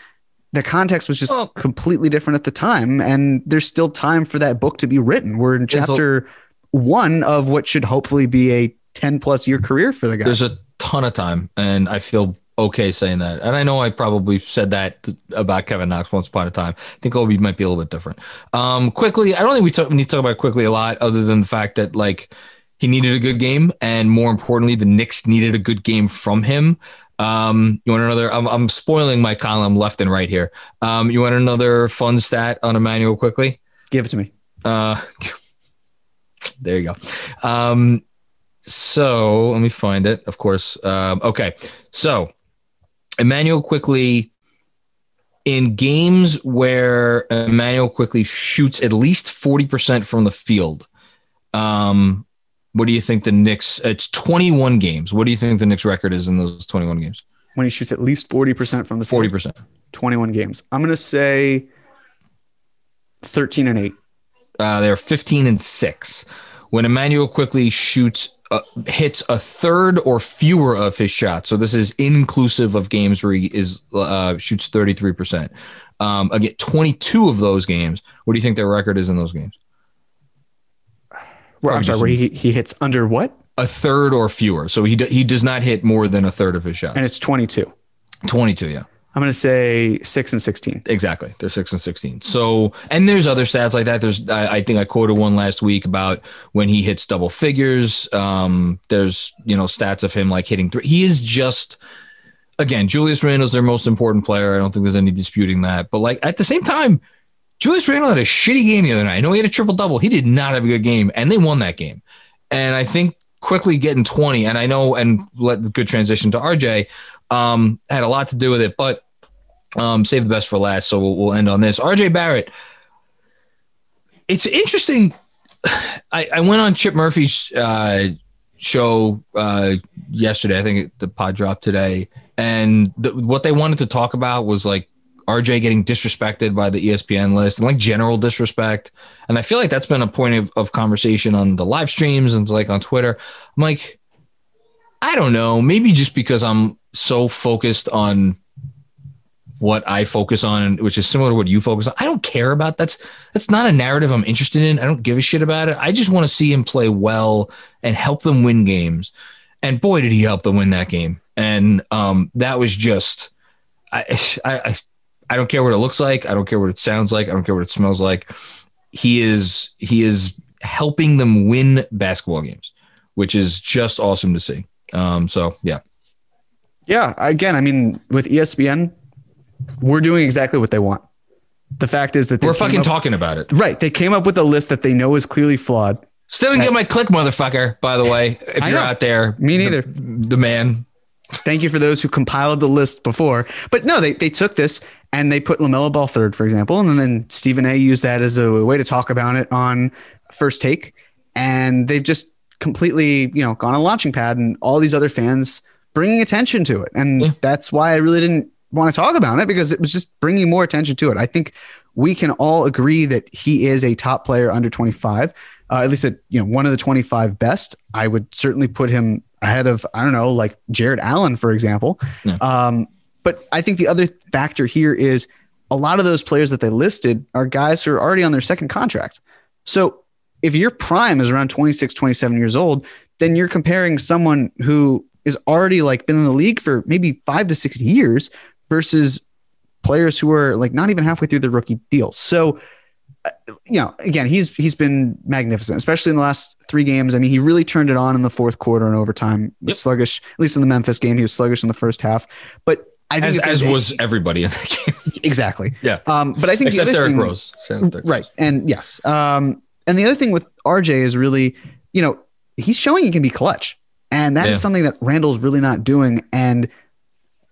the 0.53 0.63
context 0.63 1.09
was 1.09 1.19
just 1.19 1.33
completely 1.55 2.07
different 2.07 2.35
at 2.35 2.45
the 2.45 2.51
time. 2.51 3.01
And 3.01 3.43
there's 3.45 3.65
still 3.65 3.89
time 3.89 4.23
for 4.23 4.39
that 4.39 4.61
book 4.61 4.77
to 4.77 4.87
be 4.87 4.99
written. 4.99 5.37
We're 5.37 5.57
in 5.57 5.67
chapter 5.67 6.19
a, 6.19 6.23
one 6.71 7.23
of 7.23 7.49
what 7.49 7.67
should 7.67 7.83
hopefully 7.83 8.25
be 8.25 8.53
a 8.53 8.73
10 8.93 9.19
plus 9.19 9.49
year 9.49 9.59
career 9.59 9.91
for 9.91 10.07
the 10.07 10.15
guy. 10.15 10.23
There's 10.23 10.41
a 10.41 10.57
ton 10.77 11.03
of 11.03 11.11
time. 11.11 11.49
And 11.57 11.89
I 11.89 11.99
feel 11.99 12.37
okay 12.59 12.91
saying 12.91 13.19
that. 13.19 13.41
And 13.41 13.55
I 13.55 13.63
know 13.63 13.79
I 13.79 13.89
probably 13.89 14.39
said 14.39 14.71
that 14.71 15.07
about 15.35 15.65
Kevin 15.65 15.89
Knox 15.89 16.11
once 16.11 16.27
upon 16.27 16.47
a 16.47 16.51
time. 16.51 16.75
I 16.77 16.99
think 17.01 17.15
Obi 17.15 17.37
might 17.37 17.57
be 17.57 17.63
a 17.63 17.69
little 17.69 17.83
bit 17.83 17.89
different. 17.89 18.19
Um, 18.53 18.91
Quickley, 18.91 19.35
I 19.35 19.39
don't 19.39 19.53
think 19.53 19.63
we, 19.63 19.71
talk, 19.71 19.89
we 19.89 19.95
need 19.95 20.09
to 20.09 20.15
talk 20.15 20.19
about 20.19 20.37
Quickley 20.37 20.65
a 20.65 20.71
lot, 20.71 20.97
other 20.99 21.23
than 21.23 21.41
the 21.41 21.47
fact 21.47 21.75
that 21.75 21.95
like 21.95 22.33
he 22.77 22.87
needed 22.87 23.15
a 23.15 23.19
good 23.19 23.39
game, 23.39 23.71
and 23.81 24.09
more 24.09 24.31
importantly, 24.31 24.75
the 24.75 24.85
Knicks 24.85 25.27
needed 25.27 25.55
a 25.55 25.59
good 25.59 25.83
game 25.83 26.07
from 26.07 26.43
him. 26.43 26.77
Um, 27.19 27.81
you 27.83 27.91
want 27.91 28.03
another? 28.03 28.31
I'm, 28.31 28.47
I'm 28.47 28.69
spoiling 28.69 29.21
my 29.21 29.35
column 29.35 29.75
left 29.75 29.99
and 29.99 30.09
right 30.09 30.29
here. 30.29 30.51
Um, 30.81 31.11
you 31.11 31.21
want 31.21 31.35
another 31.35 31.89
fun 31.89 32.17
stat 32.19 32.59
on 32.63 32.77
Immanuel 32.77 33.17
Quickley? 33.17 33.59
Give 33.91 34.05
it 34.05 34.09
to 34.09 34.17
me. 34.17 34.31
Uh, 34.63 35.01
there 36.61 36.79
you 36.79 36.93
go. 36.93 37.47
Um, 37.47 38.03
so 38.61 39.49
let 39.51 39.61
me 39.61 39.69
find 39.69 40.05
it. 40.05 40.23
Of 40.25 40.37
course. 40.37 40.81
Um, 40.83 41.19
okay. 41.23 41.55
So 41.91 42.31
Immanuel 43.19 43.61
Quickley 43.61 44.31
in 45.45 45.75
games 45.75 46.43
where 46.43 47.25
Immanuel 47.29 47.89
Quickley 47.89 48.23
shoots 48.23 48.81
at 48.81 48.93
least 48.93 49.27
40% 49.27 50.05
from 50.05 50.23
the 50.23 50.31
field. 50.31 50.87
Um, 51.53 52.25
what 52.73 52.85
do 52.87 52.93
you 52.93 53.01
think 53.01 53.23
the 53.23 53.31
Knicks? 53.31 53.79
It's 53.79 54.09
21 54.09 54.79
games. 54.79 55.13
What 55.13 55.25
do 55.25 55.31
you 55.31 55.37
think 55.37 55.59
the 55.59 55.65
Knicks 55.65 55.85
record 55.85 56.13
is 56.13 56.27
in 56.27 56.37
those 56.37 56.65
21 56.65 56.99
games? 56.99 57.23
When 57.55 57.65
he 57.65 57.69
shoots 57.69 57.91
at 57.91 58.01
least 58.01 58.29
40% 58.29 58.85
from 58.85 58.99
the 58.99 59.05
40%. 59.05 59.41
Field, 59.41 59.65
21 59.91 60.31
games. 60.31 60.63
I'm 60.71 60.81
going 60.81 60.89
to 60.89 60.97
say 60.97 61.67
13 63.23 63.67
and 63.67 63.79
8. 63.79 63.93
Uh, 64.59 64.81
they're 64.81 64.95
15 64.95 65.47
and 65.47 65.61
6. 65.61 66.25
When 66.69 66.85
Immanuel 66.85 67.27
Quickley 67.27 67.69
shoots 67.69 68.37
uh, 68.51 68.61
hits 68.87 69.23
a 69.29 69.37
third 69.37 69.99
or 69.99 70.19
fewer 70.19 70.75
of 70.75 70.97
his 70.97 71.11
shots. 71.11 71.49
So 71.49 71.57
this 71.57 71.73
is 71.73 71.91
inclusive 71.91 72.75
of 72.75 72.89
games 72.89 73.23
where 73.23 73.33
he 73.33 73.47
is 73.47 73.83
uh, 73.93 74.37
shoots 74.37 74.67
33%. 74.69 75.49
Um, 75.99 76.31
again, 76.31 76.55
22 76.57 77.29
of 77.29 77.37
those 77.37 77.65
games. 77.65 78.01
What 78.25 78.33
do 78.33 78.37
you 78.39 78.43
think 78.43 78.55
their 78.55 78.67
record 78.67 78.97
is 78.97 79.09
in 79.09 79.17
those 79.17 79.33
games? 79.33 79.57
Well, 81.61 81.75
I'm 81.75 81.83
sorry, 81.83 81.99
where 81.99 82.09
he, 82.09 82.29
he 82.29 82.51
hits 82.51 82.73
under 82.79 83.05
what? 83.07 83.35
A 83.57 83.67
third 83.67 84.13
or 84.13 84.29
fewer. 84.29 84.69
So 84.69 84.85
he, 84.85 84.95
d- 84.95 85.07
he 85.07 85.23
does 85.23 85.43
not 85.43 85.61
hit 85.61 85.83
more 85.83 86.07
than 86.07 86.23
a 86.23 86.31
third 86.31 86.55
of 86.55 86.63
his 86.63 86.77
shots. 86.77 86.95
And 86.95 87.05
it's 87.05 87.19
22. 87.19 87.71
22, 88.27 88.69
yeah. 88.69 88.83
I'm 89.15 89.21
going 89.21 89.29
to 89.31 89.37
say 89.37 89.99
six 90.03 90.33
and 90.33 90.41
16. 90.41 90.83
Exactly. 90.85 91.33
They're 91.39 91.49
six 91.49 91.71
and 91.71 91.81
16. 91.81 92.21
So, 92.21 92.73
and 92.91 93.09
there's 93.09 93.25
other 93.25 93.43
stats 93.43 93.73
like 93.73 93.85
that. 93.85 94.01
There's, 94.01 94.29
I, 94.29 94.57
I 94.57 94.63
think 94.63 94.77
I 94.77 94.85
quoted 94.85 95.17
one 95.17 95.35
last 95.35 95.63
week 95.63 95.85
about 95.85 96.21
when 96.51 96.69
he 96.69 96.83
hits 96.83 97.07
double 97.07 97.29
figures. 97.29 98.07
Um, 98.13 98.79
there's, 98.89 99.33
you 99.45 99.57
know, 99.57 99.63
stats 99.63 100.03
of 100.03 100.13
him 100.13 100.29
like 100.29 100.47
hitting 100.47 100.69
three. 100.69 100.85
He 100.85 101.03
is 101.03 101.21
just, 101.21 101.81
again, 102.59 102.87
Julius 102.87 103.23
Randle's 103.23 103.51
their 103.51 103.63
most 103.63 103.87
important 103.87 104.25
player. 104.25 104.55
I 104.55 104.59
don't 104.59 104.71
think 104.71 104.85
there's 104.85 104.95
any 104.95 105.11
disputing 105.11 105.63
that. 105.63 105.89
But 105.89 105.99
like 105.99 106.19
at 106.21 106.37
the 106.37 106.43
same 106.43 106.61
time, 106.61 107.01
Julius 107.57 107.89
Randle 107.89 108.09
had 108.09 108.19
a 108.19 108.23
shitty 108.23 108.65
game 108.65 108.83
the 108.83 108.93
other 108.93 109.03
night. 109.03 109.17
I 109.17 109.21
know 109.21 109.31
he 109.31 109.39
had 109.39 109.49
a 109.49 109.51
triple 109.51 109.73
double. 109.73 109.97
He 109.97 110.09
did 110.09 110.27
not 110.27 110.53
have 110.53 110.63
a 110.63 110.67
good 110.67 110.83
game, 110.83 111.11
and 111.15 111.31
they 111.31 111.37
won 111.37 111.59
that 111.59 111.77
game. 111.77 112.01
And 112.51 112.75
I 112.75 112.83
think 112.83 113.17
Quickley 113.41 113.77
getting 113.77 114.03
20, 114.03 114.45
and 114.45 114.57
I 114.57 114.65
know, 114.65 114.95
and 114.95 115.27
let 115.35 115.73
good 115.73 115.87
transition 115.87 116.31
to 116.31 116.39
RJ 116.39 116.87
um, 117.29 117.79
had 117.89 118.03
a 118.03 118.07
lot 118.07 118.29
to 118.29 118.35
do 118.35 118.51
with 118.51 118.61
it, 118.61 118.75
but 118.77 119.03
um, 119.75 120.05
save 120.05 120.23
the 120.23 120.29
best 120.29 120.47
for 120.47 120.57
last. 120.57 120.87
So 120.87 120.99
we'll, 120.99 121.15
we'll 121.15 121.33
end 121.33 121.49
on 121.49 121.61
this. 121.61 121.79
RJ 121.79 122.13
Barrett. 122.13 122.51
It's 124.27 124.45
interesting. 124.45 125.13
I, 126.11 126.27
I 126.33 126.41
went 126.41 126.61
on 126.61 126.73
Chip 126.73 126.95
Murphy's 126.95 127.51
uh, 127.51 128.09
show 128.57 129.23
uh, 129.35 129.75
yesterday. 130.09 130.59
I 130.59 130.63
think 130.63 130.97
the 130.97 131.07
pod 131.07 131.35
dropped 131.35 131.63
today. 131.63 132.09
And 132.37 132.93
the, 132.97 133.11
what 133.13 133.43
they 133.43 133.51
wanted 133.51 133.79
to 133.79 133.85
talk 133.85 134.13
about 134.13 134.45
was 134.45 134.65
like 134.65 134.89
RJ 135.27 135.61
getting 135.61 135.85
disrespected 135.85 136.55
by 136.55 136.71
the 136.71 136.89
ESPN 136.89 137.35
list 137.35 137.59
and 137.59 137.67
like 137.67 137.77
general 137.77 138.17
disrespect. 138.17 138.91
And 139.27 139.37
I 139.37 139.43
feel 139.43 139.59
like 139.59 139.69
that's 139.69 139.85
been 139.85 140.01
a 140.01 140.07
point 140.07 140.35
of, 140.35 140.51
of 140.55 140.71
conversation 140.71 141.35
on 141.35 141.55
the 141.55 141.65
live 141.65 141.89
streams 141.89 142.33
and 142.33 142.49
like 142.49 142.69
on 142.69 142.79
Twitter. 142.79 143.17
I'm 143.55 143.61
like, 143.61 143.99
I 145.01 145.15
don't 145.15 145.33
know. 145.33 145.61
Maybe 145.61 145.91
just 145.91 146.15
because 146.15 146.43
I'm 146.43 146.78
so 146.93 147.27
focused 147.27 147.89
on 147.89 148.37
what 149.59 149.83
I 149.85 150.05
focus 150.05 150.43
on, 150.43 150.77
which 150.77 150.97
is 150.97 151.05
similar 151.05 151.31
to 151.31 151.35
what 151.35 151.47
you 151.47 151.61
focus 151.61 151.87
on. 151.87 151.93
I 151.99 152.05
don't 152.05 152.23
care 152.23 152.51
about 152.51 152.77
that's 152.77 153.05
that's 153.33 153.51
not 153.51 153.67
a 153.67 153.71
narrative 153.71 154.11
I'm 154.11 154.23
interested 154.23 154.61
in. 154.61 154.79
I 154.79 154.85
don't 154.85 155.03
give 155.03 155.17
a 155.17 155.21
shit 155.21 155.41
about 155.41 155.69
it. 155.69 155.77
I 155.79 155.91
just 155.91 156.09
want 156.09 156.23
to 156.23 156.33
see 156.33 156.51
him 156.51 156.63
play 156.63 156.89
well 156.89 157.51
and 157.83 157.95
help 157.95 158.23
them 158.23 158.43
win 158.43 158.65
games. 158.65 159.11
And 159.61 159.81
boy, 159.81 160.01
did 160.01 160.13
he 160.13 160.21
help 160.21 160.43
them 160.43 160.55
win 160.55 160.69
that 160.69 160.87
game. 160.87 161.19
And 161.35 161.83
um, 161.91 162.31
that 162.35 162.57
was 162.57 162.75
just 162.75 163.31
I, 163.91 164.05
I 164.45 164.75
I 165.29 165.35
don't 165.35 165.49
care 165.49 165.63
what 165.63 165.73
it 165.73 165.77
looks 165.77 165.99
like. 165.99 166.25
I 166.25 166.33
don't 166.33 166.47
care 166.47 166.59
what 166.59 166.69
it 166.69 166.79
sounds 166.79 167.11
like. 167.11 167.27
I 167.27 167.31
don't 167.31 167.43
care 167.43 167.55
what 167.55 167.63
it 167.63 167.69
smells 167.69 168.01
like. 168.01 168.31
He 168.91 169.21
is 169.21 169.71
he 169.77 170.03
is 170.03 170.39
helping 170.61 171.17
them 171.17 171.47
win 171.47 171.85
basketball 171.91 172.41
games, 172.41 172.73
which 173.15 173.35
is 173.35 173.59
just 173.59 173.99
awesome 173.99 174.33
to 174.33 174.39
see. 174.39 174.65
Um, 174.93 175.27
so 175.27 175.55
yeah. 175.63 175.79
Yeah, 176.89 177.13
again, 177.19 177.55
I 177.55 177.61
mean, 177.61 177.99
with 178.09 178.25
ESPN, 178.25 178.91
we're 179.79 180.01
doing 180.01 180.25
exactly 180.25 180.57
what 180.57 180.71
they 180.71 180.79
want. 180.79 181.03
The 181.77 181.87
fact 181.87 182.15
is 182.15 182.29
that 182.29 182.41
we're 182.41 182.55
fucking 182.55 182.79
up, 182.79 182.85
talking 182.85 183.13
about 183.13 183.37
it. 183.37 183.51
Right. 183.51 183.79
They 183.79 183.91
came 183.91 184.11
up 184.11 184.25
with 184.25 184.39
a 184.39 184.43
list 184.43 184.69
that 184.69 184.81
they 184.81 184.95
know 184.95 185.13
is 185.13 185.27
clearly 185.27 185.55
flawed. 185.55 186.03
Still 186.27 186.49
didn't 186.49 186.63
get 186.63 186.73
my 186.73 186.83
click, 186.83 187.09
motherfucker, 187.09 187.79
by 187.79 187.95
the 187.95 188.05
way. 188.05 188.39
If 188.41 188.67
you're 188.67 188.79
out 188.79 188.99
there. 189.01 189.35
Me 189.37 189.59
neither. 189.59 189.83
The, 189.83 190.27
the, 190.29 190.37
man. 190.37 190.87
Thank 191.29 191.61
you 191.61 191.69
for 191.69 191.77
those 191.77 192.01
who 192.01 192.09
compiled 192.09 192.59
the 192.59 192.67
list 192.67 193.03
before. 193.03 193.45
But 193.69 193.85
no, 193.85 194.01
they, 194.01 194.13
they 194.13 194.31
took 194.31 194.55
this 194.55 194.81
and 195.13 195.31
they 195.31 195.39
put 195.39 195.59
LaMelo 195.59 195.93
Ball 195.93 196.07
third, 196.07 196.35
for 196.35 196.43
example. 196.43 196.79
And 196.79 196.99
then 196.99 197.29
Stephen 197.29 197.67
A 197.67 197.75
used 197.75 198.03
that 198.03 198.23
as 198.23 198.39
a 198.39 198.65
way 198.65 198.77
to 198.77 198.83
talk 198.83 199.11
about 199.11 199.35
it 199.35 199.51
on 199.51 199.91
first 200.31 200.59
take. 200.59 200.95
And 201.35 201.87
they've 201.87 202.01
just 202.01 202.33
completely, 202.59 203.31
you 203.35 203.43
know, 203.43 203.53
gone 203.53 203.75
on 203.75 203.79
a 203.79 203.83
launching 203.83 204.11
pad 204.11 204.37
and 204.37 204.57
all 204.59 204.79
these 204.79 204.95
other 204.95 205.09
fans 205.09 205.61
bringing 205.93 206.21
attention 206.21 206.63
to 206.65 206.81
it. 206.81 206.91
And 206.95 207.21
yeah. 207.21 207.31
that's 207.41 207.71
why 207.71 207.93
I 207.93 207.95
really 207.95 208.19
didn't 208.19 208.51
want 208.71 208.93
to 208.93 208.95
talk 208.95 209.15
about 209.15 209.39
it 209.39 209.47
because 209.47 209.71
it 209.71 209.79
was 209.79 209.91
just 209.91 210.17
bringing 210.19 210.49
more 210.49 210.63
attention 210.63 210.95
to 210.97 211.11
it. 211.11 211.17
I 211.17 211.25
think 211.25 211.53
we 211.95 212.15
can 212.15 212.31
all 212.31 212.65
agree 212.65 213.05
that 213.05 213.27
he 213.33 213.67
is 213.67 213.83
a 213.83 213.95
top 213.95 214.25
player 214.25 214.51
under 214.51 214.69
25, 214.69 215.33
uh, 215.69 215.81
at 215.83 215.89
least 215.89 216.05
at 216.05 216.19
you 216.29 216.39
know 216.39 216.45
one 216.45 216.65
of 216.65 216.71
the 216.71 216.77
25 216.77 217.39
best. 217.39 217.75
I 217.93 218.07
would 218.07 218.33
certainly 218.33 218.67
put 218.67 218.89
him 218.89 219.23
ahead 219.41 219.67
of 219.67 219.85
I 219.93 220.03
don't 220.03 220.13
know 220.13 220.31
like 220.31 220.57
Jarrett 220.71 220.99
Allen 220.99 221.35
for 221.35 221.51
example. 221.51 221.99
Yeah. 222.23 222.37
Um, 222.41 222.87
but 223.23 223.43
I 223.51 223.61
think 223.61 223.77
the 223.77 223.87
other 223.87 224.07
factor 224.31 224.65
here 224.65 224.93
is 224.93 225.27
a 225.71 225.75
lot 225.75 225.99
of 225.99 226.05
those 226.05 226.23
players 226.23 226.49
that 226.49 226.61
they 226.61 226.69
listed 226.69 227.25
are 227.33 227.45
guys 227.45 227.83
who 227.83 227.91
are 227.91 228.01
already 228.01 228.23
on 228.23 228.31
their 228.31 228.41
second 228.41 228.69
contract. 228.69 229.21
So 229.65 230.03
if 230.41 230.55
your 230.55 230.71
prime 230.71 231.19
is 231.21 231.29
around 231.29 231.49
26, 231.49 231.93
27 231.93 232.37
years 232.37 232.55
old, 232.55 232.85
then 233.19 233.35
you're 233.35 233.49
comparing 233.49 233.97
someone 233.97 234.51
who 234.59 235.05
is 235.29 235.37
already 235.47 235.81
like 235.81 236.05
been 236.05 236.17
in 236.17 236.25
the 236.25 236.31
league 236.31 236.59
for 236.59 236.83
maybe 236.85 237.21
five 237.25 237.47
to 237.47 237.55
six 237.55 237.79
years 237.79 238.29
versus 238.67 239.21
players 239.83 240.19
who 240.19 240.31
are 240.31 240.55
like 240.57 240.73
not 240.73 240.89
even 240.89 241.03
halfway 241.03 241.27
through 241.27 241.39
their 241.39 241.49
rookie 241.49 241.79
deal. 241.89 242.11
So, 242.11 242.59
uh, 243.25 243.29
you 243.65 243.79
know, 243.79 243.95
again, 243.99 244.27
he's 244.27 244.53
he's 244.55 244.75
been 244.75 245.17
magnificent, 245.25 245.77
especially 245.77 246.09
in 246.09 246.15
the 246.17 246.21
last 246.21 246.61
three 246.69 246.83
games. 246.83 247.15
I 247.15 247.19
mean, 247.19 247.29
he 247.29 247.39
really 247.39 247.63
turned 247.63 247.89
it 247.89 247.97
on 247.97 248.15
in 248.15 248.21
the 248.21 248.29
fourth 248.29 248.59
quarter 248.59 248.87
and 248.87 248.95
overtime. 248.95 249.55
Yep. 249.61 249.75
Sluggish, 249.75 250.21
at 250.33 250.39
least 250.39 250.55
in 250.55 250.61
the 250.61 250.67
Memphis 250.67 250.99
game, 250.99 251.15
he 251.15 251.21
was 251.21 251.33
sluggish 251.33 251.63
in 251.63 251.67
the 251.67 251.73
first 251.73 252.01
half. 252.01 252.27
But 252.65 252.85
I 253.11 253.19
think 253.19 253.45
as, 253.45 253.63
as 253.63 253.71
was 253.71 253.95
everybody 253.99 254.43
in 254.43 254.51
that 254.51 254.83
game. 254.85 254.95
exactly. 255.23 255.73
Yeah. 255.81 255.99
Um, 256.05 256.33
but 256.33 256.49
I 256.49 256.55
think 256.55 256.67
except 256.67 256.91
Derrick 256.91 257.15
Rose, 257.15 257.53
right? 258.03 258.25
And 258.37 258.69
yes. 258.69 259.03
Um, 259.03 259.61
and 259.87 259.97
the 259.97 260.05
other 260.05 260.15
thing 260.15 260.31
with 260.31 260.47
RJ 260.65 260.89
is 260.89 261.17
really, 261.17 261.55
you 261.91 262.01
know, 262.01 262.19
he's 262.57 262.77
showing 262.77 263.03
he 263.03 263.11
can 263.11 263.23
be 263.23 263.29
clutch, 263.29 263.79
and 264.11 264.37
that 264.37 264.45
yeah. 264.45 264.51
is 264.53 264.61
something 264.61 264.83
that 264.83 264.97
Randle's 265.01 265.37
really 265.37 265.61
not 265.61 265.83
doing. 265.83 266.23
And 266.33 266.69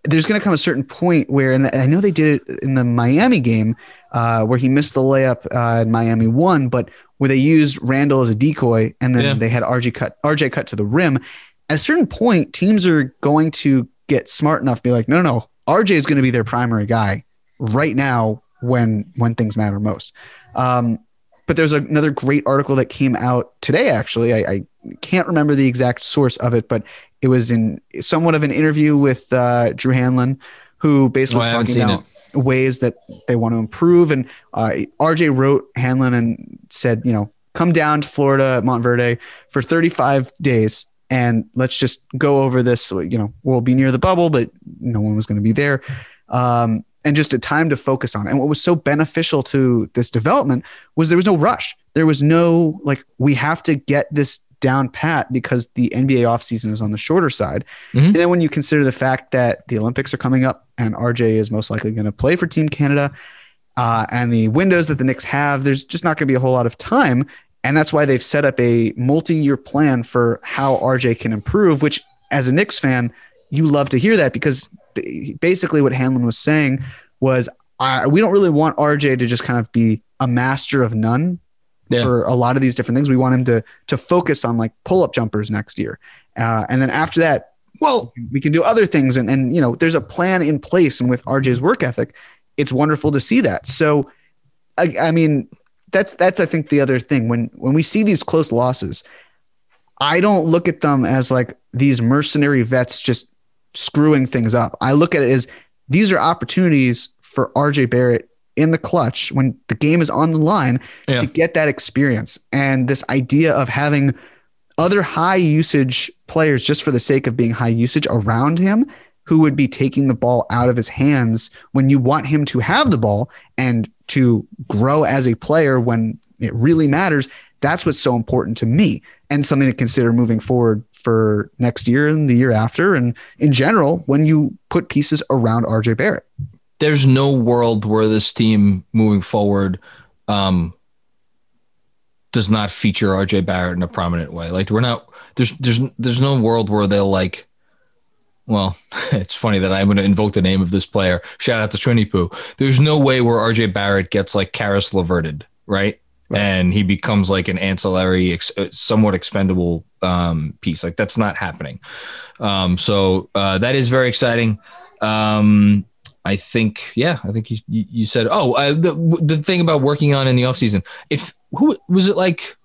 there's 0.03 0.26
going 0.26 0.39
to 0.39 0.43
come 0.43 0.53
a 0.53 0.58
certain 0.58 0.84
point 0.84 1.30
where, 1.30 1.51
and 1.51 1.70
I 1.74 1.86
know 1.86 2.01
they 2.01 2.12
did 2.12 2.41
it 2.41 2.60
in 2.64 2.76
the 2.76 2.84
Miami 2.84 3.39
game, 3.39 3.76
uh, 4.12 4.43
where 4.45 4.58
he 4.58 4.70
missed 4.70 4.93
the 4.93 5.01
layup 5.01 5.45
uh, 5.47 5.82
and 5.82 5.91
Miami 5.91 6.28
won, 6.28 6.70
but 6.70 6.89
where 7.18 7.28
they 7.28 7.36
used 7.36 7.80
Randall 7.82 8.22
as 8.22 8.30
a 8.30 8.36
decoy, 8.36 8.93
and 9.01 9.16
then 9.16 9.24
yeah. 9.24 9.34
they 9.34 9.49
had 9.49 9.64
RJ 9.64 9.93
cut 9.93 10.22
RJ 10.24 10.51
cut 10.51 10.68
to 10.68 10.76
the 10.76 10.86
rim. 10.86 11.18
At 11.70 11.76
a 11.76 11.80
certain 11.80 12.08
point, 12.08 12.53
teams 12.53 12.86
are 12.88 13.16
going 13.22 13.51
to 13.51 13.89
get 14.08 14.30
smart 14.30 14.62
enough 14.62 14.78
to 14.78 14.84
be 14.84 14.91
like, 14.91 15.10
no, 15.10 15.22
no, 15.22 15.43
RJ 15.68 15.91
is 15.91 16.05
going 16.05 16.16
to 16.16 16.22
be 16.22 16.32
their 16.32 16.45
primary 16.45 16.86
guy 16.86 17.26
right 17.60 17.95
now 17.95 18.43
when 18.62 19.12
when 19.18 19.36
things 19.36 19.58
matter 19.58 19.80
most. 19.80 20.14
Um, 20.55 20.99
but 21.48 21.56
there's 21.56 21.74
another 21.74 22.12
great 22.12 22.43
article 22.45 22.76
that 22.76 22.86
came 22.86 23.16
out 23.16 23.60
today. 23.62 23.89
Actually, 23.89 24.34
I, 24.34 24.52
I, 24.52 24.66
can't 25.02 25.28
remember 25.28 25.54
the 25.54 25.68
exact 25.68 26.02
source 26.02 26.38
of 26.38 26.54
it, 26.54 26.70
but 26.70 26.84
it 27.22 27.28
was 27.28 27.52
in 27.52 27.82
somewhat 28.00 28.36
of 28.36 28.43
an 28.43 28.52
interview 28.52 28.95
with 28.95 29.34
uh, 29.34 29.74
Drew 29.74 29.93
Hanlen, 29.93 30.39
who 30.78 31.10
basically 31.10 31.48
oh, 31.48 31.52
talking 31.52 31.82
about 31.82 32.04
it. 32.34 32.38
ways 32.38 32.80
that 32.80 32.95
they 33.28 33.36
want 33.36 33.54
to 33.54 33.60
improve. 33.60 34.12
And 34.12 34.30
uh, 34.54 34.72
RJ 35.00 35.36
wrote 35.36 35.68
Hanlen 35.74 36.14
and 36.14 36.60
said, 36.70 37.02
you 37.04 37.12
know, 37.12 37.32
come 37.54 37.72
down 37.72 38.02
to 38.02 38.08
Florida, 38.08 38.62
Montverde 38.64 39.20
for 39.50 39.62
35 39.62 40.32
days 40.41 40.86
and 41.10 41.45
let's 41.56 41.78
just 41.78 42.02
go 42.18 42.43
over 42.43 42.62
this. 42.62 42.91
You 42.91 43.18
know, 43.18 43.34
we'll 43.43 43.62
be 43.62 43.74
near 43.74 43.91
the 43.91 44.00
bubble, 44.00 44.30
but 44.30 44.50
no 44.80 45.02
one 45.02 45.16
was 45.16 45.26
going 45.26 45.38
to 45.38 45.41
be 45.41 45.54
there. 45.54 45.82
Um, 46.30 46.84
and 47.06 47.16
just 47.16 47.34
a 47.34 47.39
time 47.39 47.70
to 47.70 47.78
focus 47.78 48.16
on. 48.16 48.28
And 48.28 48.39
what 48.39 48.50
was 48.50 48.62
so 48.62 48.76
beneficial 48.76 49.43
to 49.43 49.89
this 49.93 50.10
development 50.10 50.66
was 50.95 51.10
there 51.10 51.18
was 51.18 51.26
no 51.26 51.38
rush. 51.38 51.76
There 51.93 52.06
was 52.06 52.22
no 52.22 52.80
like 52.84 53.04
we 53.18 53.34
have 53.36 53.64
to 53.64 53.76
get 53.76 54.08
this 54.14 54.39
down 54.60 54.89
pat 54.89 55.32
because 55.32 55.68
the 55.76 55.89
NBA 55.89 56.22
offseason 56.22 56.72
is 56.72 56.82
on 56.82 56.91
the 56.91 56.98
shorter 56.98 57.30
side. 57.30 57.64
Mm-hmm. 57.91 58.08
And 58.08 58.16
then 58.16 58.30
when 58.30 58.41
you 58.41 58.50
consider 58.50 58.84
the 58.84 58.91
fact 58.91 59.32
that 59.32 59.68
the 59.68 59.78
Olympics 59.78 60.14
are 60.14 60.18
coming 60.18 60.45
up 60.45 60.68
and 60.78 60.95
RJ 60.95 61.22
is 61.22 61.52
most 61.52 61.70
likely 61.70 61.91
going 61.91 62.06
to 62.06 62.12
play 62.12 62.36
for 62.36 62.48
Team 62.48 62.70
Canada 62.70 63.12
uh, 63.78 64.08
and 64.10 64.34
the 64.34 64.48
windows 64.50 64.88
that 64.88 64.98
the 64.98 65.04
Knicks 65.04 65.24
have, 65.24 65.64
there's 65.64 65.84
just 65.84 66.04
not 66.04 66.18
going 66.18 66.28
to 66.28 66.32
be 66.32 66.36
a 66.36 66.39
whole 66.39 66.54
lot 66.54 66.66
of 66.66 66.78
time. 66.78 67.26
And 67.64 67.76
that's 67.76 67.93
why 67.93 68.06
they've 68.06 68.24
set 68.24 68.45
up 68.45 68.60
a 68.60 68.93
multi 68.98 69.36
year 69.36 69.58
plan 69.58 70.04
for 70.04 70.39
how 70.43 70.78
RJ 70.78 71.20
can 71.20 71.34
improve, 71.34 71.82
which 71.82 72.02
as 72.32 72.48
a 72.48 72.54
Knicks 72.54 72.80
fan, 72.80 73.14
you 73.50 73.66
love 73.66 73.89
to 73.89 74.00
hear 74.00 74.18
that 74.18 74.34
because 74.34 74.70
basically 75.39 75.82
what 75.82 75.93
Hanlen 75.93 76.26
was 76.26 76.38
saying 76.38 76.84
was 77.20 77.50
we 78.10 78.22
don't 78.22 78.32
really 78.32 78.50
want 78.50 78.78
RJ 78.78 79.20
to 79.20 79.28
just 79.28 79.43
kind 79.43 79.60
of 79.60 79.72
be 79.72 80.02
a 80.20 80.28
master 80.28 80.84
of 80.84 80.93
none 80.93 81.39
yeah. 81.89 82.04
for 82.04 82.24
a 82.24 82.34
lot 82.34 82.56
of 82.56 82.62
these 82.62 82.76
different 82.76 82.98
things. 82.98 83.10
We 83.10 83.18
want 83.18 83.36
him 83.36 83.45
to 83.45 83.64
to 83.88 83.98
focus 83.98 84.45
on 84.45 84.58
like 84.58 84.72
pull 84.84 85.04
up 85.04 85.14
jumpers 85.14 85.52
next 85.52 85.80
year, 85.80 86.00
uh, 86.38 86.66
and 86.70 86.82
then 86.82 86.89
after 86.89 87.20
that, 87.22 87.54
well, 87.80 88.14
we 88.32 88.41
can 88.41 88.52
do 88.52 88.64
other 88.64 88.86
things. 88.86 89.18
And 89.18 89.30
and 89.30 89.56
you 89.56 89.62
know, 89.62 89.76
there's 89.76 89.95
a 89.95 90.02
plan 90.02 90.41
in 90.41 90.60
place, 90.60 91.00
and 91.00 91.10
with 91.10 91.24
RJ's 91.26 91.62
work 91.62 91.84
ethic, 91.84 92.16
it's 92.58 92.72
wonderful 92.72 93.12
to 93.12 93.20
see 93.20 93.41
that. 93.41 93.68
So, 93.68 94.12
I, 94.78 94.93
I 95.00 95.12
mean, 95.12 95.48
that's 95.91 96.16
that's 96.16 96.39
I 96.39 96.45
think 96.45 96.70
the 96.70 96.82
other 96.82 97.00
thing 97.00 97.30
when 97.30 97.50
when 97.56 97.74
we 97.74 97.82
see 97.82 98.04
these 98.04 98.24
close 98.24 98.52
losses, 98.52 99.04
I 100.00 100.20
don't 100.20 100.45
look 100.45 100.68
at 100.68 100.82
them 100.82 101.06
as 101.06 101.32
like 101.32 101.54
these 101.74 102.02
mercenary 102.02 102.64
vets 102.64 103.02
just 103.02 103.32
screwing 103.78 104.25
things 104.25 104.55
up. 104.55 104.78
I 104.82 104.93
look 104.93 105.15
at 105.15 105.23
it 105.23 105.30
as 105.30 105.47
these 105.88 106.11
are 106.11 106.19
opportunities 106.19 107.09
for 107.21 107.51
RJ 107.55 107.89
Barrett 107.89 108.30
in 108.55 108.71
the 108.71 108.78
clutch 108.78 109.32
when 109.32 109.57
the 109.67 109.75
game 109.75 110.01
is 110.01 110.09
on 110.09 110.32
the 110.32 110.39
line 110.39 110.80
yeah. 111.07 111.15
to 111.15 111.28
get 111.28 111.53
that 111.53 111.67
experience. 111.67 112.39
And 112.51 112.88
this 112.88 113.03
idea 113.09 113.53
of 113.53 113.69
having 113.69 114.15
other 114.78 115.01
high 115.01 115.36
usage 115.36 116.11
players 116.25 116.63
just 116.63 116.84
for 116.84 116.91
the 116.91 116.99
sake 116.99 117.28
of 117.28 117.38
being 117.38 117.51
high 117.51 117.67
usage 117.67 118.07
around 118.09 118.59
him 118.59 118.89
who 119.23 119.39
would 119.41 119.55
be 119.55 119.67
taking 119.67 120.07
the 120.07 120.13
ball 120.13 120.45
out 120.49 120.69
of 120.69 120.75
his 120.75 120.88
hands 120.88 121.49
when 121.73 121.89
you 121.89 121.99
want 121.99 122.25
him 122.25 122.45
to 122.45 122.59
have 122.59 122.91
the 122.91 122.97
ball 122.97 123.30
and 123.57 123.91
to 124.07 124.47
grow 124.67 125.03
as 125.03 125.28
a 125.28 125.36
player 125.36 125.80
when 125.80 126.17
it 126.39 126.53
really 126.53 126.88
matters. 126.88 127.28
That's 127.61 127.86
what's 127.86 127.99
so 127.99 128.15
important 128.15 128.57
to 128.57 128.65
me 128.65 129.01
and 129.30 129.45
something 129.45 129.69
to 129.69 129.75
consider 129.75 130.13
moving 130.13 130.39
forward 130.39 130.84
for 130.98 131.52
next 131.60 131.88
year 131.88 132.08
and 132.08 132.30
the 132.30 132.36
year 132.36 132.52
after. 132.52 132.95
And 132.95 133.16
in 133.39 133.54
general, 133.54 134.00
when 134.08 134.26
you 134.26 134.58
put 134.70 134.89
pieces 134.89 135.24
around 135.30 135.66
RJ 135.66 135.98
Barrett 135.98 136.26
there's 136.80 137.06
no 137.06 137.32
world 137.32 137.86
where 137.86 138.08
this 138.08 138.34
team 138.34 138.86
moving 138.93 139.22
forward 139.22 139.80
um, 140.28 140.74
does 142.32 142.50
not 142.50 142.70
feature 142.70 143.10
RJ 143.10 143.45
Barrett 143.45 143.78
in 143.78 143.84
a 143.84 143.88
prominent 143.88 144.34
way. 144.34 144.52
Like 144.52 144.70
we're 144.70 144.82
not 144.82 145.10
there's 145.36 145.52
there's 145.58 145.80
there's 145.98 146.22
no 146.22 146.39
world 146.39 146.70
where 146.70 146.88
they'll 146.88 147.10
like 147.10 147.48
well, 148.45 148.78
it's 149.12 149.36
funny 149.36 149.60
that 149.60 149.74
I'm 149.74 149.88
going 149.88 149.98
to 149.98 150.04
invoke 150.04 150.34
the 150.34 150.41
name 150.41 150.62
of 150.62 150.72
this 150.72 150.86
player. 150.86 151.22
Shout 151.38 151.60
out 151.60 151.72
to 151.72 151.78
Trini 151.78 152.10
Poo. 152.10 152.30
There's 152.58 152.80
no 152.80 152.98
way 152.98 153.20
where 153.20 153.38
RJ 153.38 153.74
Barrett 153.74 154.10
gets 154.10 154.36
like 154.36 154.54
Caris 154.54 154.93
LeVerted, 154.93 155.45
right? 155.66 156.00
Right? 156.30 156.39
And 156.39 156.73
he 156.73 156.84
becomes 156.84 157.30
like 157.30 157.47
an 157.47 157.57
ancillary, 157.57 158.34
ex- 158.34 158.51
somewhat 158.71 159.15
expendable 159.15 159.86
um, 160.01 160.57
piece. 160.61 160.84
Like 160.84 160.95
that's 160.95 161.17
not 161.17 161.38
happening. 161.38 161.80
Um, 162.39 162.78
so 162.78 163.30
uh, 163.36 163.57
that 163.59 163.75
is 163.75 163.89
very 163.89 164.07
exciting. 164.07 164.59
Um, 165.01 165.86
I 166.25 166.36
think, 166.36 166.91
yeah, 166.95 167.19
I 167.23 167.32
think 167.32 167.49
you 167.49 167.57
you 167.67 168.05
said, 168.05 168.28
oh, 168.30 168.53
uh, 168.53 168.73
the 168.73 168.93
the 169.21 169.38
thing 169.38 169.61
about 169.61 169.82
working 169.82 170.13
on 170.13 170.28
in 170.28 170.36
the 170.36 170.43
off 170.43 170.57
season. 170.57 170.84
If 171.09 171.34
who 171.51 171.78
was 171.88 172.09
it 172.09 172.17
like? 172.17 172.57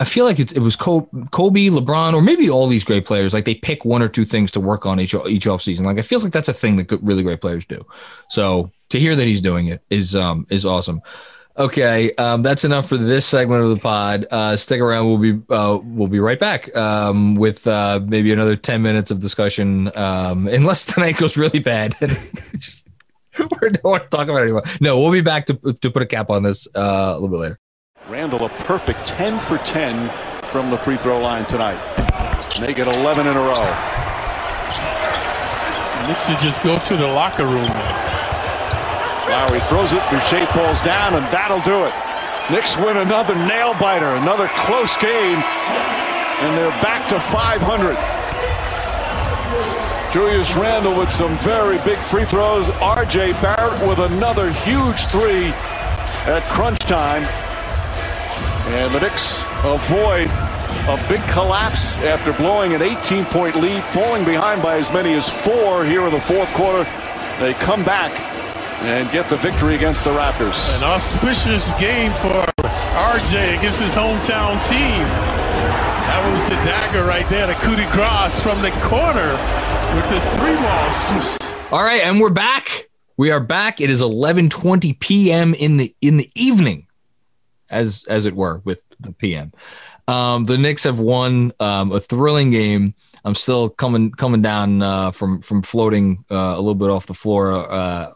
I 0.00 0.04
feel 0.04 0.24
like 0.24 0.38
it, 0.38 0.52
it 0.52 0.60
was 0.60 0.76
Kobe, 0.76 1.10
LeBron, 1.32 2.14
or 2.14 2.22
maybe 2.22 2.48
all 2.48 2.68
these 2.68 2.84
great 2.84 3.04
players. 3.04 3.34
Like 3.34 3.44
they 3.44 3.56
pick 3.56 3.84
one 3.84 4.00
or 4.00 4.06
two 4.06 4.24
things 4.24 4.52
to 4.52 4.60
work 4.60 4.86
on 4.86 5.00
each 5.00 5.14
each 5.26 5.46
off 5.46 5.60
season. 5.60 5.84
Like 5.84 5.98
it 5.98 6.04
feels 6.04 6.24
like 6.24 6.32
that's 6.32 6.48
a 6.48 6.54
thing 6.54 6.76
that 6.76 6.90
really 7.02 7.24
great 7.24 7.40
players 7.40 7.66
do. 7.66 7.84
So 8.30 8.70
to 8.90 9.00
hear 9.00 9.14
that 9.16 9.26
he's 9.26 9.40
doing 9.40 9.66
it 9.66 9.82
is 9.90 10.16
um 10.16 10.46
is 10.50 10.64
awesome. 10.64 11.02
Okay, 11.58 12.14
um, 12.14 12.42
that's 12.42 12.64
enough 12.64 12.88
for 12.88 12.96
this 12.96 13.26
segment 13.26 13.64
of 13.64 13.70
the 13.70 13.80
pod. 13.80 14.26
Uh, 14.30 14.56
stick 14.56 14.80
around; 14.80 15.06
we'll 15.06 15.18
be 15.18 15.42
uh, 15.50 15.80
we'll 15.82 16.06
be 16.06 16.20
right 16.20 16.38
back 16.38 16.74
um, 16.76 17.34
with 17.34 17.66
uh, 17.66 17.98
maybe 18.06 18.32
another 18.32 18.54
ten 18.54 18.80
minutes 18.80 19.10
of 19.10 19.18
discussion, 19.18 19.90
um, 19.96 20.46
unless 20.52 20.86
tonight 20.86 21.16
goes 21.16 21.36
really 21.36 21.58
bad. 21.58 21.96
Just, 22.00 22.90
we 23.38 23.68
don't 23.70 23.84
want 23.84 24.04
to 24.04 24.08
talk 24.08 24.28
about 24.28 24.38
it 24.38 24.44
anymore. 24.44 24.62
No, 24.80 25.00
we'll 25.00 25.10
be 25.10 25.20
back 25.20 25.46
to 25.46 25.54
to 25.54 25.90
put 25.90 26.00
a 26.00 26.06
cap 26.06 26.30
on 26.30 26.44
this 26.44 26.68
uh, 26.76 27.10
a 27.10 27.14
little 27.14 27.28
bit 27.28 27.38
later. 27.38 27.58
Randle, 28.08 28.44
a 28.44 28.48
perfect 28.50 29.04
ten 29.08 29.40
for 29.40 29.58
ten 29.58 30.08
from 30.50 30.70
the 30.70 30.78
free 30.78 30.96
throw 30.96 31.20
line 31.20 31.44
tonight. 31.46 31.78
Make 32.60 32.78
it 32.78 32.86
eleven 32.86 33.26
in 33.26 33.36
a 33.36 33.40
row. 33.40 33.64
Knicks 36.06 36.24
should 36.24 36.38
just 36.38 36.62
go 36.62 36.78
to 36.78 36.96
the 36.96 37.08
locker 37.08 37.46
room. 37.46 38.17
Lowry 39.28 39.60
throws 39.60 39.92
it. 39.92 40.02
Boucher 40.10 40.46
falls 40.46 40.80
down, 40.82 41.14
and 41.14 41.24
that'll 41.32 41.60
do 41.60 41.84
it. 41.84 41.92
Knicks 42.50 42.76
win 42.78 42.96
another 42.96 43.34
nail 43.34 43.74
biter, 43.78 44.16
another 44.16 44.48
close 44.56 44.96
game, 44.96 45.36
and 45.36 46.56
they're 46.56 46.82
back 46.82 47.06
to 47.10 47.20
500. 47.20 47.96
Julius 50.12 50.56
Randle 50.56 50.98
with 50.98 51.12
some 51.12 51.36
very 51.38 51.76
big 51.84 51.98
free 51.98 52.24
throws. 52.24 52.70
R.J. 52.70 53.32
Barrett 53.42 53.86
with 53.86 53.98
another 53.98 54.50
huge 54.50 55.06
three 55.08 55.48
at 56.24 56.42
crunch 56.48 56.78
time. 56.80 57.24
And 58.72 58.94
the 58.94 59.00
Knicks 59.00 59.42
avoid 59.64 60.28
a 60.88 60.96
big 61.10 61.20
collapse 61.28 61.98
after 61.98 62.32
blowing 62.32 62.72
an 62.72 62.80
18 62.80 63.26
point 63.26 63.56
lead, 63.56 63.84
falling 63.84 64.24
behind 64.24 64.62
by 64.62 64.78
as 64.78 64.90
many 64.90 65.12
as 65.12 65.28
four 65.28 65.84
here 65.84 66.06
in 66.06 66.12
the 66.14 66.20
fourth 66.20 66.50
quarter. 66.54 66.84
They 67.38 67.52
come 67.52 67.84
back 67.84 68.12
and 68.80 69.10
get 69.10 69.28
the 69.28 69.36
victory 69.36 69.74
against 69.74 70.04
the 70.04 70.10
Raptors. 70.10 70.76
An 70.78 70.84
auspicious 70.84 71.72
game 71.74 72.12
for 72.14 72.46
RJ 72.62 73.58
against 73.58 73.80
his 73.80 73.92
hometown 73.94 74.54
team. 74.68 75.02
That 76.08 76.30
was 76.32 76.42
the 76.44 76.56
dagger 76.64 77.04
right 77.04 77.28
there, 77.28 77.46
the 77.46 77.54
coup 77.54 77.76
de 77.76 77.90
grace 77.92 78.40
from 78.40 78.62
the 78.62 78.70
corner 78.88 79.32
with 79.94 80.08
the 80.10 80.20
three 80.36 80.54
ball. 80.54 81.76
All 81.76 81.84
right, 81.84 82.02
and 82.02 82.20
we're 82.20 82.30
back. 82.30 82.88
We 83.16 83.30
are 83.30 83.40
back. 83.40 83.80
It 83.80 83.90
is 83.90 84.00
11:20 84.00 84.98
p.m. 85.00 85.54
in 85.54 85.76
the 85.76 85.94
in 86.00 86.16
the 86.16 86.30
evening, 86.34 86.86
as 87.68 88.06
as 88.08 88.26
it 88.26 88.34
were, 88.34 88.62
with 88.64 88.84
the 89.00 89.12
p.m. 89.12 89.52
Um, 90.06 90.44
the 90.44 90.56
Knicks 90.56 90.84
have 90.84 91.00
won 91.00 91.52
um, 91.60 91.92
a 91.92 92.00
thrilling 92.00 92.50
game. 92.50 92.94
I'm 93.24 93.34
still 93.34 93.68
coming 93.68 94.12
coming 94.12 94.40
down 94.40 94.82
uh, 94.82 95.10
from 95.10 95.40
from 95.42 95.62
floating 95.62 96.24
uh, 96.30 96.54
a 96.54 96.56
little 96.56 96.74
bit 96.74 96.90
off 96.90 97.06
the 97.06 97.14
floor 97.14 97.52
uh, 97.52 98.12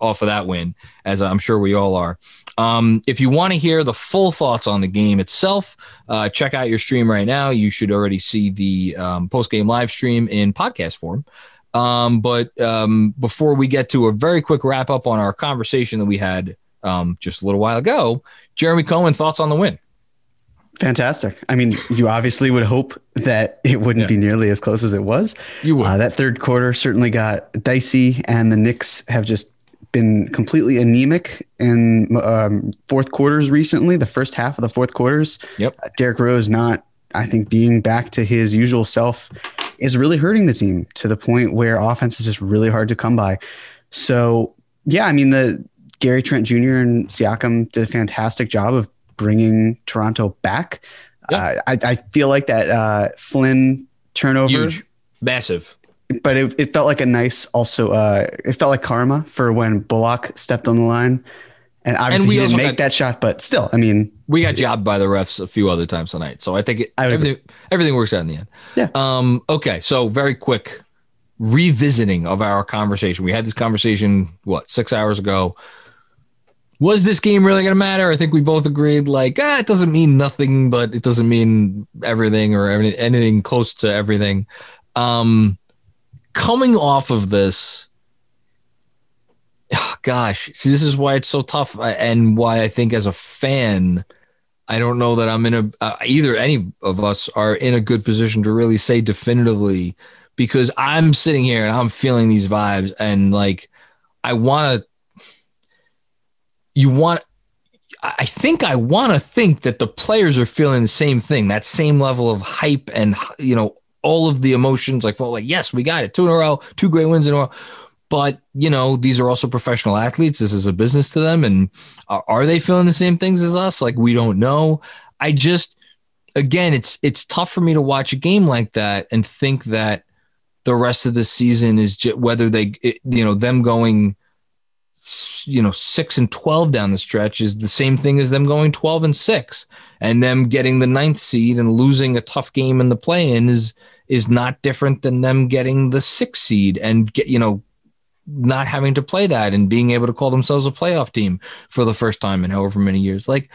off 0.00 0.22
of 0.22 0.26
that 0.26 0.46
win, 0.46 0.74
as 1.04 1.22
I'm 1.22 1.38
sure 1.38 1.58
we 1.58 1.74
all 1.74 1.94
are. 1.96 2.18
Um, 2.56 3.02
if 3.06 3.20
you 3.20 3.30
want 3.30 3.52
to 3.52 3.58
hear 3.58 3.82
the 3.82 3.94
full 3.94 4.30
thoughts 4.30 4.66
on 4.66 4.80
the 4.80 4.88
game 4.88 5.18
itself, 5.20 5.76
uh, 6.08 6.28
check 6.28 6.54
out 6.54 6.68
your 6.68 6.78
stream 6.78 7.10
right 7.10 7.26
now. 7.26 7.50
You 7.50 7.70
should 7.70 7.90
already 7.90 8.18
see 8.18 8.50
the 8.50 8.96
um, 8.96 9.28
post 9.28 9.50
game 9.50 9.66
live 9.66 9.90
stream 9.90 10.28
in 10.28 10.52
podcast 10.52 10.96
form. 10.96 11.24
Um, 11.72 12.20
but 12.20 12.58
um, 12.60 13.14
before 13.18 13.54
we 13.54 13.66
get 13.66 13.88
to 13.90 14.06
a 14.06 14.12
very 14.12 14.40
quick 14.40 14.62
wrap 14.62 14.90
up 14.90 15.06
on 15.06 15.18
our 15.18 15.32
conversation 15.32 15.98
that 15.98 16.04
we 16.04 16.18
had 16.18 16.56
um, 16.84 17.16
just 17.20 17.42
a 17.42 17.46
little 17.46 17.60
while 17.60 17.78
ago, 17.78 18.22
Jeremy 18.54 18.84
Cohen, 18.84 19.12
thoughts 19.12 19.40
on 19.40 19.48
the 19.48 19.56
win? 19.56 19.78
Fantastic. 20.78 21.38
I 21.48 21.54
mean, 21.54 21.72
you 21.90 22.08
obviously 22.08 22.50
would 22.50 22.64
hope 22.64 23.00
that 23.14 23.60
it 23.64 23.80
wouldn't 23.80 24.02
yeah. 24.02 24.08
be 24.08 24.16
nearly 24.16 24.50
as 24.50 24.60
close 24.60 24.82
as 24.82 24.92
it 24.92 25.04
was. 25.04 25.34
You 25.62 25.76
would. 25.76 25.86
Uh, 25.86 25.96
that 25.98 26.14
third 26.14 26.40
quarter 26.40 26.72
certainly 26.72 27.10
got 27.10 27.52
dicey, 27.62 28.22
and 28.26 28.50
the 28.50 28.56
Knicks 28.56 29.06
have 29.08 29.24
just 29.24 29.53
been 29.94 30.28
completely 30.30 30.76
anemic 30.76 31.48
in 31.58 32.14
um, 32.22 32.74
fourth 32.88 33.12
quarters 33.12 33.50
recently. 33.50 33.96
The 33.96 34.04
first 34.04 34.34
half 34.34 34.58
of 34.58 34.62
the 34.62 34.68
fourth 34.68 34.92
quarters. 34.92 35.38
Yep. 35.56 35.78
Uh, 35.82 35.88
Derrick 35.96 36.18
Rose 36.18 36.50
not, 36.50 36.84
I 37.14 37.24
think, 37.24 37.48
being 37.48 37.80
back 37.80 38.10
to 38.10 38.24
his 38.24 38.52
usual 38.52 38.84
self 38.84 39.30
is 39.78 39.96
really 39.96 40.18
hurting 40.18 40.46
the 40.46 40.52
team 40.52 40.86
to 40.94 41.08
the 41.08 41.16
point 41.16 41.54
where 41.54 41.80
offense 41.80 42.20
is 42.20 42.26
just 42.26 42.42
really 42.42 42.68
hard 42.68 42.88
to 42.88 42.96
come 42.96 43.16
by. 43.16 43.38
So 43.90 44.54
yeah, 44.84 45.06
I 45.06 45.12
mean 45.12 45.30
the 45.30 45.64
Gary 46.00 46.22
Trent 46.22 46.46
Jr. 46.46 46.74
and 46.74 47.08
Siakam 47.08 47.70
did 47.72 47.84
a 47.84 47.86
fantastic 47.86 48.50
job 48.50 48.74
of 48.74 48.90
bringing 49.16 49.78
Toronto 49.86 50.36
back. 50.42 50.84
Uh, 51.32 51.54
I, 51.66 51.78
I, 51.82 51.96
feel 52.12 52.28
like 52.28 52.48
that 52.48 52.68
uh, 52.68 53.08
Flynn 53.16 53.86
turnover, 54.12 54.50
Huge. 54.50 54.84
massive 55.22 55.78
but 56.22 56.36
it, 56.36 56.54
it 56.58 56.72
felt 56.72 56.86
like 56.86 57.00
a 57.00 57.06
nice 57.06 57.46
also 57.46 57.90
uh, 57.92 58.26
it 58.44 58.52
felt 58.52 58.70
like 58.70 58.82
karma 58.82 59.24
for 59.24 59.52
when 59.52 59.80
Bullock 59.80 60.36
stepped 60.38 60.68
on 60.68 60.76
the 60.76 60.82
line. 60.82 61.24
And 61.86 61.98
obviously 61.98 62.24
and 62.24 62.28
we 62.28 62.34
he 62.36 62.40
didn't 62.40 62.56
make 62.56 62.66
got, 62.66 62.76
that 62.78 62.92
shot, 62.94 63.20
but 63.20 63.42
still, 63.42 63.68
I 63.70 63.76
mean, 63.76 64.10
we 64.26 64.40
got 64.40 64.54
jobbed 64.54 64.84
by 64.84 64.96
the 64.96 65.04
refs 65.04 65.38
a 65.38 65.46
few 65.46 65.68
other 65.68 65.84
times 65.84 66.12
tonight. 66.12 66.40
So 66.40 66.56
I 66.56 66.62
think 66.62 66.80
it, 66.80 66.90
I 66.96 67.12
everything 67.12 67.36
everything 67.70 67.94
works 67.94 68.14
out 68.14 68.20
in 68.20 68.26
the 68.28 68.36
end. 68.36 68.48
Yeah. 68.74 68.88
Um, 68.94 69.42
okay. 69.50 69.80
So 69.80 70.08
very 70.08 70.34
quick 70.34 70.80
revisiting 71.38 72.26
of 72.26 72.40
our 72.40 72.64
conversation. 72.64 73.22
We 73.22 73.32
had 73.32 73.44
this 73.44 73.52
conversation 73.52 74.30
what 74.44 74.70
six 74.70 74.94
hours 74.94 75.18
ago. 75.18 75.56
was 76.80 77.02
this 77.02 77.20
game 77.20 77.46
really 77.46 77.62
going 77.62 77.72
to 77.72 77.76
matter? 77.76 78.10
I 78.10 78.16
think 78.16 78.32
we 78.32 78.40
both 78.40 78.66
agreed, 78.66 79.08
like, 79.08 79.38
ah, 79.40 79.58
it 79.58 79.66
doesn't 79.66 79.92
mean 79.92 80.16
nothing, 80.16 80.70
but 80.70 80.94
it 80.94 81.02
doesn't 81.02 81.28
mean 81.28 81.86
everything 82.02 82.54
or 82.54 82.68
anything 82.68 83.42
close 83.42 83.74
to 83.74 83.92
everything. 83.92 84.46
Um, 84.96 85.58
coming 86.34 86.76
off 86.76 87.10
of 87.10 87.30
this, 87.30 87.88
oh, 89.72 89.94
gosh, 90.02 90.50
see, 90.52 90.70
this 90.70 90.82
is 90.82 90.96
why 90.96 91.14
it's 91.14 91.28
so 91.28 91.40
tough, 91.40 91.78
uh, 91.78 91.82
and 91.82 92.36
why 92.36 92.62
I 92.62 92.68
think 92.68 92.92
as 92.92 93.06
a 93.06 93.12
fan, 93.12 94.04
I 94.68 94.78
don't 94.78 94.98
know 94.98 95.16
that 95.16 95.28
I'm 95.28 95.46
in 95.46 95.54
a 95.54 95.70
uh, 95.80 95.96
either 96.04 96.36
any 96.36 96.72
of 96.82 97.02
us 97.02 97.28
are 97.30 97.54
in 97.54 97.74
a 97.74 97.80
good 97.80 98.04
position 98.04 98.42
to 98.44 98.52
really 98.52 98.76
say 98.76 99.00
definitively 99.00 99.96
because 100.36 100.70
I'm 100.76 101.12
sitting 101.12 101.44
here 101.44 101.64
and 101.64 101.76
I'm 101.76 101.90
feeling 101.90 102.28
these 102.28 102.48
vibes 102.48 102.92
and 102.98 103.30
like 103.30 103.70
I 104.22 104.32
want 104.32 104.82
to 104.82 105.24
you 106.74 106.90
want 106.90 107.22
I 108.02 108.24
think 108.24 108.62
I 108.62 108.76
want 108.76 109.12
to 109.12 109.20
think 109.20 109.62
that 109.62 109.78
the 109.78 109.86
players 109.86 110.36
are 110.36 110.46
feeling 110.46 110.82
the 110.82 110.88
same 110.88 111.20
thing, 111.20 111.48
that 111.48 111.64
same 111.64 112.00
level 112.00 112.30
of 112.30 112.42
hype 112.42 112.90
and 112.92 113.16
you 113.38 113.56
know 113.56 113.76
all 114.04 114.28
of 114.28 114.42
the 114.42 114.52
emotions. 114.52 115.02
Like, 115.02 115.16
felt 115.16 115.32
like 115.32 115.48
yes, 115.48 115.72
we 115.72 115.82
got 115.82 116.04
it, 116.04 116.14
two 116.14 116.26
in 116.26 116.30
a 116.30 116.34
row, 116.34 116.60
two 116.76 116.88
great 116.88 117.06
wins 117.06 117.26
in 117.26 117.34
a 117.34 117.38
row. 117.38 117.50
But 118.08 118.38
you 118.52 118.70
know, 118.70 118.96
these 118.96 119.18
are 119.18 119.28
also 119.28 119.48
professional 119.48 119.96
athletes. 119.96 120.38
This 120.38 120.52
is 120.52 120.66
a 120.66 120.72
business 120.72 121.10
to 121.10 121.20
them, 121.20 121.42
and 121.42 121.70
are, 122.08 122.46
they 122.46 122.60
feeling 122.60 122.86
the 122.86 122.92
same 122.92 123.18
things 123.18 123.42
as 123.42 123.56
us? 123.56 123.82
Like, 123.82 123.96
we 123.96 124.14
don't 124.14 124.38
know. 124.38 124.82
I 125.18 125.32
just, 125.32 125.76
again, 126.36 126.74
it's 126.74 126.98
it's 127.02 127.24
tough 127.24 127.50
for 127.50 127.62
me 127.62 127.74
to 127.74 127.82
watch 127.82 128.12
a 128.12 128.16
game 128.16 128.46
like 128.46 128.72
that 128.74 129.08
and 129.10 129.26
think 129.26 129.64
that 129.64 130.04
the 130.64 130.74
rest 130.74 131.06
of 131.06 131.14
the 131.14 131.24
season 131.24 131.78
is 131.78 131.96
just 131.96 132.16
whether 132.16 132.48
they, 132.48 132.74
you 132.82 133.24
know, 133.24 133.34
them 133.34 133.62
going 133.62 134.16
you 135.44 135.60
know, 135.60 135.70
six 135.70 136.16
and 136.16 136.32
12 136.32 136.72
down 136.72 136.90
the 136.90 136.96
stretch 136.96 137.42
is 137.42 137.58
the 137.58 137.68
same 137.68 137.94
thing 137.94 138.18
as 138.18 138.30
them 138.30 138.44
going 138.44 138.72
12 138.72 139.04
and 139.04 139.14
six 139.14 139.66
and 140.00 140.22
them 140.22 140.48
getting 140.48 140.78
the 140.78 140.86
ninth 140.86 141.18
seed 141.18 141.58
and 141.58 141.72
losing 141.72 142.16
a 142.16 142.22
tough 142.22 142.50
game 142.54 142.80
in 142.80 142.88
the 142.88 142.96
play 142.96 143.30
in 143.30 143.50
is, 143.50 143.74
is 144.08 144.28
not 144.28 144.60
different 144.62 145.02
than 145.02 145.20
them 145.20 145.48
getting 145.48 145.90
the 145.90 146.00
six 146.00 146.40
seed 146.40 146.78
and 146.78 147.12
get, 147.12 147.26
you 147.26 147.38
know, 147.38 147.62
not 148.26 148.66
having 148.66 148.94
to 148.94 149.02
play 149.02 149.26
that 149.26 149.52
and 149.54 149.68
being 149.68 149.90
able 149.90 150.06
to 150.06 150.12
call 150.12 150.30
themselves 150.30 150.66
a 150.66 150.70
playoff 150.70 151.12
team 151.12 151.40
for 151.68 151.84
the 151.84 151.94
first 151.94 152.20
time 152.20 152.44
in 152.44 152.50
however 152.50 152.78
many 152.78 153.00
years. 153.00 153.28
Like, 153.28 153.52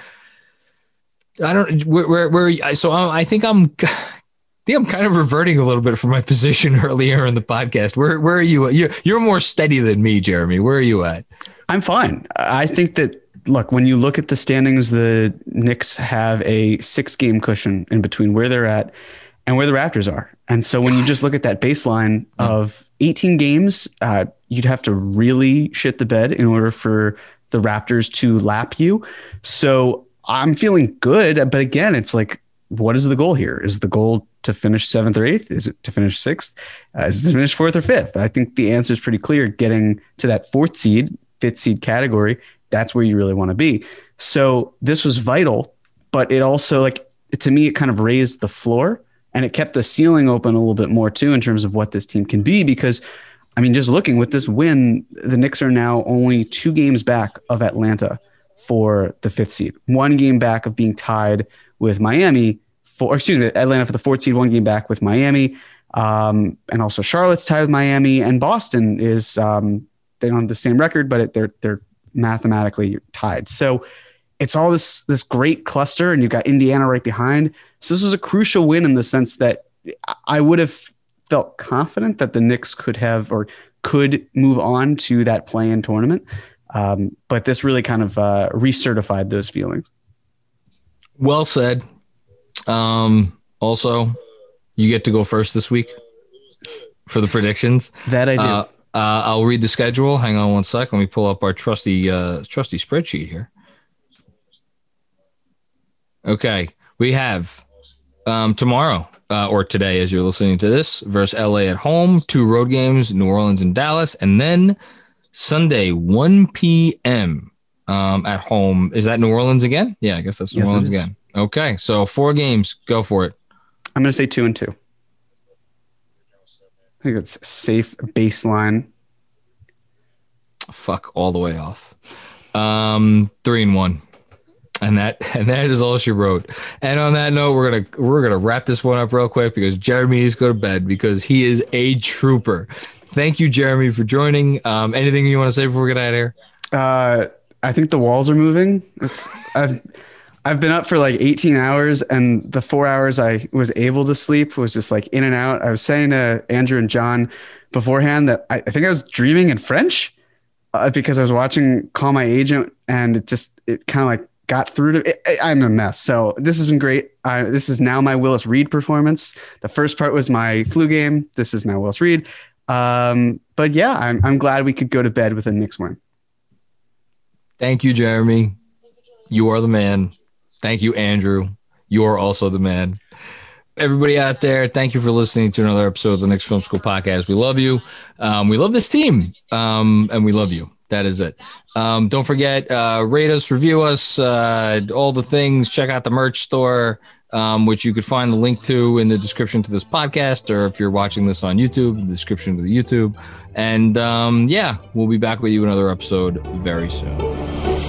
I 1.43 1.53
don't, 1.53 1.83
where, 1.85 2.07
where, 2.07 2.29
where 2.29 2.75
so 2.75 2.91
I, 2.91 3.19
I 3.19 3.23
think 3.23 3.45
I'm, 3.45 3.63
I 3.81 3.85
think 4.65 4.77
I'm 4.77 4.85
kind 4.85 5.05
of 5.05 5.15
reverting 5.15 5.57
a 5.57 5.63
little 5.63 5.81
bit 5.81 5.97
from 5.97 6.09
my 6.09 6.21
position 6.33 6.79
earlier 6.79 7.25
in 7.25 7.35
the 7.35 7.41
podcast. 7.41 7.95
Where 7.97 8.19
where 8.19 8.35
are 8.35 8.41
you? 8.41 8.69
You're, 8.69 8.89
you're 9.03 9.19
more 9.19 9.39
steady 9.39 9.79
than 9.79 10.03
me, 10.03 10.19
Jeremy. 10.19 10.59
Where 10.59 10.77
are 10.77 10.81
you 10.81 11.03
at? 11.03 11.25
I'm 11.69 11.81
fine. 11.81 12.25
I 12.35 12.65
think 12.67 12.95
that 12.95 13.21
look 13.47 13.71
when 13.71 13.85
you 13.85 13.97
look 13.97 14.17
at 14.17 14.27
the 14.27 14.35
standings, 14.35 14.91
the 14.91 15.33
Knicks 15.45 15.97
have 15.97 16.41
a 16.43 16.77
six 16.79 17.15
game 17.15 17.39
cushion 17.39 17.85
in 17.91 18.01
between 18.01 18.33
where 18.33 18.49
they're 18.49 18.65
at 18.65 18.93
and 19.49 19.57
where 19.57 19.65
the 19.65 19.73
Raptors 19.73 20.11
are. 20.11 20.29
And 20.47 20.63
so 20.63 20.79
when 20.79 20.93
you 20.93 21.03
just 21.03 21.23
look 21.23 21.33
at 21.33 21.41
that 21.41 21.59
baseline 21.59 22.27
of 22.37 22.87
18 22.99 23.35
games, 23.37 23.87
uh, 23.99 24.25
you'd 24.49 24.63
have 24.63 24.83
to 24.83 24.93
really 24.93 25.73
shit 25.73 25.97
the 25.97 26.05
bed 26.05 26.33
in 26.33 26.45
order 26.45 26.69
for 26.69 27.17
the 27.49 27.57
Raptors 27.57 28.13
to 28.13 28.37
lap 28.37 28.79
you. 28.79 29.03
So 29.41 30.05
I'm 30.25 30.53
feeling 30.53 30.95
good, 30.99 31.49
but 31.49 31.61
again, 31.61 31.95
it's 31.95 32.13
like 32.13 32.43
what 32.67 32.95
is 32.95 33.05
the 33.05 33.15
goal 33.15 33.33
here? 33.33 33.57
Is 33.57 33.79
the 33.79 33.87
goal 33.87 34.27
to 34.43 34.53
finish 34.53 34.87
seventh 34.87 35.17
or 35.17 35.25
eighth? 35.25 35.49
Is 35.49 35.65
it 35.65 35.81
to 35.81 35.91
finish 35.91 36.19
sixth? 36.19 36.55
Uh, 36.95 37.05
is 37.05 37.25
it 37.25 37.29
to 37.29 37.33
finish 37.33 37.55
fourth 37.55 37.75
or 37.75 37.81
fifth? 37.81 38.15
I 38.15 38.27
think 38.27 38.55
the 38.55 38.71
answer 38.71 38.93
is 38.93 38.99
pretty 38.99 39.17
clear. 39.17 39.47
Getting 39.47 39.99
to 40.17 40.27
that 40.27 40.51
fourth 40.51 40.77
seed, 40.77 41.17
fifth 41.41 41.57
seed 41.57 41.81
category, 41.81 42.37
that's 42.69 42.93
where 42.93 43.03
you 43.03 43.17
really 43.17 43.33
want 43.33 43.49
to 43.49 43.55
be. 43.55 43.83
So 44.19 44.75
this 44.79 45.03
was 45.03 45.17
vital, 45.17 45.73
but 46.11 46.31
it 46.31 46.43
also 46.43 46.83
like 46.83 47.09
to 47.39 47.49
me, 47.49 47.65
it 47.65 47.71
kind 47.71 47.89
of 47.89 47.99
raised 47.99 48.41
the 48.41 48.47
floor 48.47 49.01
and 49.33 49.45
it 49.45 49.53
kept 49.53 49.73
the 49.73 49.83
ceiling 49.83 50.27
open 50.27 50.55
a 50.55 50.59
little 50.59 50.75
bit 50.75 50.89
more 50.89 51.09
too 51.09 51.33
in 51.33 51.41
terms 51.41 51.63
of 51.63 51.75
what 51.75 51.91
this 51.91 52.05
team 52.05 52.25
can 52.25 52.41
be. 52.41 52.63
Because 52.63 53.01
I 53.57 53.61
mean, 53.61 53.73
just 53.73 53.89
looking 53.89 54.17
with 54.17 54.31
this 54.31 54.47
win, 54.47 55.05
the 55.11 55.37
Knicks 55.37 55.61
are 55.61 55.71
now 55.71 56.03
only 56.05 56.45
two 56.45 56.71
games 56.71 57.03
back 57.03 57.37
of 57.49 57.61
Atlanta 57.61 58.19
for 58.57 59.15
the 59.21 59.29
fifth 59.29 59.51
seed, 59.51 59.73
one 59.87 60.17
game 60.17 60.39
back 60.39 60.65
of 60.65 60.75
being 60.75 60.95
tied 60.95 61.47
with 61.79 61.99
Miami 61.99 62.59
for, 62.83 63.15
excuse 63.15 63.39
me, 63.39 63.47
Atlanta 63.47 63.85
for 63.85 63.91
the 63.91 63.99
fourth 63.99 64.21
seed, 64.21 64.33
one 64.33 64.49
game 64.49 64.63
back 64.63 64.89
with 64.89 65.01
Miami. 65.01 65.57
Um, 65.93 66.57
and 66.71 66.81
also 66.81 67.01
Charlotte's 67.01 67.45
tied 67.45 67.61
with 67.61 67.69
Miami 67.69 68.21
and 68.21 68.39
Boston 68.39 68.99
is, 68.99 69.37
um, 69.37 69.87
they 70.19 70.29
don't 70.29 70.41
have 70.41 70.49
the 70.49 70.55
same 70.55 70.77
record, 70.77 71.09
but 71.09 71.21
it, 71.21 71.33
they're, 71.33 71.53
they're 71.61 71.81
mathematically 72.13 72.99
tied. 73.13 73.47
So 73.49 73.85
it's 74.39 74.55
all 74.55 74.71
this, 74.71 75.03
this 75.03 75.23
great 75.23 75.65
cluster 75.65 76.13
and 76.13 76.21
you've 76.21 76.31
got 76.31 76.47
Indiana 76.47 76.87
right 76.87 77.03
behind. 77.03 77.53
So 77.81 77.93
this 77.93 78.03
was 78.03 78.13
a 78.13 78.17
crucial 78.17 78.67
win 78.67 78.85
in 78.85 78.93
the 78.93 79.03
sense 79.03 79.37
that 79.37 79.65
I 80.27 80.41
would 80.41 80.59
have 80.59 80.73
felt 81.29 81.57
confident 81.57 82.17
that 82.17 82.33
the 82.33 82.41
Knicks 82.41 82.73
could 82.73 82.97
have, 82.97 83.31
or 83.31 83.47
could 83.81 84.25
move 84.33 84.59
on 84.59 84.95
to 84.95 85.23
that 85.23 85.47
play-in 85.47 85.81
tournament. 85.81 86.25
Um, 86.73 87.15
but 87.27 87.45
this 87.45 87.63
really 87.63 87.81
kind 87.81 88.03
of 88.03 88.17
uh, 88.17 88.49
recertified 88.53 89.29
those 89.29 89.49
feelings. 89.49 89.87
Well 91.17 91.45
said. 91.45 91.83
Um, 92.67 93.37
also, 93.59 94.13
you 94.75 94.89
get 94.89 95.03
to 95.05 95.11
go 95.11 95.23
first 95.23 95.53
this 95.53 95.69
week 95.69 95.89
for 97.07 97.21
the 97.21 97.27
predictions. 97.27 97.91
That 98.07 98.29
I 98.29 98.35
do. 98.35 98.41
Uh, 98.41 98.65
uh, 98.93 99.21
I'll 99.25 99.45
read 99.45 99.61
the 99.61 99.67
schedule. 99.67 100.17
Hang 100.17 100.35
on 100.37 100.53
one 100.53 100.63
sec. 100.63 100.91
Let 100.91 100.99
me 100.99 101.05
pull 101.05 101.27
up 101.27 101.43
our 101.43 101.53
trusty 101.53 102.09
uh, 102.09 102.43
trusty 102.47 102.77
spreadsheet 102.77 103.27
here. 103.27 103.51
Okay, 106.29 106.69
we 106.99 107.11
have 107.11 107.65
um, 108.25 108.53
tomorrow 108.53 109.09
uh, 109.29 109.49
or 109.49 109.65
today, 109.65 109.99
as 109.99 110.11
you're 110.11 110.23
listening 110.23 110.57
to 110.59 110.69
this, 110.69 111.01
versus 111.01 111.37
LA 111.37 111.61
at 111.61 111.77
home, 111.77 112.21
two 112.27 112.45
road 112.45 112.69
games, 112.69 113.13
New 113.13 113.27
Orleans 113.27 113.61
and 113.61 113.75
Dallas, 113.75 114.15
and 114.15 114.39
then 114.39 114.77
Sunday, 115.31 115.91
1 115.91 116.51
p.m 116.51 117.49
um, 117.89 118.25
at 118.25 118.39
home. 118.41 118.91
Is 118.93 119.05
that 119.05 119.19
New 119.19 119.29
Orleans 119.29 119.63
again? 119.63 119.97
Yeah, 119.99 120.17
I 120.17 120.21
guess 120.21 120.37
that's 120.37 120.55
New 120.55 120.61
yes, 120.61 120.69
Orleans 120.69 120.89
again. 120.89 121.15
Okay, 121.35 121.75
so 121.77 122.05
four 122.05 122.33
games. 122.33 122.75
Go 122.85 123.01
for 123.01 123.25
it. 123.25 123.33
I'm 123.95 124.03
going 124.03 124.09
to 124.09 124.13
say 124.13 124.27
two 124.27 124.45
and 124.45 124.55
two. 124.55 124.73
I 126.99 127.03
think 127.03 127.17
it's 127.17 127.47
safe 127.47 127.97
baseline. 127.97 128.87
Fuck 130.71 131.11
all 131.15 131.31
the 131.31 131.39
way 131.39 131.57
off. 131.57 131.95
Um, 132.55 133.31
three 133.43 133.63
and 133.63 133.73
one. 133.73 134.01
And 134.81 134.97
that 134.97 135.35
and 135.35 135.49
that 135.49 135.69
is 135.69 135.81
all 135.81 135.97
she 135.97 136.11
wrote. 136.11 136.49
And 136.81 136.99
on 136.99 137.13
that 137.13 137.33
note, 137.33 137.53
we're 137.53 137.71
gonna 137.71 137.85
we're 137.97 138.21
gonna 138.21 138.37
wrap 138.37 138.65
this 138.65 138.83
one 138.83 138.97
up 138.97 139.11
real 139.11 139.29
quick 139.29 139.55
because 139.55 139.77
Jeremy 139.77 140.21
needs 140.21 140.35
to 140.35 140.39
go 140.39 140.47
to 140.49 140.53
bed 140.53 140.87
because 140.87 141.23
he 141.23 141.43
is 141.43 141.63
a 141.73 141.95
trooper. 141.99 142.67
Thank 142.71 143.39
you, 143.39 143.49
Jeremy, 143.49 143.89
for 143.89 144.03
joining. 144.03 144.61
Um, 144.65 144.93
anything 144.93 145.25
you 145.25 145.37
want 145.37 145.49
to 145.49 145.53
say 145.53 145.65
before 145.65 145.83
we 145.83 145.89
get 145.89 145.97
out 145.97 146.09
of 146.09 146.15
here? 146.15 146.35
Uh, 146.71 147.25
I 147.63 147.73
think 147.73 147.89
the 147.89 147.99
walls 147.99 148.29
are 148.29 148.35
moving. 148.35 148.83
It's 149.01 149.27
I've 149.55 149.81
I've 150.45 150.59
been 150.59 150.71
up 150.71 150.85
for 150.85 150.97
like 150.97 151.19
18 151.19 151.55
hours, 151.55 152.01
and 152.03 152.49
the 152.51 152.61
four 152.61 152.87
hours 152.87 153.19
I 153.19 153.47
was 153.51 153.71
able 153.75 154.05
to 154.05 154.15
sleep 154.15 154.57
was 154.57 154.73
just 154.73 154.91
like 154.91 155.07
in 155.07 155.23
and 155.23 155.35
out. 155.35 155.61
I 155.61 155.71
was 155.71 155.81
saying 155.81 156.11
to 156.11 156.43
Andrew 156.49 156.79
and 156.79 156.89
John 156.89 157.29
beforehand 157.71 158.29
that 158.29 158.45
I, 158.49 158.57
I 158.65 158.71
think 158.71 158.85
I 158.85 158.89
was 158.89 159.03
dreaming 159.03 159.49
in 159.49 159.57
French 159.57 160.15
uh, 160.73 160.89
because 160.89 161.19
I 161.19 161.21
was 161.21 161.31
watching 161.31 161.89
Call 161.89 162.13
My 162.13 162.23
Agent, 162.23 162.73
and 162.87 163.17
it 163.17 163.27
just 163.27 163.59
it 163.67 163.85
kind 163.87 164.03
of 164.03 164.07
like 164.07 164.29
got 164.49 164.67
through 164.67 164.91
to 165.03 165.45
I'm 165.45 165.61
a 165.61 165.69
mess. 165.69 165.99
So 165.99 166.33
this 166.37 166.57
has 166.57 166.67
been 166.67 166.79
great. 166.79 167.11
I, 167.23 167.43
this 167.43 167.69
is 167.69 167.79
now 167.79 168.01
my 168.01 168.15
Willis 168.15 168.45
Reed 168.45 168.69
performance. 168.69 169.33
The 169.61 169.69
first 169.69 169.97
part 169.97 170.11
was 170.11 170.29
my 170.29 170.65
flu 170.65 170.87
game. 170.87 171.29
This 171.35 171.53
is 171.53 171.65
now 171.65 171.79
Willis 171.79 172.01
Reed. 172.01 172.27
Um, 172.67 173.39
but 173.55 173.71
yeah, 173.71 173.93
I'm, 173.97 174.19
I'm 174.25 174.37
glad 174.37 174.65
we 174.65 174.73
could 174.73 174.89
go 174.89 175.01
to 175.01 175.09
bed 175.09 175.33
with 175.33 175.47
a 175.47 175.51
Knicks 175.51 175.79
win. 175.79 175.97
Thank 177.59 177.83
you, 177.83 177.93
Jeremy. 177.93 178.55
You 179.29 179.49
are 179.49 179.61
the 179.61 179.67
man. 179.67 180.11
Thank 180.61 180.81
you, 180.81 180.93
Andrew. 180.95 181.49
You 181.87 182.05
are 182.05 182.17
also 182.17 182.49
the 182.49 182.59
man. 182.59 182.99
Everybody 183.77 184.19
out 184.19 184.41
there, 184.41 184.67
thank 184.67 184.93
you 184.93 184.99
for 184.99 185.11
listening 185.11 185.51
to 185.53 185.61
another 185.61 185.87
episode 185.87 186.13
of 186.13 186.19
the 186.19 186.27
Knicks 186.27 186.43
Film 186.43 186.61
School 186.61 186.79
podcast. 186.79 187.27
We 187.27 187.35
love 187.35 187.59
you. 187.59 187.79
Um, 188.17 188.49
we 188.49 188.57
love 188.57 188.73
this 188.73 188.89
team, 188.89 189.33
um, 189.51 190.09
and 190.11 190.25
we 190.25 190.33
love 190.33 190.51
you. 190.51 190.69
That 190.89 191.05
is 191.05 191.19
it. 191.19 191.39
Um, 191.75 192.07
don't 192.07 192.25
forget, 192.25 192.69
uh, 192.69 193.05
rate 193.07 193.31
us, 193.31 193.51
review 193.51 193.81
us, 193.81 194.19
uh, 194.19 194.81
all 194.93 195.11
the 195.11 195.23
things. 195.23 195.69
Check 195.69 195.89
out 195.89 196.03
the 196.03 196.11
merch 196.11 196.41
store, 196.41 196.99
um, 197.31 197.65
which 197.65 197.85
you 197.85 197.93
could 197.93 198.05
find 198.05 198.33
the 198.33 198.37
link 198.37 198.61
to 198.63 198.97
in 198.97 199.07
the 199.07 199.17
description 199.17 199.61
to 199.61 199.71
this 199.71 199.85
podcast, 199.85 200.49
or 200.49 200.65
if 200.65 200.79
you're 200.79 200.89
watching 200.89 201.27
this 201.27 201.43
on 201.43 201.57
YouTube, 201.57 201.95
the 201.95 202.11
description 202.11 202.57
to 202.57 202.63
the 202.63 202.75
YouTube. 202.75 203.15
And 203.55 203.97
um, 203.97 204.47
yeah, 204.47 204.77
we'll 204.93 205.07
be 205.07 205.17
back 205.17 205.41
with 205.41 205.51
you 205.51 205.63
another 205.63 205.89
episode 205.89 206.45
very 206.63 206.89
soon. 206.89 207.88